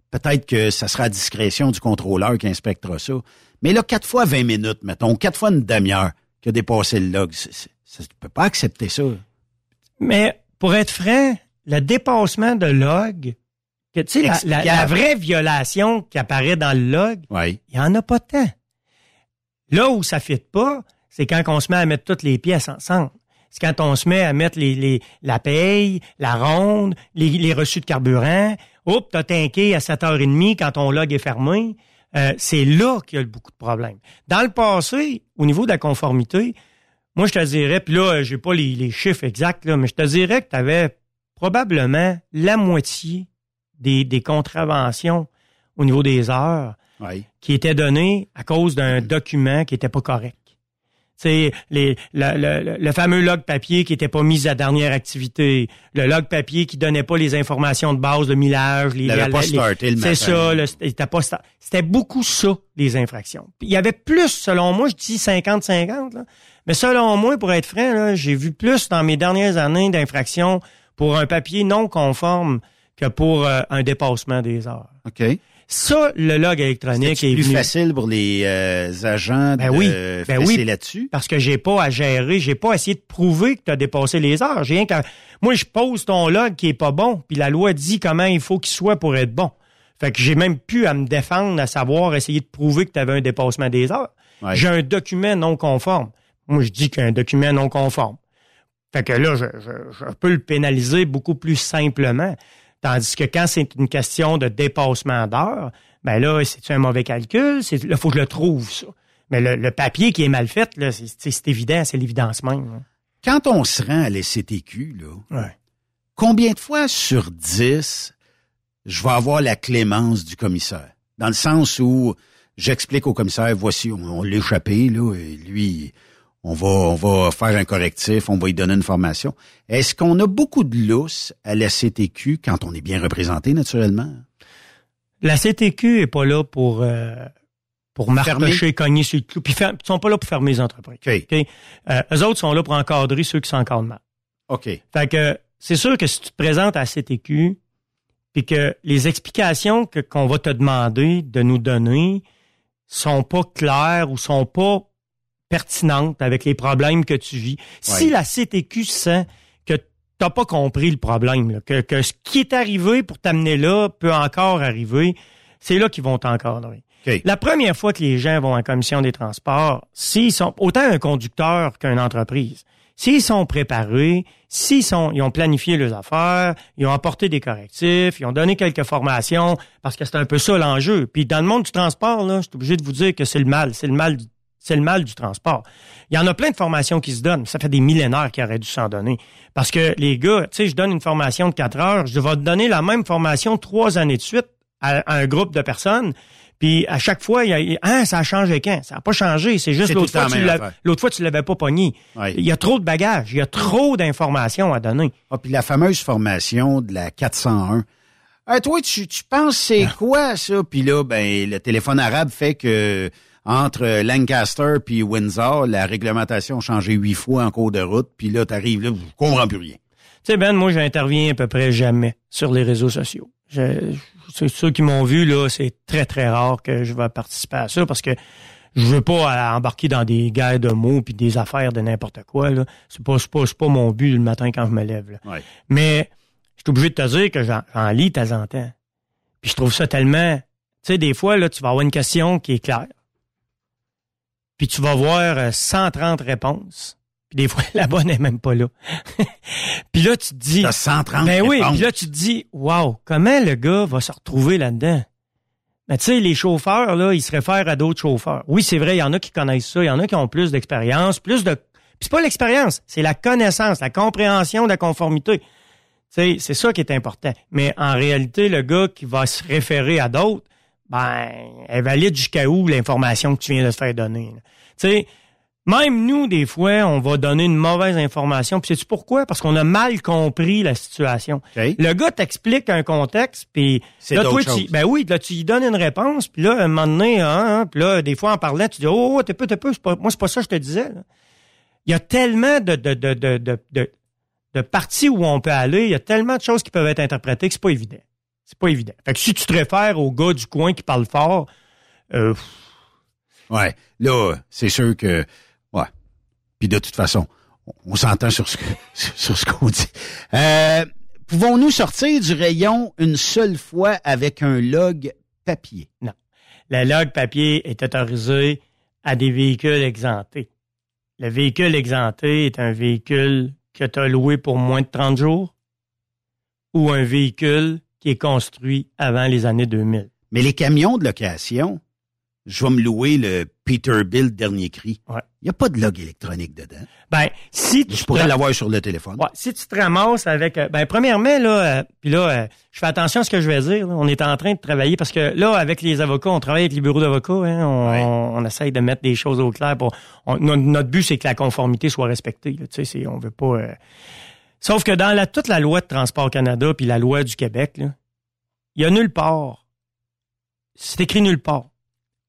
[0.09, 3.13] Peut-être que ça sera à discrétion du contrôleur qui inspectera ça.
[3.61, 6.11] Mais là, quatre fois 20 minutes, mettons, quatre fois une demi-heure
[6.41, 7.69] qui a dépassé le log, tu
[8.19, 9.03] peux pas accepter ça.
[9.99, 13.35] Mais pour être franc, le dépassement de log,
[13.93, 14.89] que, tu sais, la, la- la Explicable.
[14.91, 17.59] vraie violation qui apparaît dans le log, Oui.
[17.69, 18.47] il y en a pas tant.
[19.69, 22.69] Là où ça fit pas, c'est quand on se met à mettre toutes les pièces
[22.69, 23.11] ensemble.
[23.49, 27.53] C'est quand on se met à mettre les, les, la paye, la ronde, les, les
[27.53, 28.55] reçus de carburant.
[28.85, 31.75] Oups, t'as tinqué à 7h30 quand ton log est fermé.
[32.15, 33.99] Euh, c'est là qu'il y a beaucoup de problèmes.
[34.27, 36.55] Dans le passé, au niveau de la conformité,
[37.15, 39.95] moi, je te dirais, puis là, j'ai pas les, les chiffres exacts, là, mais je
[39.95, 40.97] te dirais que tu avais
[41.45, 43.27] probablement la moitié
[43.79, 45.27] des, des contraventions
[45.75, 47.25] au niveau des heures Oui.
[47.41, 50.35] qui étaient données à cause d'un document qui était pas correct.
[51.17, 55.67] C'est les le, le, le fameux log papier qui était pas mis à dernière activité,
[55.93, 59.41] le log papier qui donnait pas les informations de base, le millage, les, les- pas
[59.41, 61.19] les- starté le C'est ça, le- il était pas
[61.59, 63.47] c'était beaucoup ça les infractions.
[63.61, 66.25] Il y avait plus selon moi, je dis 50 50 là.
[66.67, 70.59] Mais selon moi pour être franc j'ai vu plus dans mes dernières années d'infractions
[70.95, 72.59] pour un papier non conforme
[72.97, 74.89] que pour euh, un dépassement des heures.
[75.07, 75.23] OK.
[75.73, 79.77] Ça, le log électronique C'est est plus venu- facile pour les euh, agents Ben de
[79.77, 79.89] oui,
[80.27, 81.07] ben oui, là-dessus?
[81.09, 83.77] Parce que j'ai pas à gérer, j'ai pas à essayer de prouver que tu as
[83.77, 84.65] dépassé les heures.
[84.65, 85.03] J'ai rien qu'à-
[85.41, 88.41] moi je pose ton log qui est pas bon, puis la loi dit comment il
[88.41, 89.49] faut qu'il soit pour être bon.
[89.97, 92.99] Fait que j'ai même plus à me défendre à savoir essayer de prouver que tu
[92.99, 94.09] avais un dépassement des heures.
[94.41, 94.55] Ouais.
[94.57, 96.09] J'ai un document non conforme.
[96.47, 98.17] Moi je dis qu'un document non conforme.
[98.93, 102.35] Fait que là je, je- je peux le pénaliser beaucoup plus simplement.
[102.81, 105.71] Tandis que quand c'est une question de dépassement d'heures,
[106.03, 108.87] ben là, c'est un mauvais calcul, c'est là, faut que je le trouve, ça.
[109.29, 112.65] Mais le, le papier qui est mal fait, là, c'est- évident, c'est l'évidence même.
[112.73, 112.81] là.
[113.23, 115.55] Quand on se rend à l'SCTQ, là, Ouais.
[116.15, 118.13] combien de fois sur 10
[118.85, 120.89] je vais avoir la clémence du commissaire?
[121.19, 122.15] Dans le sens où
[122.57, 125.93] j'explique au commissaire, voici, on, on l'a échappé, là, et lui,
[126.43, 129.35] on va, on va faire un correctif, on va lui donner une formation.
[129.69, 134.11] Est-ce qu'on a beaucoup de lousse à la CTQ quand on est bien représenté, naturellement?
[135.21, 137.13] La CTQ est pas là pour euh,
[137.93, 139.41] pour marcher, cogner sur le clou.
[139.41, 140.97] Puis ils sont pas là pour fermer les entreprises.
[141.05, 141.33] OK?
[141.89, 143.99] Euh, eux autres sont là pour encadrer ceux qui s'encadrent mal.
[144.47, 144.65] OK.
[144.65, 147.59] Fait que c'est sûr que si tu te présentes à la CTQ,
[148.33, 152.23] puis que les explications que qu'on va te demander de nous donner
[152.87, 154.81] sont pas claires ou sont pas
[155.51, 157.57] pertinentes avec les problèmes que tu vis.
[157.81, 159.27] Si la CTQ sent
[159.67, 159.73] que
[160.17, 163.89] t'as pas compris le problème, là, que, que ce qui est arrivé pour t'amener là
[163.89, 165.15] peut encore arriver,
[165.59, 166.83] c'est là qu'ils vont t'encadrer.
[167.25, 170.97] La première fois que les gens vont en commission des transports, s'ils sont autant un
[170.99, 172.63] conducteur qu'une entreprise,
[172.95, 178.19] s'ils sont préparés, s'ils sont, ils ont planifié leurs affaires, ils ont apporté des correctifs,
[178.19, 181.07] ils ont donné quelques formations, parce que c'est un peu ça l'enjeu.
[181.07, 183.39] Puis dans le monde du transport, là, je suis obligé de vous dire que c'est
[183.39, 184.25] le mal, c'est le mal, du-
[184.61, 185.63] c'est le mal du transport.
[186.11, 187.45] Il y en a plein de formations qui se donnent.
[187.45, 189.17] Ça fait des millénaires qui auraient dû s'en donner.
[189.53, 192.31] Parce que les gars, tu sais, je donne une formation de quatre heures, je vais
[192.31, 194.47] te donner la même formation trois années de suite
[194.79, 196.13] à, à un groupe de personnes.
[196.59, 198.81] Puis à chaque fois, il y a, ah, ça a changé quand?
[198.83, 199.57] Ça n'a pas changé.
[199.57, 200.27] C'est juste l'autre fois,
[200.83, 201.95] l'autre fois, tu l'avais pas pogné.
[202.15, 202.35] Ouais.
[202.37, 203.33] Il y a trop de bagages.
[203.33, 205.11] Il y a trop d'informations à donner.
[205.31, 207.83] Ah, puis la fameuse formation de la 401.
[208.45, 210.61] Ah, toi, tu, tu penses c'est quoi ça?
[210.63, 213.09] Puis là, ben, le téléphone arabe fait que
[213.45, 218.09] entre Lancaster puis Windsor, la réglementation a changé huit fois en cours de route.
[218.17, 219.75] Puis là, t'arrives là, je comprends plus rien.
[220.23, 223.31] Tu sais, Ben, moi, j'interviens à peu près jamais sur les réseaux sociaux.
[223.49, 223.93] Je-
[224.47, 227.85] ceux qui m'ont vu, là, c'est très, très rare que je vais participer à ça
[227.85, 228.11] parce que
[228.75, 232.49] je veux pas embarquer dans des guerres de mots puis des affaires de n'importe quoi,
[232.51, 232.63] là.
[232.87, 235.17] C'est pas, c'est pas, c'est pas mon but le matin quand je me lève, là.
[235.29, 235.43] Ouais.
[235.67, 236.09] Mais,
[236.55, 238.71] je suis obligé de te dire que j'en, j'en lis de temps en temps.
[239.41, 240.43] Puis je trouve ça tellement, tu
[240.83, 242.85] sais, des fois, là, tu vas avoir une question qui est claire.
[244.61, 246.95] Puis tu vas voir euh, 130 réponses.
[247.29, 248.67] Puis des fois, la bonne n'est même pas là.
[249.91, 250.61] puis là, tu te dis...
[250.61, 254.11] T'as 130 Ben oui, puis là, tu te dis, wow, comment le gars va se
[254.11, 255.03] retrouver là-dedans?
[255.87, 258.43] Mais tu sais, les chauffeurs, là, ils se réfèrent à d'autres chauffeurs.
[258.47, 260.13] Oui, c'est vrai, il y en a qui connaissent ça, il y en a qui
[260.13, 261.55] ont plus d'expérience, plus de...
[261.55, 265.39] Puis c'est pas l'expérience, c'est la connaissance, la compréhension de la conformité.
[265.39, 265.45] Tu
[266.09, 267.33] sais, c'est ça qui est important.
[267.49, 270.45] Mais en réalité, le gars qui va se référer à d'autres,
[270.91, 271.31] ben,
[271.69, 274.33] elle valide jusqu'à où l'information que tu viens de te faire donner.
[274.77, 275.07] Tu sais,
[275.65, 278.59] même nous, des fois, on va donner une mauvaise information.
[278.59, 279.25] Puis sais-tu pourquoi?
[279.25, 281.41] Parce qu'on a mal compris la situation.
[281.77, 285.63] Le gars t'explique un contexte, puis là, toi, tu, ben oui, là, tu lui donnes
[285.63, 288.67] une réponse, puis là, un moment donné, hein, hein, puis là, des fois, en parlant,
[288.67, 290.49] tu dis, oh, oh, t'es peu, t'es peu, pas, moi, c'est pas ça que je
[290.49, 290.91] te disais.
[291.85, 293.91] Il y a tellement de, de, de, de, de, de,
[294.55, 296.99] de parties où on peut aller, il y a tellement de choses qui peuvent être
[296.99, 297.97] interprétées que c'est pas évident.
[298.51, 298.93] C'est pas évident.
[299.05, 301.47] Fait que si tu te réfères au gars du coin qui parle fort,
[302.13, 302.33] euh,
[303.49, 303.75] Ouais.
[303.99, 305.25] Là, c'est sûr que.
[305.71, 305.85] Ouais.
[306.59, 307.27] Puis de toute façon,
[307.85, 308.63] on, s'entend sur ce que,
[308.93, 309.87] sur ce qu'on dit.
[310.33, 310.85] Euh,
[311.27, 315.13] Pouvons-nous sortir du rayon une seule fois avec un log
[315.45, 315.87] papier?
[316.01, 316.11] Non.
[316.69, 318.61] Le log papier est autorisé
[319.05, 320.49] à des véhicules exemptés.
[321.19, 325.55] Le véhicule exempté est un véhicule que tu as loué pour moins de 30 jours
[326.73, 330.09] ou un véhicule qui est construit avant les années 2000.
[330.33, 331.79] Mais les camions de location,
[332.45, 334.99] je vais me louer le Peterbilt dernier cri.
[335.09, 336.83] Il n'y a pas de log électronique dedans.
[337.11, 339.15] Ben, si tu Je pourrais l'avoir sur le téléphone.
[339.19, 342.79] Ouais, si tu te ramasses avec, euh, ben premièrement là, euh, puis là, euh, je
[342.79, 343.85] fais attention à ce que je vais dire.
[343.87, 343.93] là.
[343.95, 346.73] On est en train de travailler parce que là, avec les avocats, on travaille avec
[346.73, 347.33] les bureaux d'avocats.
[347.33, 349.77] Hein, on, on essaye de mettre des choses au clair.
[349.77, 349.95] Pour,
[350.25, 352.55] on- notre, but, c'est que la conformité soit respectée.
[352.73, 353.45] Tu sais, on veut pas.
[353.57, 353.73] euh,
[354.61, 357.77] Sauf que dans la, toute la loi de Transport Canada puis la loi du Québec,
[357.77, 357.95] là,
[358.75, 359.65] il y a nulle part.
[360.75, 361.71] C'est écrit nulle part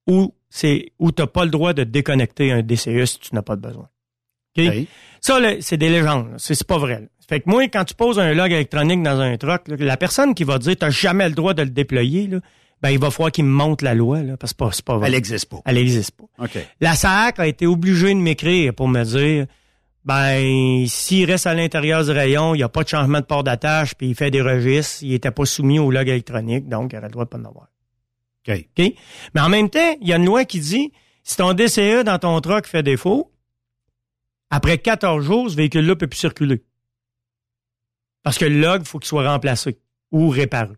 [0.08, 3.54] où c'est où t'as pas le droit de déconnecter un DCE si tu n'as pas
[3.56, 3.88] de besoin.
[4.58, 4.64] OK?
[5.20, 6.32] Ça, là, c'est des légendes.
[6.32, 6.36] là.
[6.38, 7.00] C'est pas vrai.
[7.00, 7.06] là.
[7.28, 10.34] Fait que moi, quand tu poses un log électronique dans un truck, là, la personne
[10.34, 12.40] qui va dire t'as jamais le droit de le déployer, là,
[12.82, 15.06] ben il va falloir qu'il me montre la loi, là, parce que c'est pas, vrai.
[15.06, 15.60] Elle n'existe pas.
[15.64, 16.44] Elle n'existe pas.
[16.44, 16.58] OK.
[16.80, 19.46] La SAC a été obligée de m'écrire pour me dire
[20.04, 23.44] ben s'il reste à l'intérieur du rayon, il n'y a pas de changement de port
[23.44, 26.96] d'attache, puis il fait des registres, il n'était pas soumis au log électronique, donc il
[26.98, 27.68] aurait le droit de pas en avoir.
[28.48, 28.66] OK.
[28.78, 28.94] OK?
[29.34, 30.92] Mais en même temps, il y a une loi qui dit
[31.22, 33.32] si ton DCE dans ton truck fait défaut,
[34.50, 36.64] après 14 jours, ce véhicule-là peut plus circuler.
[38.22, 39.78] Parce que le log, il faut qu'il soit remplacé
[40.10, 40.74] ou réparé.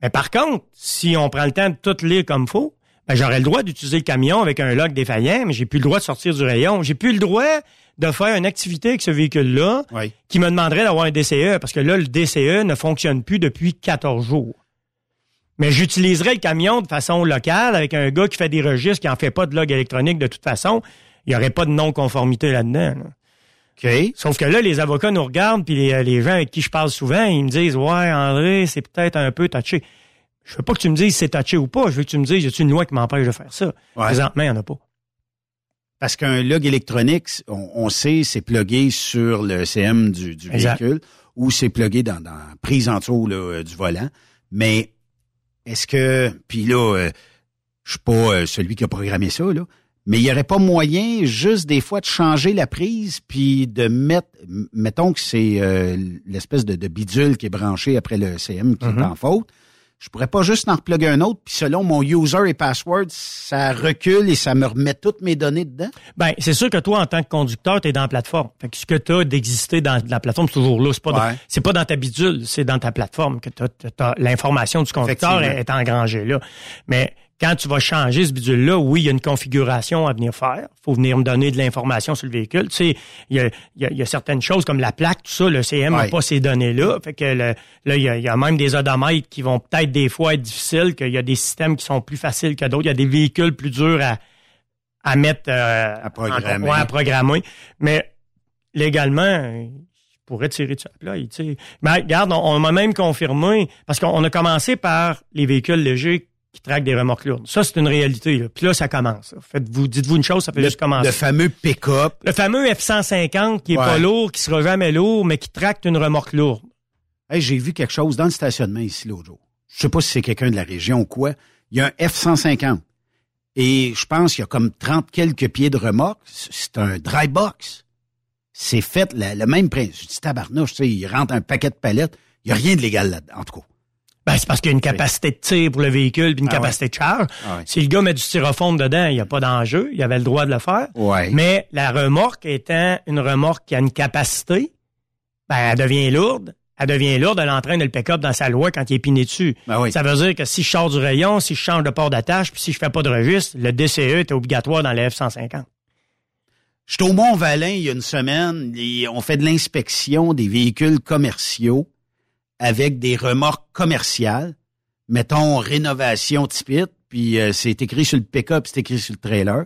[0.00, 2.76] Mais par contre, si on prend le temps de tout lire comme faut,
[3.06, 5.84] ben j'aurais le droit d'utiliser le camion avec un log défaillant, mais j'ai plus le
[5.84, 6.82] droit de sortir du rayon.
[6.82, 7.60] J'ai plus le droit
[7.98, 9.84] de faire une activité avec ce véhicule-là
[10.28, 13.74] qui me demanderait d'avoir un DCE, parce que là, le DCE ne fonctionne plus depuis
[13.74, 14.56] 14 jours.
[15.58, 19.08] Mais j'utiliserais le camion de façon locale avec un gars qui fait des registres, qui
[19.08, 20.82] en fait pas de log électronique de toute façon.
[21.26, 22.94] Il n'y aurait pas de non-conformité là-dedans.
[22.96, 23.10] là.
[24.16, 26.90] Sauf que là, les avocats nous regardent, puis les, les gens avec qui je parle
[26.90, 29.82] souvent, ils me disent Ouais, André, c'est peut-être un peu touché.
[30.44, 31.84] Je veux pas que tu me dises si c'est touché ou pas.
[31.86, 33.66] Je veux que tu me dises, y a une loi qui m'empêche de faire ça?
[33.66, 33.72] Ouais.
[34.06, 34.74] Présentement, il n'y en a pas.
[36.02, 41.00] Parce qu'un log électronique, on, on sait, c'est plugué sur le CM du, du véhicule
[41.36, 44.08] ou c'est plugué dans, dans la prise en dessous là, euh, du volant.
[44.50, 44.94] Mais
[45.64, 47.10] est-ce que, puis là, euh,
[47.84, 49.64] je suis pas euh, celui qui a programmé ça, là,
[50.04, 53.86] mais il y aurait pas moyen juste des fois de changer la prise puis de
[53.86, 54.26] mettre,
[54.72, 55.96] mettons que c'est euh,
[56.26, 59.46] l'espèce de, de bidule qui est branché après le CM qui est en faute.
[60.02, 63.72] Je pourrais pas juste en repluguer un autre, puis selon mon user et password, ça
[63.72, 65.90] recule et ça me remet toutes mes données dedans.
[66.16, 68.48] Ben, c'est sûr que toi, en tant que conducteur, tu es dans la plateforme.
[68.60, 70.90] Fait que ce que tu as d'exister dans la plateforme, c'est toujours là.
[70.92, 71.60] C'est pas, dans- Ouais.
[71.62, 76.24] pas dans ta bidule, c'est dans ta plateforme que t'as- l'information du conducteur est engrangée
[76.24, 76.40] là.
[76.88, 80.32] Mais quand tu vas changer ce bidule-là, oui, il y a une configuration à venir
[80.34, 80.68] faire.
[80.84, 82.68] faut venir me donner de l'information sur le véhicule.
[82.68, 82.96] Tu sais,
[83.30, 83.46] il y a,
[83.76, 85.92] il y a- il y a certaines choses comme la plaque, tout ça, le CM
[85.94, 86.10] n'a Ouais.
[86.10, 86.98] pas ces données-là.
[87.04, 87.54] Fait que le-
[87.84, 90.34] là, il y, a, il y a même des odomètres qui vont peut-être des fois
[90.34, 92.84] être difficiles, qu'il y a des systèmes qui sont plus faciles que d'autres.
[92.84, 94.18] Il y a des véhicules plus durs à,
[95.04, 96.70] à mettre euh, à programmer.
[96.70, 97.42] à programmer.
[97.80, 98.12] Mais
[98.74, 100.90] légalement, je pourrais tirer de ça.
[101.00, 101.56] Là, tu sais.
[101.82, 106.28] Mais regarde, on, on m'a même confirmé, parce qu'on a commencé par les véhicules légers
[106.52, 107.46] qui traquent des remorques lourdes.
[107.46, 108.36] Ça, c'est une réalité.
[108.36, 108.48] Là.
[108.48, 109.34] Puis là, ça commence.
[109.40, 111.06] Faites-vous, dites-vous une chose, ça fait Le, juste commencer.
[111.06, 112.14] le fameux pick-up.
[112.24, 113.84] Le fameux F-150 qui est Ouais.
[113.84, 116.62] pas lourd, qui sera jamais lourd, mais qui tracte une remorque lourde.
[117.30, 119.40] Hey, j'ai vu quelque chose dans le stationnement ici l'autre jour.
[119.68, 121.32] Je sais pas si c'est quelqu'un de la région ou quoi.
[121.70, 122.80] Il y a un F-150.
[123.56, 126.20] Et je pense qu'il y a comme 30 quelques pieds de remorque.
[126.26, 127.84] C'est un dry box.
[128.52, 130.02] C'est fait le même principe.
[130.02, 132.18] Je dis tabarnouche, tu sais, il rentre un paquet de palettes.
[132.44, 133.66] Il y a rien de légal là-dedans, en tout cas.
[134.24, 136.48] Ben, c'est parce qu'il y a une capacité de tir pour le véhicule puis une
[136.48, 136.58] Ah ouais.
[136.60, 137.26] capacité de charge.
[137.44, 137.62] Ah ouais.
[137.66, 139.90] Si le gars met du styrofoam dedans, il n'y a pas d'enjeu.
[139.92, 140.88] Il avait le droit de le faire.
[140.94, 141.30] Ouais.
[141.32, 144.72] Mais la remorque étant une remorque qui a une capacité,
[145.48, 146.54] ben, elle devient lourde.
[146.78, 149.54] Elle devient lourde, elle entraîne le pick-up dans sa loi quand il est piné dessus.
[149.68, 149.92] Ben oui.
[149.92, 152.50] Ça veut dire que si je sors du rayon, si je change de port d'attache,
[152.50, 155.64] puis si je fais pas de registre, le DCE est obligatoire dans les F-150.
[156.86, 158.72] J'étais au Mont-Valin il y a une semaine.
[158.76, 161.88] et on fait de l'inspection des véhicules commerciaux
[162.62, 164.54] avec des remorques commerciales.
[165.08, 169.64] Mettons rénovation typique, puis euh, c'est écrit sur le pick-up, c'est écrit sur le trailer.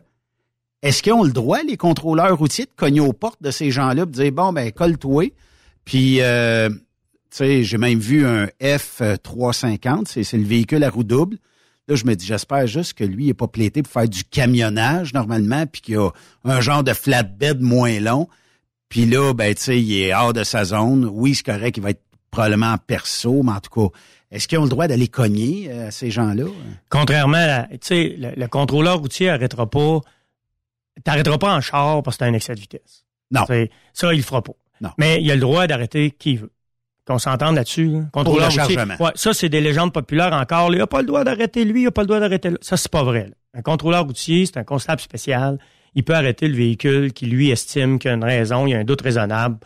[0.81, 4.07] Est-ce qu'ils ont le droit, les contrôleurs routiers, de cogner aux portes de ces gens-là
[4.07, 5.35] de dire, bon, ben, colle-toi?
[5.85, 6.79] Puis, euh, tu
[7.33, 11.37] sais, j'ai même vu un F350, c'est le véhicule à roue double.
[11.89, 14.25] Là, je me dis, j'espère juste que lui, il n'est pas plaité pour faire du
[14.25, 16.11] camionnage normalement, puis qu'il a
[16.45, 18.27] un genre de flatbed moins long.
[18.89, 21.05] Puis là, ben, tu sais, il est hors de sa zone.
[21.13, 22.06] Oui, c'est correct, il va être
[22.37, 23.97] probablement en perso, mais en tout cas,
[24.31, 26.45] est-ce qu'ils ont le droit d'aller cogner euh, à ces gens-là?
[26.91, 30.01] Contrairement à, tu sais, le, le contrôleur routier arrêtera pas,
[31.05, 33.05] t'arrêteras pas en char parce que t'as un excès de vitesse.
[33.31, 33.45] Non.
[33.93, 34.53] Ça, il le fera pas.
[34.81, 34.91] Non.
[34.99, 36.53] Mais il a le droit d'arrêter qui veut.
[37.07, 37.89] Qu'on s'entende là-dessus.
[37.89, 38.01] là.
[38.13, 38.79] Contrôleur le routier.
[38.99, 40.73] Ouais, ça, c'est des légendes populaires encore.
[40.73, 42.59] Il n'a pas le droit d'arrêter lui, il n'a pas le droit d'arrêter là.
[42.63, 43.29] Ça, c'est pas vrai.
[43.29, 43.35] là.
[43.59, 45.59] Un contrôleur routier, c'est un constable spécial.
[45.97, 48.75] Il peut arrêter le véhicule qui lui estime qu'il y a une raison, il y
[48.75, 49.57] a un doute raisonnable.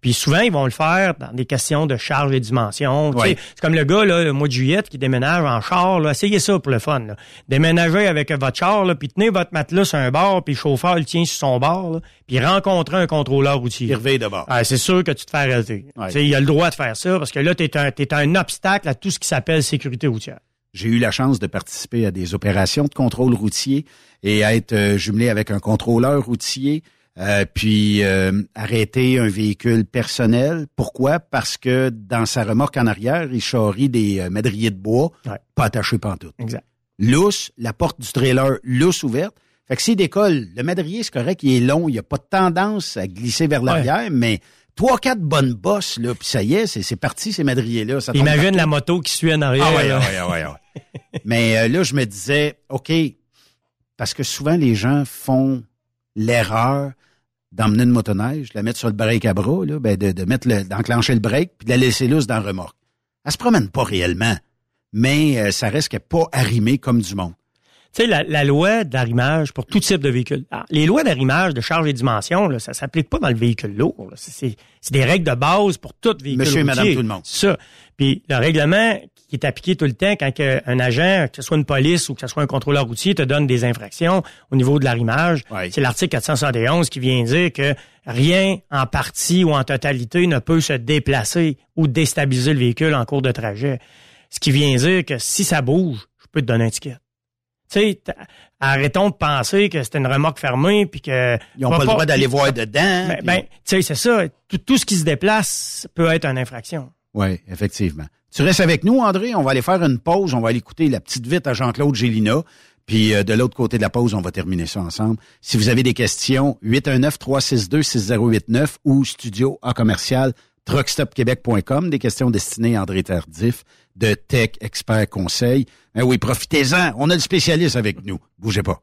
[0.00, 3.12] Puis souvent, ils vont le faire dans des questions de charge et dimension.
[3.22, 6.00] C'est comme le gars, là, le mois de juillet, qui déménage en char.
[6.00, 6.12] Là.
[6.12, 7.00] Essayez ça pour le fun.
[7.00, 7.16] Là.
[7.48, 10.94] Déménagez avec votre char, là, puis tenez votre matelas sur un bord, puis le chauffeur
[10.94, 13.88] le tient sur son bord, là, puis rencontrez un contrôleur routier.
[13.88, 14.46] Il reveille de bord.
[14.48, 15.84] Ah, c'est sûr que tu te fais arrêter.
[16.14, 18.36] Il a le droit de faire ça parce que là, tu es un, t'es un
[18.36, 20.38] obstacle à tout ce qui s'appelle sécurité routière.
[20.72, 23.84] J'ai eu la chance de participer à des opérations de contrôle routier
[24.22, 26.82] et à être euh, jumelé avec un contrôleur routier,
[27.18, 30.66] euh, puis euh, arrêter un véhicule personnel.
[30.76, 31.18] Pourquoi?
[31.18, 35.10] Parce que dans sa remorque en arrière, il charrie des euh, madriers de bois
[35.54, 36.34] pas attachés pantoute.
[36.38, 36.64] Exact.
[36.98, 39.34] Lousse, la porte du trailer lousse ouverte.
[39.66, 42.16] Fait que s'il décolle, le madrier, c'est correct, il est long, il n'y a pas
[42.16, 44.40] de tendance à glisser vers l'arrière, mais
[44.76, 47.98] trois, quatre bonnes bosses, là, puis ça y est, c'est, c'est parti, ces madriers-là.
[48.14, 49.66] Imagine la moto qui suit en arrière.
[49.66, 50.80] Ah ouais, ouais, ouais, ouais.
[51.24, 52.92] Mais euh, là, je me disais, OK,
[53.96, 55.62] parce que souvent les gens font
[56.16, 56.92] l'erreur
[57.52, 60.24] d'emmener une motoneige, de la mettre sur le break à bras, là, ben de, de
[60.24, 62.76] mettre le, d'enclencher le break, puis de la laisser loose dans le remorque.
[63.24, 64.36] Elle se promène pas réellement,
[64.92, 67.34] mais euh, ça reste qu'elle pas arrimée comme du monde.
[67.92, 70.44] Tu sais, la, la loi d'arrimage pour tout type de véhicule.
[70.52, 73.74] Ah, les lois d'arrimage de charge et dimension, là, ça s'applique pas dans le véhicule
[73.76, 74.10] lourd.
[74.14, 74.56] C'est-
[74.92, 77.22] des règles de base pour tout véhicule Monsieur et madame tout le monde.
[77.24, 77.58] C'est ça.
[77.96, 78.98] Puis le règlement
[79.28, 80.32] qui est appliqué tout le temps quand
[80.66, 83.22] un agent, que ce soit une police ou que ce soit un contrôleur routier, te
[83.22, 87.74] donne des infractions au niveau de l'arrimage, c'est l'article 471 qui vient dire que
[88.06, 93.04] rien en partie ou en totalité ne peut se déplacer ou déstabiliser le véhicule en
[93.04, 93.78] cours de trajet.
[94.30, 96.96] Ce qui vient dire que si ça bouge, je peux te donner un ticket.
[97.70, 98.00] Tu sais,
[98.58, 102.06] arrêtons de penser que c'était une remorque fermée puis que Ils n'ont pas, le droit
[102.06, 103.08] d'aller voir dedans.
[103.08, 104.24] Ben, puis- ben, tu sais, c'est ça.
[104.48, 106.90] Tout, tout ce qui se déplace peut être une infraction.
[107.14, 108.04] Oui, effectivement.
[108.34, 109.34] Tu restes avec nous, André.
[109.34, 110.34] On va aller faire une pause.
[110.34, 112.42] On va aller écouter la petite vite à Jean-Claude Gélina.
[112.86, 115.16] Puis euh, de l'autre côté de la pause, on va terminer ça ensemble.
[115.40, 120.32] Si vous avez des questions, 819-362-6089 ou studio en commercial
[120.64, 123.64] truckstopquebec.com, des questions destinées à André Tardif
[123.96, 125.66] de Tech Expert Conseil.
[125.94, 126.92] Ben oui, profitez-en.
[126.96, 128.18] On a le spécialiste avec nous.
[128.38, 128.82] Bougez pas.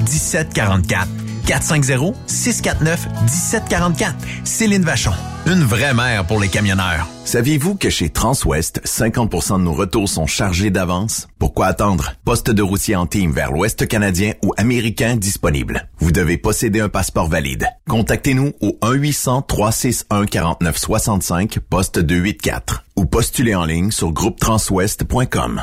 [0.00, 1.08] 1744.
[1.46, 4.14] 450-649-1744.
[4.44, 5.12] Céline Vachon,
[5.46, 7.06] une vraie mère pour les camionneurs.
[7.24, 11.28] Saviez-vous que chez Transwest, 50% de nos retours sont chargés d'avance?
[11.38, 12.14] Pourquoi attendre?
[12.24, 15.88] Poste de routier en team vers l'Ouest canadien ou américain disponible.
[15.98, 17.68] Vous devez posséder un passeport valide.
[17.88, 25.62] Contactez-nous au 1-800-361-4965, poste 284 ou postulez en ligne sur groupetranswest.com.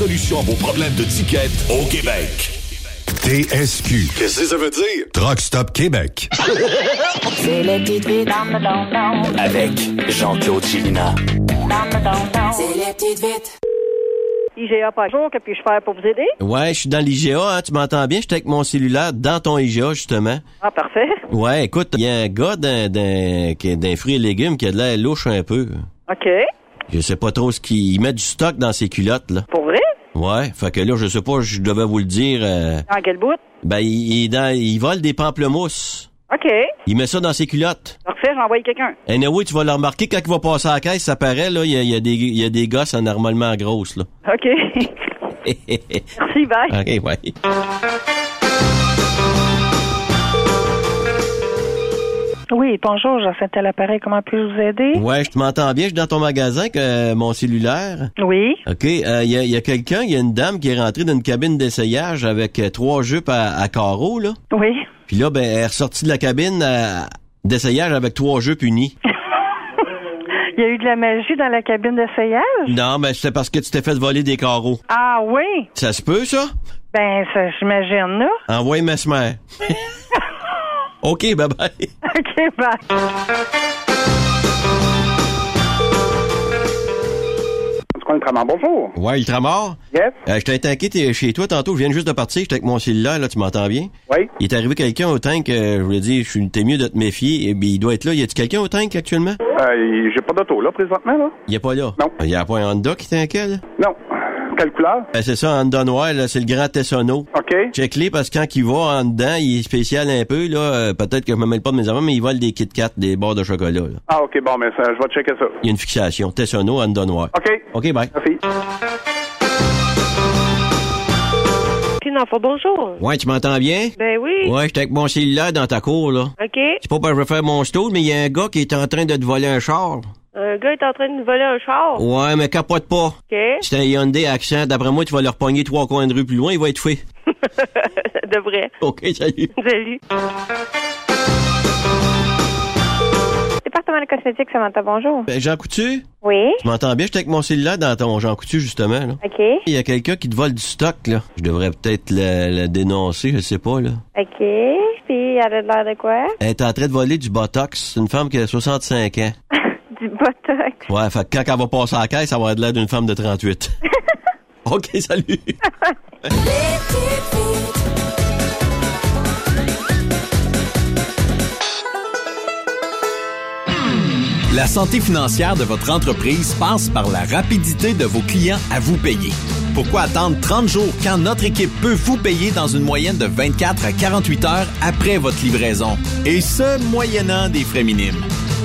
[0.01, 2.49] solution à vos problèmes de ticket au Québec.
[3.21, 4.09] TSQ.
[4.17, 5.05] Qu'est-ce que ça veut dire?
[5.13, 6.27] Truck Stop Québec.
[7.35, 11.13] C'est le petit tweet dans le don Avec Jean-Claude Chilina.
[12.51, 13.59] C'est les petites vites.
[14.57, 16.25] IGA par jour, que puis-je faire pour vous aider?
[16.39, 18.21] Ouais, je suis dans l'IGA, hein, tu m'entends bien?
[18.21, 20.39] J'étais avec mon cellulaire dans ton IGA, justement.
[20.63, 21.09] Ah, parfait.
[21.31, 24.77] Ouais, écoute, il y a un gars d'un, d'un, fruit et légumes qui a de
[24.77, 25.67] l'air louche un peu.
[26.09, 26.27] OK.
[26.91, 29.41] Je sais pas trop ce qu'il il met du stock dans ses culottes, là.
[29.49, 29.80] Pour vrai?
[30.15, 32.39] Ouais, fait que là, je sais pas, je devais vous le dire.
[32.43, 33.35] euh, Dans quel bout?
[33.63, 36.09] ben, il, il dans- il vole des pamplemousses.
[36.33, 36.49] OK.
[36.87, 37.99] Il met ça dans ses culottes.
[38.05, 38.93] Parfait, j'envoie quelqu'un.
[39.07, 41.65] Anyway, tu vas le remarquer quand il va passer à la caisse, ça paraît, là,
[41.65, 44.03] il y a, y a des, il y a des gosses anormalement grosses, là.
[44.33, 44.47] OK.
[45.45, 46.81] Merci, bye.
[46.99, 47.17] OK, ouais.
[52.51, 53.99] Oui, bonjour, Jacinthe l'appareil.
[54.01, 54.99] Comment puis-je vous aider?
[54.99, 58.09] Ouais, je te m'entends bien, je suis dans ton magasin avec euh, mon cellulaire.
[58.21, 58.55] Oui.
[58.67, 60.69] OK, euh, il y a, il y a quelqu'un, il y a une dame qui
[60.69, 64.33] est rentrée dans une cabine d'essayage avec euh, trois jupes à, à carreaux, là.
[64.51, 64.73] Oui.
[65.07, 66.99] Puis là, ben, elle est ressortie de la cabine euh,
[67.45, 68.97] d'essayage avec trois jupes unis.
[70.57, 72.67] Il y a eu de la magie dans la cabine d'essayage?
[72.67, 74.77] Non, mais c'est parce que tu t'es fait voler des carreaux.
[74.89, 75.69] Ah oui?
[75.73, 76.47] Ça se peut, ça?
[76.93, 78.29] Ben, ça, j'imagine, là.
[78.49, 79.35] Envoie Mesmer.
[81.03, 81.89] OK, bye-bye.
[82.17, 82.77] OK, bye.
[88.45, 88.91] bonjour.
[88.97, 89.75] Ouais, il mort.
[89.93, 90.11] Yes.
[90.29, 92.65] Euh, je t'ai attaqué t'es chez toi tantôt, je viens juste de partir, j'étais avec
[92.65, 93.87] mon cellulaire, là, tu m'entends bien?
[94.09, 94.29] Oui.
[94.39, 96.87] Il est arrivé quelqu'un au tank, euh, je voulais dire, je suis t'es mieux de
[96.87, 98.13] te méfier, et bien, il doit être là.
[98.13, 99.35] Y a-tu quelqu'un au tank actuellement?
[99.41, 101.29] Euh, j'ai pas d'auto, là, présentement, là.
[101.47, 101.93] Il est pas là?
[101.99, 102.11] Non.
[102.21, 103.57] Il y a pas un Honda qui t'inquiète, là?
[103.79, 103.95] Non.
[104.61, 104.97] Quelle couleur?
[105.11, 107.25] Ben, c'est ça, noir, là, c'est le grand Tessonneau.
[107.35, 107.71] OK.
[107.73, 110.59] Check-les parce que quand il va en dedans, il est spécial un peu, là.
[110.59, 112.67] euh, Peut-être que je me mêle pas de mes affaires, mais il vole des Kit
[112.67, 113.87] Kat, des barres de chocolat, là.
[114.07, 115.45] Ah, OK, bon, mais ça, je vais checker ça.
[115.63, 116.29] Il y a une fixation.
[116.31, 117.29] Tessonneau, Honda noir.
[117.35, 117.51] OK.
[117.73, 118.11] OK, bye.
[118.13, 118.37] Merci.
[122.01, 122.97] Puis non, bonjour.
[123.01, 123.89] Ouais, tu m'entends bien?
[123.97, 124.47] Ben oui.
[124.47, 126.25] Ouais, j'étais avec mon cellulaire dans ta cour, là.
[126.39, 126.59] OK.
[126.81, 128.47] C'est pas parce que je veux faire mon stall, mais il y a un gars
[128.51, 130.01] qui est en train de te voler un char.
[130.33, 132.01] Un gars est en train de nous voler un char.
[132.01, 133.07] Ouais, mais capote pas.
[133.07, 133.37] OK.
[133.59, 134.65] C'est un Hyundai Accent.
[134.65, 136.79] D'après moi, tu vas leur pogner trois coins de rue plus loin, il va être
[136.79, 136.99] fait.
[137.27, 138.71] de vrai.
[138.79, 139.49] OK, salut.
[139.61, 139.99] Salut.
[143.65, 145.23] Département de cosmétiques, Samantha, bonjour.
[145.23, 146.05] Ben, Jean Coutu?
[146.23, 146.53] Oui.
[146.61, 147.07] Tu m'entends bien?
[147.07, 149.15] J'étais avec mon cellulaire dans ton Jean Coutu, justement, là.
[149.25, 149.41] OK.
[149.67, 151.23] Il y a quelqu'un qui te vole du stock, là.
[151.35, 153.89] Je devrais peut-être le, le dénoncer, je sais pas, là.
[154.17, 154.37] OK.
[154.39, 156.25] Puis, elle a l'air de quoi?
[156.39, 157.91] Elle est en train de voler du Botox.
[157.95, 159.31] C'est une femme qui a 65 ans.
[160.01, 160.89] Du botox.
[160.89, 162.87] Ouais, fait que quand elle va passer à la caisse, ça va être l'air d'une
[162.87, 163.69] femme de 38.
[164.65, 165.39] OK, salut.
[174.55, 178.97] La santé financière de votre entreprise passe par la rapidité de vos clients à vous
[178.97, 179.31] payer.
[179.75, 183.85] Pourquoi attendre 30 jours quand notre équipe peut vous payer dans une moyenne de 24
[183.85, 185.95] à 48 heures après votre livraison?
[186.25, 188.21] Et ce, moyennant des frais minimes.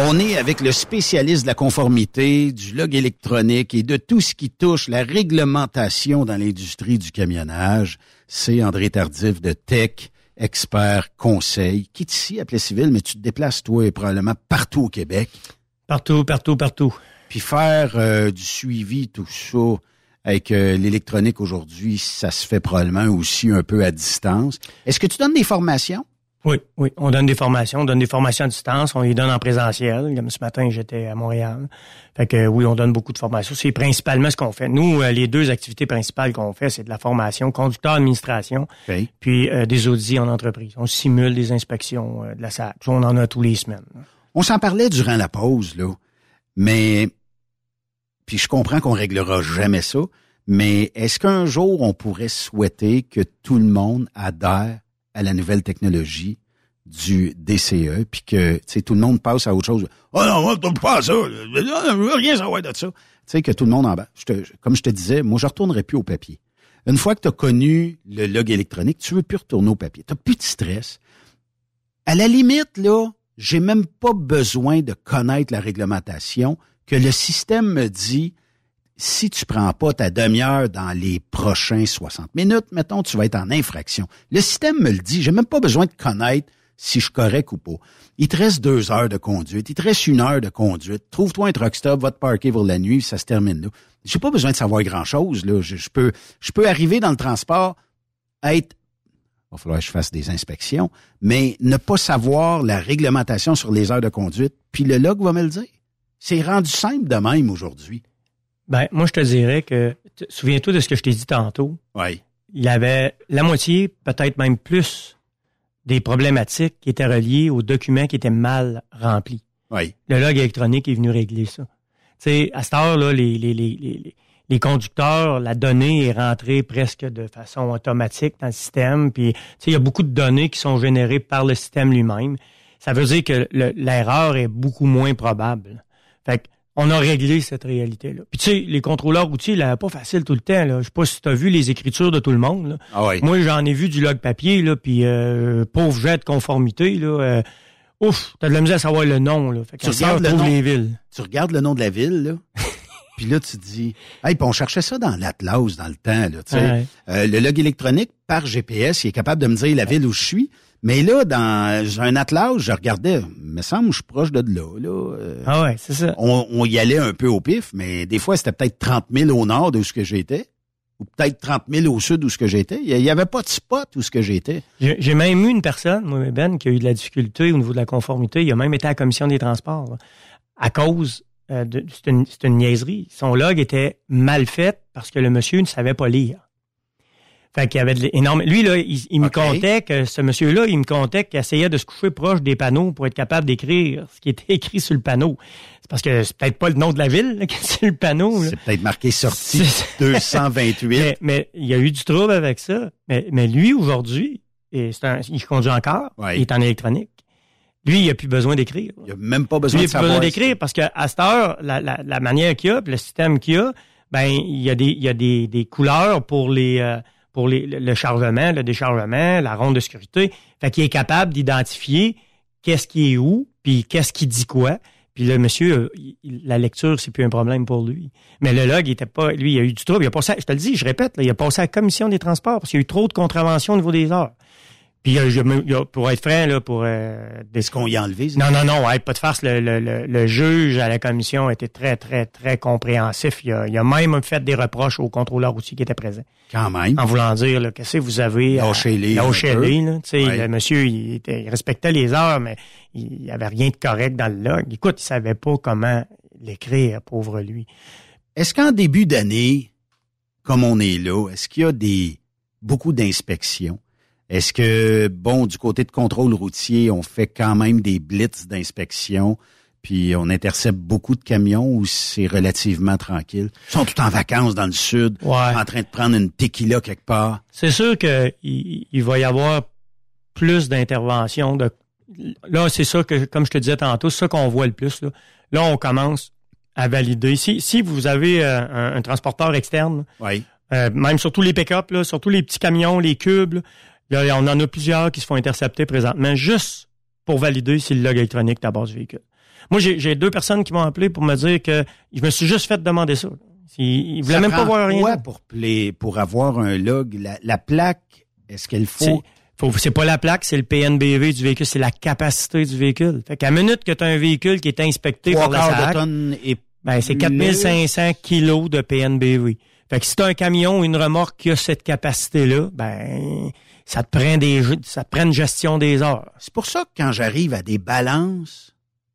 [0.00, 4.36] On est avec le spécialiste de la conformité, du log électronique et de tout ce
[4.36, 7.98] qui touche la réglementation dans l'industrie du camionnage.
[8.28, 13.18] C'est André Tardif de Tech, expert conseil, qui est ici à Plessisville, mais tu te
[13.18, 15.30] déplaces, toi, probablement partout au Québec.
[15.88, 16.94] Partout, partout, partout.
[17.28, 19.80] Puis faire euh, du suivi, tout ça,
[20.22, 24.60] avec euh, l'électronique aujourd'hui, ça se fait probablement aussi un peu à distance.
[24.86, 26.06] Est-ce que tu donnes des formations?
[26.44, 26.92] Oui, oui.
[26.96, 27.80] On donne des formations.
[27.80, 28.94] On donne des formations à distance.
[28.94, 30.14] On les donne en présentiel.
[30.14, 31.68] Comme ce matin, j'étais à Montréal.
[32.16, 33.54] Fait que oui, on donne beaucoup de formations.
[33.54, 34.68] C'est principalement ce qu'on fait.
[34.68, 38.68] Nous, euh, les deux activités principales qu'on fait, c'est de la formation, conducteur administration,
[39.20, 40.74] puis euh, des audits en entreprise.
[40.76, 42.76] On simule des inspections de la SAC.
[42.86, 43.84] On en a tous les semaines.
[44.34, 45.92] On s'en parlait durant la pause, là.
[46.56, 47.08] Mais,
[48.26, 50.00] puis je comprends qu'on réglera jamais ça,
[50.48, 54.80] mais est-ce qu'un jour on pourrait souhaiter que tout le monde adhère
[55.18, 56.38] à la nouvelle technologie
[56.86, 59.88] du DCE, puis que tout le monde passe à autre chose.
[60.12, 61.12] Oh non, on ne pas à ça.
[61.12, 62.86] Je veux rien savoir de ça.
[62.86, 62.92] Tu
[63.26, 64.08] sais, que tout le monde en bas.
[64.60, 66.38] comme je te disais, moi, je retournerai plus au papier.
[66.86, 70.04] Une fois que tu as connu le log électronique, tu veux plus retourner au papier.
[70.06, 71.00] Tu plus de stress.
[72.06, 77.66] À la limite, là, j'ai même pas besoin de connaître la réglementation, que le système
[77.66, 78.34] me dit
[78.98, 83.36] si tu prends pas ta demi-heure dans les prochains 60 minutes, mettons, tu vas être
[83.36, 84.08] en infraction.
[84.30, 85.22] Le système me le dit.
[85.22, 87.76] J'ai même pas besoin de connaître si je suis correct ou pas.
[88.18, 89.70] Il te reste deux heures de conduite.
[89.70, 91.04] Il te reste une heure de conduite.
[91.10, 93.68] Trouve-toi un truck stop, va te parker pour la nuit, ça se termine là.
[94.04, 95.60] J'ai pas besoin de savoir grand-chose, là.
[95.60, 97.76] Je, peux, je peux arriver dans le transport,
[98.42, 98.74] être
[99.50, 100.90] il va falloir que je fasse des inspections,
[101.22, 105.32] mais ne pas savoir la réglementation sur les heures de conduite, puis le log va
[105.32, 105.64] me le dire.
[106.18, 108.02] C'est rendu simple de même aujourd'hui.
[108.68, 109.96] Ben, moi, je te dirais que,
[110.28, 111.78] souviens-toi de ce que je t'ai dit tantôt.
[111.94, 112.22] Oui.
[112.52, 115.16] Il y avait la moitié, peut-être même plus,
[115.86, 119.42] des problématiques qui étaient reliées aux documents qui étaient mal remplis.
[119.70, 119.94] Oui.
[120.08, 121.64] Le log électronique est venu régler ça.
[121.64, 124.14] Tu sais, à cette heure-là, les, les, les,
[124.48, 129.12] les, conducteurs, la donnée est rentrée presque de façon automatique dans le système.
[129.12, 131.92] Puis, tu sais, il y a beaucoup de données qui sont générées par le système
[131.92, 132.36] lui-même.
[132.78, 135.84] Ça veut dire que l'erreur est beaucoup moins probable.
[136.24, 136.48] Fait que
[136.80, 138.22] on a réglé cette réalité-là.
[138.30, 140.64] Puis tu sais, les contrôleurs routiers, là, pas facile tout le temps.
[140.64, 140.78] Là.
[140.78, 142.68] Je sais pas si tu as vu les écritures de tout le monde.
[142.68, 142.78] Là.
[142.94, 146.94] Ah Moi, j'en ai vu du log papier, là, puis euh, pauvre jet de conformité,
[146.94, 147.20] là.
[147.20, 147.42] Euh,
[148.00, 149.62] ouf, t'as de la misère à savoir le nom, là.
[149.68, 151.00] Fait tu regardes le nom, les villes.
[151.12, 152.62] Tu regardes le nom de la ville, là.
[153.16, 156.28] puis là, tu te dis, hey, puis on cherchait ça dans l'Atlas dans le temps,
[156.30, 156.86] là, tu sais.
[157.08, 160.12] Euh, le log électronique par GPS, il est capable de me dire la ville où
[160.12, 160.50] je suis.
[160.82, 164.78] Mais là, dans un attelage, je regardais, me semble, je suis proche de là.
[164.78, 166.14] là euh, ah ouais, c'est ça.
[166.18, 169.44] On, y allait un peu au pif, mais des fois, c'était peut-être 30 000 au
[169.44, 170.46] nord de où ce que j'étais,
[171.00, 172.80] ou peut-être 30 000 au sud où ce que j'étais.
[172.84, 174.62] Il n'y avait pas de spot où ce que j'étais.
[174.80, 177.72] J'ai même eu une personne, moi, Ben, qui a eu de la difficulté au niveau
[177.72, 178.44] de la conformité.
[178.44, 179.96] Il a même été à la commission des transports
[180.56, 181.84] à cause euh, de...
[181.88, 183.08] C'est une, une niaiserie.
[183.10, 186.47] Son log était mal fait parce que le monsieur ne savait pas lire.
[187.54, 188.42] Fait qu'il y avait de énorme.
[188.42, 191.86] Lui, là, il, me comptait que ce monsieur-là, il me comptait qu'il essayait de se
[191.86, 195.38] coucher proche des panneaux pour être capable d'écrire ce qui était écrit sur le panneau.
[195.80, 197.96] C'est parce que c'est peut-être pas le nom de la ville qui est sur le
[197.96, 198.44] panneau.
[198.44, 199.62] C'est peut-être marqué sortie
[199.98, 201.16] 228.
[201.20, 202.90] Mais, il y a eu du trouble avec ça.
[203.08, 204.42] Mais, mais lui, aujourd'hui,
[204.72, 206.10] il conduit encore.
[206.34, 207.10] Il est en électronique.
[207.86, 208.92] Lui, il n'a plus besoin d'écrire.
[209.06, 211.20] Il n'a même pas besoin Lui, de il n'a plus besoin d'écrire parce qu'à cette
[211.20, 213.72] heure, la, la, la manière qu'il a, le système qu'il a,
[214.10, 216.98] ben il y a des, il y a des, des couleurs pour les euh,
[217.38, 220.32] pour le chargement, le déchargement, la ronde de sécurité.
[220.60, 222.16] Fait qu'il est capable d'identifier
[222.62, 224.78] qu'est-ce qui est où, puis qu'est-ce qui dit quoi.
[225.14, 228.10] Puis le monsieur, euh, la lecture, c'est plus un problème pour lui.
[228.40, 230.02] Mais le log, il était pas, lui, il a eu du trouble.
[230.02, 232.08] Il a passé, je te le dis, je répète, il a passé à la commission
[232.08, 234.32] des transports parce qu'il y a eu trop de contraventions au niveau des heures.
[235.16, 238.30] Puis pour être franc, là, pour euh, Est-ce qu'on y a enlevé?
[238.36, 239.42] Non, non, non, ouais, pas de farce.
[239.42, 243.40] Le, le, le, juge à la commission était très, très, très compréhensif.
[243.44, 246.22] Il a, il a même fait des reproches au contrôleur aussi qui était présent.
[246.52, 246.98] Quand même.
[246.98, 248.56] En voulant dire, qu'est-ce que vous avez...
[248.56, 249.14] Lâchez-les.
[249.14, 249.94] Lâchez-les, là.
[250.02, 252.56] Tu sais, le monsieur, il, était, il respectait les heures, mais
[252.94, 254.66] il n'y avait rien de correct dans le log.
[254.72, 256.04] Écoute, il savait pas comment
[256.40, 257.66] l'écrire, pauvre lui.
[258.36, 259.72] Est-ce qu'en début d'année,
[260.42, 262.20] comme on est là, est-ce qu'il y a des
[262.62, 263.78] beaucoup d'inspections?
[264.28, 269.38] Est-ce que, bon, du côté de contrôle routier, on fait quand même des blitz d'inspection,
[269.80, 273.48] puis on intercepte beaucoup de camions ou c'est relativement tranquille?
[273.68, 277.04] Ils sont tout en vacances dans le sud, en train de prendre une tequila quelque
[277.04, 277.42] part.
[277.50, 279.62] C'est sûr qu'il il va y avoir
[280.34, 281.56] plus d'interventions.
[281.56, 281.70] De...
[282.48, 285.00] Là, c'est ça que, comme je te disais tantôt, c'est ça qu'on voit le plus.
[285.00, 285.10] Là.
[285.52, 286.32] là, on commence
[286.74, 287.34] à valider.
[287.36, 290.44] Si, si vous avez euh, un, transporteur externe, oui.
[290.72, 293.60] Euh, même surtout les pick-up, surtout les petits camions, les cubes,
[294.12, 296.88] on en a plusieurs qui se font intercepter présentement juste
[297.24, 299.20] pour valider si le log électronique est à base du véhicule.
[299.70, 302.66] Moi, j'ai deux personnes qui m'ont appelé pour me dire que je me suis juste
[302.66, 303.28] fait demander ça.
[303.76, 305.00] Ils, voulaient même pas voir rien.
[305.00, 305.40] Quoi pour,
[305.98, 307.18] pour avoir un log?
[307.42, 309.22] La, plaque, est-ce qu'il faut...
[309.76, 313.22] C'est pas la plaque, c'est le PNBV du véhicule, c'est la capacité du véhicule.
[313.26, 315.96] Fait qu'à minute que tu as un véhicule qui est inspecté par la SAC,
[316.44, 319.58] et ben, c'est 4500 kilos de PNBV.
[319.90, 323.50] Fait que si tu un camion ou une remorque qui a cette capacité-là, ben,
[323.88, 326.30] ça te prend des, ça prend une gestion des heures.
[326.38, 328.74] C'est pour ça que quand j'arrive à des balances,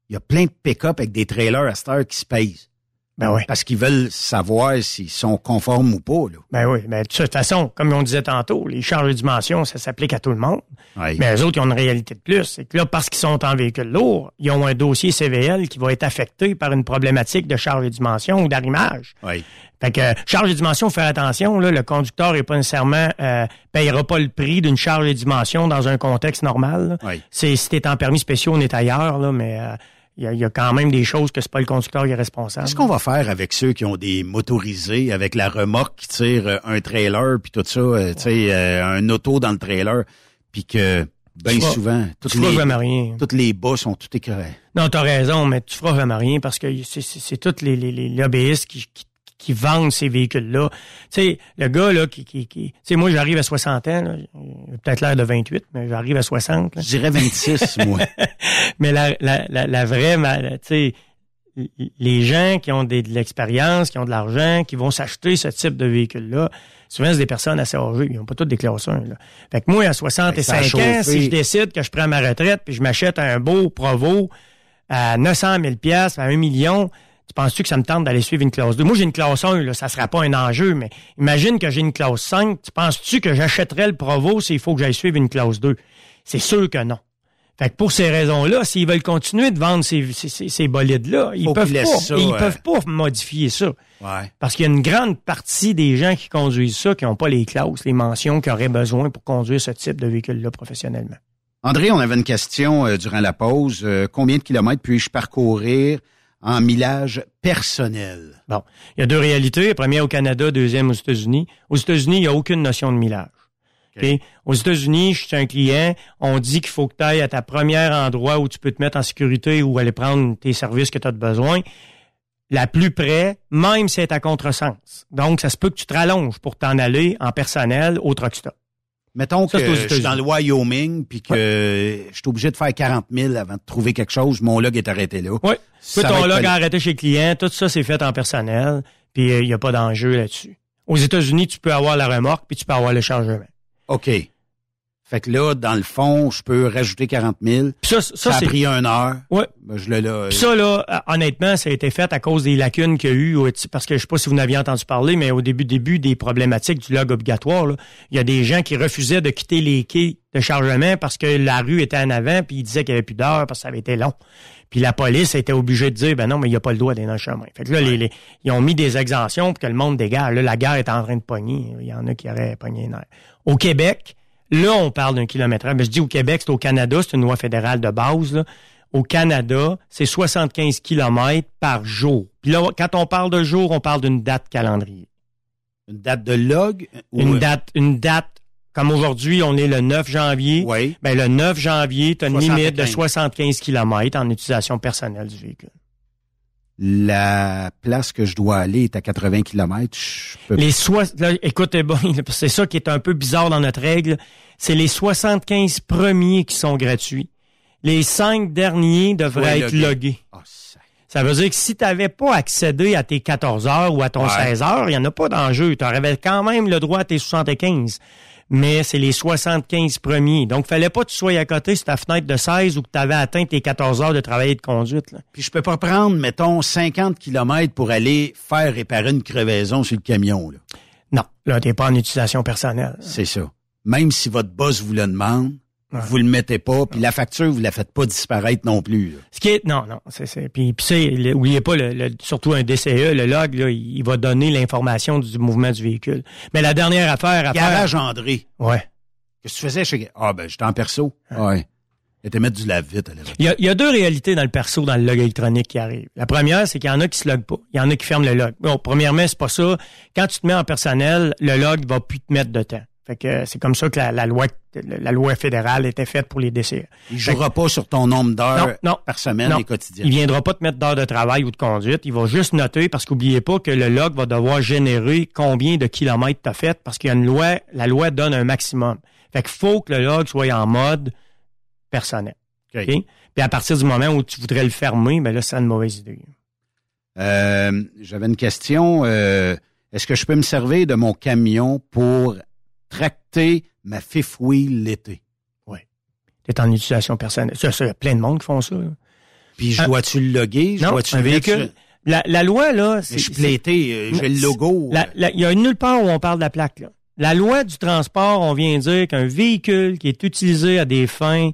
[0.09, 2.71] il y a plein de pick-up avec des trailers à cette heure qui se pèsent.
[3.17, 3.41] Ben oui.
[3.47, 6.31] Parce qu'ils veulent savoir s'ils sont conformes ou pas.
[6.31, 6.39] Là.
[6.51, 9.77] Ben oui, mais de toute façon, comme on disait tantôt, les charges de dimension, ça
[9.77, 10.61] s'applique à tout le monde.
[10.97, 11.15] Oui.
[11.19, 12.43] Mais eux autres, ils ont une réalité de plus.
[12.45, 15.77] C'est que là, parce qu'ils sont en véhicule lourd, ils ont un dossier CVL qui
[15.77, 19.13] va être affecté par une problématique de charge de dimension ou d'arrimage.
[19.21, 19.43] Oui.
[19.79, 24.03] Fait que charge de dimension, faire attention, là, le conducteur est pas nécessairement euh, payera
[24.05, 26.97] pas le prix d'une charge de dimension dans un contexte normal.
[27.03, 27.21] Oui.
[27.29, 29.75] C'est si t'es en permis spéciaux, on est ailleurs, là, mais euh,
[30.17, 32.05] il y, a, il y a quand même des choses que c'est pas le conducteur
[32.05, 32.65] qui est responsable.
[32.67, 36.47] Qu'est-ce qu'on va faire avec ceux qui ont des motorisés, avec la remorque qui tire
[36.47, 40.03] euh, un trailer, puis tout ça, euh, tu sais, euh, un auto dans le trailer,
[40.51, 43.15] puis que bien Tu souvent, tu toutes feras les, jamais rien.
[43.17, 44.49] toutes les bas sont tout écrasés.
[44.75, 48.09] Non, t'as raison, mais tu feras jamais rien parce que c'est- tous les, les, les
[48.09, 49.05] lobbyistes qui, qui,
[49.43, 50.69] qui vendent ces véhicules-là.
[51.11, 52.23] Tu sais, le gars, là, qui...
[52.23, 54.17] qui, qui tu sais, moi, j'arrive à 60 ans,
[54.71, 56.75] j'ai peut-être l'air de 28, mais j'arrive à 60.
[56.75, 56.81] là.
[56.81, 57.99] Je dirais 26, moi.
[58.79, 60.93] mais la, la, la, la vraie, tu sais,
[61.99, 65.49] les gens qui ont des, de l'expérience, qui ont de l'argent, qui vont s'acheter ce
[65.49, 66.49] type de véhicule-là,
[66.89, 68.07] souvent, c'est des personnes assez âgées.
[68.09, 69.01] Ils n'ont pas toutes des classes 1.
[69.01, 69.15] Là.
[69.51, 72.07] Fait que moi, à 65 Ben, ça a ans, si je décide que je prends
[72.07, 74.29] ma retraite puis je m'achète un beau Provo
[74.89, 76.89] à 900 000 pièces à 1 million,
[77.35, 78.83] tu penses-tu que ça me tente d'aller suivre une classe 2?
[78.83, 81.81] Moi, j'ai une classe 1, là, ça sera pas un enjeu, mais imagine que j'ai
[81.81, 82.61] une classe 5.
[82.61, 85.75] Tu penses-tu que j'achèterais le Provo s'il faut que j'aille suivre une classe 2?
[86.23, 86.99] C'est sûr que non.
[87.57, 91.45] Fait que pour ces raisons-là, s'ils veulent continuer de vendre ces, ces, ces- bolides-là, ils
[91.45, 93.67] peuvent pas, laissent ça, ils peuvent pas modifier ça.
[94.01, 94.31] Ouais.
[94.39, 97.29] Parce qu'il y a une grande partie des gens qui conduisent ça qui n'ont pas
[97.29, 101.15] les classes, les mentions qu'ils auraient besoin pour conduire ce type de véhicule-là professionnellement.
[101.61, 103.81] André, on avait une question euh, durant la pause.
[103.83, 105.99] Euh, combien de kilomètres puis-je parcourir?
[106.43, 108.43] En millage personnel?
[108.47, 108.63] Bon,
[108.95, 109.69] il y a deux réalités.
[109.69, 111.47] La première au Canada, deuxième aux États-Unis.
[111.69, 113.29] Aux États-Unis, il n'y a aucune notion de millage.
[113.95, 114.05] OK?
[114.45, 117.41] Aux États-Unis, je suis un client, on dit qu'il faut que tu ailles à ta
[117.41, 120.99] premier endroit où tu peux te mettre en sécurité ou aller prendre tes services que
[120.99, 121.61] tu as besoin.
[122.49, 124.75] La plus près, même si c'est à contresens.
[125.11, 128.35] Donc, ça se peut que tu te rallonges pour t'en aller en personnel au truck
[128.35, 128.55] stop.
[129.15, 132.73] Mettons Ça, que je suis dans le Wyoming puis que je suis obligé de faire
[132.73, 134.41] 40 000 avant de trouver quelque chose.
[134.41, 135.37] Mon log est arrêté là.
[135.43, 135.53] Oui.
[135.95, 138.81] Va ton log pas- arrêté chez le client, tout ça, c'est fait en personnel,
[139.13, 140.57] puis euh, il n'y a pas d'enjeu là-dessus.
[140.87, 143.45] Aux États-Unis, tu peux avoir la remorque, puis tu peux avoir le chargement.
[143.87, 144.09] OK.
[145.13, 147.67] Fait que là, dans le fond, je peux rajouter 40 000.
[147.83, 149.17] ça, ça, ça a pris une heure.
[149.29, 149.45] Ouais.
[149.61, 150.25] Ben, je l'ai là.
[150.29, 153.13] Puis ça, là, euh, honnêtement, ça a été fait à cause des lacunes qu'il y
[153.13, 153.37] a eu,
[153.71, 156.15] parce que je sais pas si vous n'aviez entendu parler, mais au début, début des
[156.15, 157.67] problématiques du log obligatoire,
[158.09, 161.27] il y a des gens qui refusaient de quitter les quais de chargement parce que
[161.27, 163.61] la rue était en avant, puis ils disaient qu'il n'y avait plus d'heure parce que
[163.61, 164.13] ça avait été long.
[164.71, 166.79] Puis la police était obligée de dire, ben non, mais il n'y a pas le
[166.79, 167.45] droit d'aller dans le chemin.
[167.55, 168.09] Fait que là, les, les-
[168.43, 170.33] ils ont mis des exemptions pour que le monde dégage.
[170.33, 171.75] Là, la guerre est en train de pogner.
[171.79, 173.05] Il y en a qui auraient pogné une heure.
[173.45, 174.15] Au Québec,
[174.61, 175.65] là, on parle d'un kilomètre.
[175.73, 178.33] Ben, je dis au Québec, c'est au Canada, c'est une loi fédérale de base.
[178.33, 178.43] Là.
[178.91, 182.27] Au Canada, c'est 75 kilomètres par jour.
[182.41, 185.07] Puis là, quand on parle de jour, on parle d'une date calendrier.
[185.87, 186.87] Une date de log?
[187.11, 188.29] ou- Une date, une date,
[188.71, 190.63] comme aujourd'hui, on est le 9 janvier.
[190.65, 190.95] Oui.
[191.01, 192.57] Ben, le 9 janvier, tu as une 75.
[192.59, 195.69] limite de 75 kilomètres en utilisation personnelle du véhicule.
[196.79, 199.95] La place que je dois aller est à 80 km.
[199.97, 200.71] Je peux Les
[201.17, 201.97] là, bon,
[202.29, 204.17] c'est ça qui est un peu bizarre dans notre règle.
[204.57, 207.29] C'est les 75 premiers qui sont gratuits.
[207.83, 210.19] Les cinq derniers devraient être logués.
[211.07, 214.09] ça veut dire que si tu n'avais pas accédé à tes 14 heures ou à
[214.09, 214.29] ton Ouais.
[214.29, 215.75] 16 heures, il n'y en a pas d'enjeu.
[215.75, 217.99] Tu aurais quand même le droit à tes 75.
[218.55, 220.45] Mais c'est les 75 premiers.
[220.45, 222.89] Donc, fallait pas que tu sois à côté sur ta fenêtre de 16 ou que
[222.93, 225.11] tu avais atteint tes 14 heures de travail et de conduite.
[225.11, 225.21] Là.
[225.31, 229.95] Puis je peux pas prendre, mettons, 50 km pour aller faire réparer une crevaison sur
[229.95, 230.51] le camion.
[230.51, 230.59] Là.
[231.11, 232.95] Non, là, tu pas en utilisation personnelle.
[232.99, 233.51] C'est ça.
[233.85, 235.53] Même si votre boss vous le demande,
[236.01, 239.11] vous le mettez pas, puis la facture, vous la faites pas disparaître non plus.
[239.11, 239.17] là.
[239.31, 242.09] Ce qui est non non c'est c'est puis puis c'est le- oubliez pas le, le-
[242.21, 246.23] surtout un DCE le log là il, il va donner l'information du mouvement du véhicule.
[246.53, 248.47] Mais la dernière affaire à Garage André.
[248.59, 248.83] Ouais.
[249.41, 250.09] Qu'est-ce que tu faisais chez...
[250.15, 251.15] Ah ben, j'étais en perso.
[251.31, 251.67] Ouais.
[252.23, 253.33] Il était mettre du lave-vite à l'époque.
[253.37, 255.67] il y, a, il y a deux réalités dans le perso dans le log électronique
[255.67, 256.07] qui arrive.
[256.15, 257.57] La première c'est qu'il y en a qui se loguent pas.
[257.73, 258.53] Il y en a qui ferment le log.
[258.61, 259.77] Bon, premièrement, c'est pas ça.
[260.15, 262.81] Quand tu te mets en personnel, le log va plus te mettre de temps.
[263.05, 266.39] Fait que c'est comme ça que la, la loi la loi fédérale était faite pour
[266.39, 266.85] les DCE.
[267.11, 268.75] Il jouera pas sur ton nombre d'heures
[269.05, 269.59] par semaine Non.
[269.59, 270.07] et quotidiennes.
[270.07, 272.01] Il viendra pas te mettre d'heures de travail ou de conduite.
[272.05, 275.85] Il va juste noter parce qu'oubliez pas que le log va devoir générer combien de
[275.85, 278.97] kilomètres tu as fait parce qu'il y a une loi, la loi donne un maximum.
[279.31, 281.11] Fait qu'il faut que le log soit en mode
[281.91, 282.35] personnel.
[282.73, 282.85] OK?
[282.85, 285.97] Puis à partir du moment où tu voudrais le fermer, ben là, c'est une mauvaise
[285.97, 286.19] idée.
[287.19, 289.03] Euh, J'avais une question.
[289.05, 289.55] Euh,
[289.91, 292.35] Est-ce que je peux me servir de mon camion pour
[292.97, 293.99] tracter ma
[294.39, 295.21] wheel l'été?
[295.67, 295.79] Oui.
[296.47, 297.57] Tu en utilisation personnelle.
[297.57, 298.75] Ça, ça, il y a plein de monde qui font ça.
[298.75, 298.87] là.
[299.57, 300.77] Puis je dois-tu le loguer?
[300.77, 301.71] Je Non, dois-tu un véhicule.
[302.05, 304.89] La, la loi, là, Mais je suis plaité, euh, j'ai le logo.
[304.91, 306.89] La- Il y a nulle part où on parle de la plaque, là.
[307.17, 311.51] La loi du transport, on vient dire qu'un véhicule qui est utilisé à des fins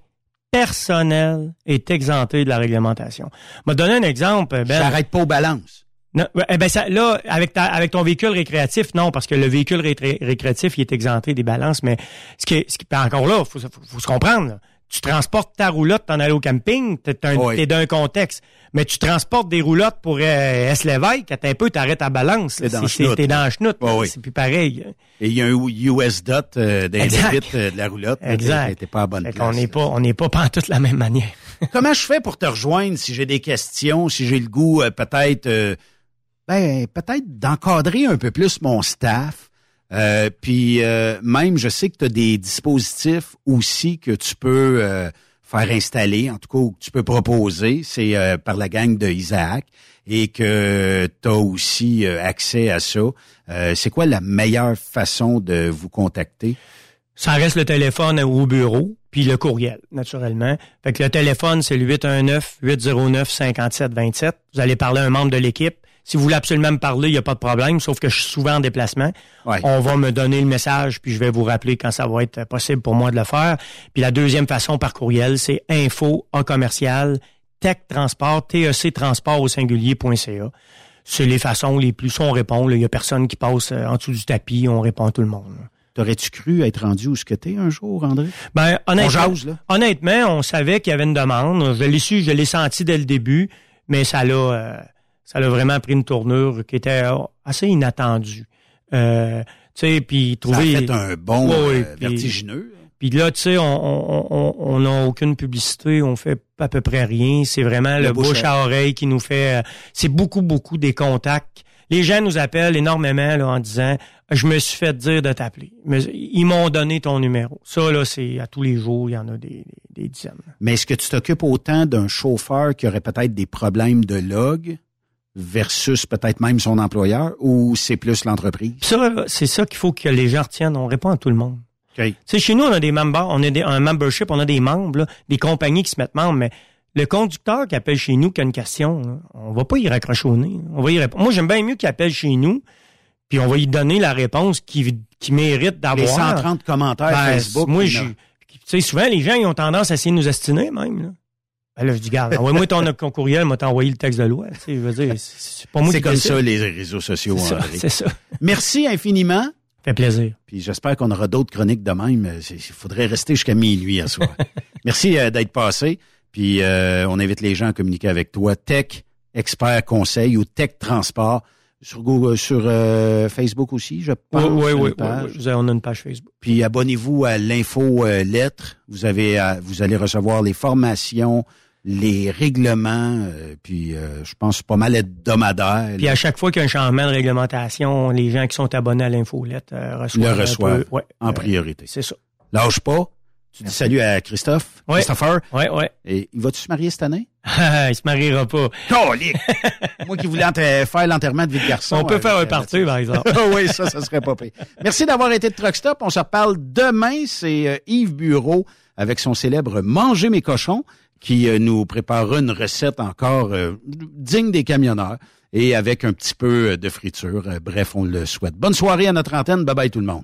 [0.51, 3.29] personnelles est exempté de la réglementation.
[3.65, 4.79] Je vais donner un exemple, Ben.
[4.79, 5.85] J'arrête pas aux balances.
[6.15, 9.45] Non, eh ben ça, là, avec, ta, avec ton véhicule récréatif, non, parce que le
[9.47, 11.97] véhicule ré- récréatif, il est exempté des balances, mais
[12.39, 14.47] ce qui, est- ce qui ben encore là, faut, faut, faut se comprendre.
[14.49, 14.59] là.
[14.91, 17.55] Tu transportes ta roulotte, t'en aller au camping, t'es Oui.
[17.57, 18.41] t'es d'un contexte.
[18.73, 20.83] Mais tu transportes des roulottes pour euh, S.
[20.83, 22.55] Lévesque, un peu, t'arrêtes ta balance.
[22.55, 23.77] T'es dans le T'es dans la chenoute.
[23.81, 24.07] Oui, oui.
[24.07, 24.83] C'est plus pareil.
[25.21, 28.19] Et il y a un US dot euh, euh, de la roulotte.
[28.23, 28.79] Exact.
[28.79, 29.47] T'es pas à bonne Fait place.
[29.47, 31.29] qu'on n'est pas, on n'est pas pantoute de la même manière.
[31.71, 34.89] Comment je fais pour te rejoindre si j'ai des questions, si j'ai le goût euh,
[34.89, 35.75] peut-être euh,
[36.49, 39.49] ben peut-être d'encadrer un peu plus mon staff.
[39.93, 44.79] Euh, puis euh, même je sais que tu as des dispositifs aussi que tu peux
[44.81, 45.11] euh,
[45.43, 49.07] faire installer, en tout cas que tu peux proposer, c'est euh, par la gang de
[49.07, 49.65] Isaac
[50.07, 53.01] et que tu as aussi euh, accès à ça.
[53.49, 56.55] Euh, c'est quoi la meilleure façon de vous contacter?
[57.15, 60.57] Ça reste le téléphone au bureau, puis le courriel, naturellement.
[60.83, 64.31] Fait que le téléphone, c'est le 819-809-5727.
[64.53, 65.75] Vous allez parler à un membre de l'équipe.
[66.09, 68.15] Si vous voulez absolument me parler, il n'y a pas de problème, sauf que je
[68.19, 69.11] suis souvent en déplacement.
[69.45, 69.59] Ouais.
[69.61, 72.45] On va me donner le message, puis je vais vous rappeler quand ça va être
[72.45, 73.57] possible pour moi de le faire.
[73.93, 77.19] Puis la deuxième façon par courriel, c'est info en commercial,
[77.59, 80.49] tech transport, TEC transport au singulier.ca.
[81.03, 82.67] C'est les façons les plus on répond.
[82.71, 85.21] Il n'y a personne qui passe euh, en dessous du tapis, on répond à tout
[85.21, 85.53] le monde.
[85.59, 85.67] là.
[85.93, 88.25] T'aurais-tu cru être rendu où ce que t'es un jour, André?
[88.55, 89.57] Ben, honnêtement, On jase, là.
[89.69, 91.75] honnêtement, on savait qu'il y avait une demande.
[91.75, 93.47] Je l'ai su, je l'ai senti dès le début,
[93.87, 94.77] mais ça l'a, euh,
[95.31, 97.03] ça l'a vraiment pris une tournure qui était
[97.45, 98.45] assez inattendue.
[98.93, 99.43] Euh,
[99.75, 100.71] tu sais, puis trouver.
[100.73, 101.15] Ça a fait un
[101.47, 102.73] Ouais, euh, vertigineux.
[102.97, 107.05] Puis là, tu sais, on on on n'a aucune publicité, on fait à peu près
[107.05, 107.43] rien.
[107.45, 109.59] C'est vraiment Le le, bouche bouche à- oreille qui nous fait.
[109.59, 109.61] euh,
[109.93, 111.63] c'est beaucoup beaucoup des contacts.
[111.91, 113.97] Les gens nous appellent énormément là, en disant
[114.31, 115.71] je me suis fait dire de t'appeler.
[116.13, 117.61] Ils m'ont donné ton numéro.
[117.63, 119.63] Ça là, c'est à tous les jours, il y en a des,
[119.95, 120.33] des, des dizaines.
[120.59, 124.77] Mais est-ce que tu t'occupes autant d'un chauffeur qui aurait peut-être des problèmes de log?
[125.35, 128.73] Versus peut-être même son employeur ou c'est plus l'entreprise?
[128.81, 130.77] Ça, c'est ça qu'il faut que les gens retiennent.
[130.77, 131.57] On répond à tout le monde.
[131.97, 132.05] OK.
[132.05, 134.45] Tu sais, chez nous, on a des members, on a des, un membership, on a
[134.45, 136.49] des membres, là, des compagnies qui se mettent membres, mais
[136.95, 139.87] le conducteur qui appelle chez nous qui a une question, là, on va pas y
[139.87, 140.59] raccrocher au nez.
[140.73, 141.23] On va y répondre.
[141.23, 142.63] Moi, j'aime bien mieux qu'il appelle chez nous,
[143.27, 146.07] puis on va lui donner la réponse qu'il qui mérite d'avoir.
[146.07, 147.67] Les 130 commentaires Ben, Facebook.
[147.67, 148.01] Moi, je,
[148.79, 151.09] souvent, les gens, ils ont tendance à essayer de nous estiner, même, là.
[151.79, 154.47] Ben là, je dis, garde, envoie-moi ton, ton courriel, moi t'envoyer le texte de loi.
[154.53, 156.31] Tu sais, je veux dire, c'est c'est pas moi C'est qui comme décide.
[156.31, 157.77] ça, les réseaux sociaux, C'est ça, André.
[157.77, 158.05] c'est ça.
[158.41, 159.45] Merci infiniment.
[159.83, 160.33] fait plaisir.
[160.45, 162.29] Puis j'espère qu'on aura d'autres chroniques de même.
[162.49, 164.35] Il faudrait rester jusqu'à minuit à soir.
[164.85, 165.99] Merci euh, d'être passé.
[166.31, 168.55] Puis euh, on invite les gens à communiquer avec toi.
[168.55, 169.03] Tech
[169.33, 171.43] Expert Conseil ou Tech Transport
[171.81, 174.43] sur Google, sur euh, Facebook aussi, je pense.
[174.43, 175.51] Oui, oui, oui, oui, oui.
[175.55, 176.33] On a une page Facebook.
[176.41, 178.75] Puis abonnez-vous à l'info lettre.
[178.89, 181.45] Vous avez, vous allez recevoir les formations,
[181.85, 183.27] les règlements.
[183.29, 185.95] euh, puis euh, je pense pas mal hebdomadaire.
[185.97, 188.73] Puis à chaque fois qu'il y a un changement de réglementation, les gens qui sont
[188.75, 190.35] abonnés à l'infolette euh, reçoivent.
[190.35, 191.85] le reçoivent ouais, en euh, priorité.
[191.87, 192.15] C'est ça.
[192.51, 193.05] Lâche pas.
[193.51, 194.83] Tu dis salut à Christophe.
[194.87, 194.95] Ouais.
[194.95, 195.39] Christopher.
[195.51, 195.89] Ouais, ouais.
[196.05, 197.27] Et il va-tu se marier cette année?
[197.89, 198.69] Il se mariera pas.
[198.87, 199.35] Colique!
[200.07, 201.97] Moi qui voulais faire l'enterrement de vie de garçon.
[202.01, 203.31] On peut faire un party, par exemple.
[203.55, 204.51] oui, ça, ça serait pas pire.
[204.83, 205.97] Merci d'avoir été de Truck Stop.
[206.01, 207.25] On se reparle demain.
[207.25, 208.65] C'est Yves Bureau
[208.95, 210.83] avec son célèbre Manger mes cochons
[211.19, 215.17] qui euh, nous prépare une recette encore euh, digne des camionneurs
[215.51, 217.43] et avec un petit peu euh, de friture.
[217.63, 218.55] Bref, on le souhaite.
[218.55, 219.63] Bonne soirée à notre antenne.
[219.65, 220.23] Bye bye tout le monde.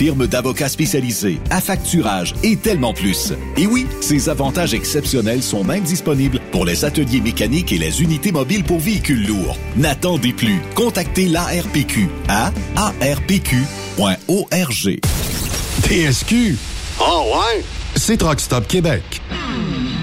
[0.00, 3.34] firme d'avocats spécialisés, affacturage et tellement plus.
[3.58, 8.32] Et oui, ces avantages exceptionnels sont même disponibles pour les ateliers mécaniques et les unités
[8.32, 9.58] mobiles pour véhicules lourds.
[9.76, 10.58] N'attendez plus.
[10.74, 13.50] Contactez l'ARPQ à arpq.org.
[15.82, 16.56] TSQ.
[16.98, 17.62] Oh ouais?
[17.94, 19.20] C'est Truck Stop Québec.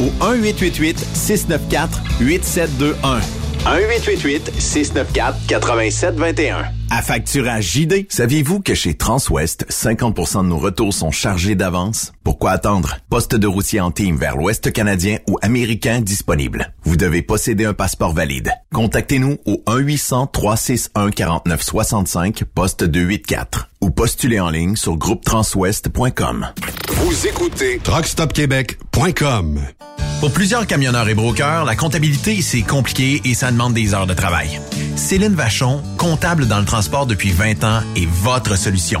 [0.00, 3.20] au 1-888-694-8721.
[3.66, 6.66] 1-888-694-8721.
[6.90, 8.06] À facturage JD.
[8.08, 12.12] Saviez-vous que chez Transwest, 50% de nos retours sont chargés d'avance?
[12.26, 12.98] Pourquoi attendre?
[13.08, 16.74] Poste de routier en team vers l'Ouest canadien ou américain disponible.
[16.82, 18.50] Vous devez posséder un passeport valide.
[18.74, 26.48] Contactez-nous au 1-800-361-4965, poste 284 ou postulez en ligne sur groupetranswest.com.
[26.88, 29.60] Vous écoutez TruckStopQuébec.com.
[30.18, 34.14] Pour plusieurs camionneurs et brokers, la comptabilité, c'est compliqué et ça demande des heures de
[34.14, 34.60] travail.
[34.96, 39.00] Céline Vachon, comptable dans le transport depuis 20 ans, est votre solution.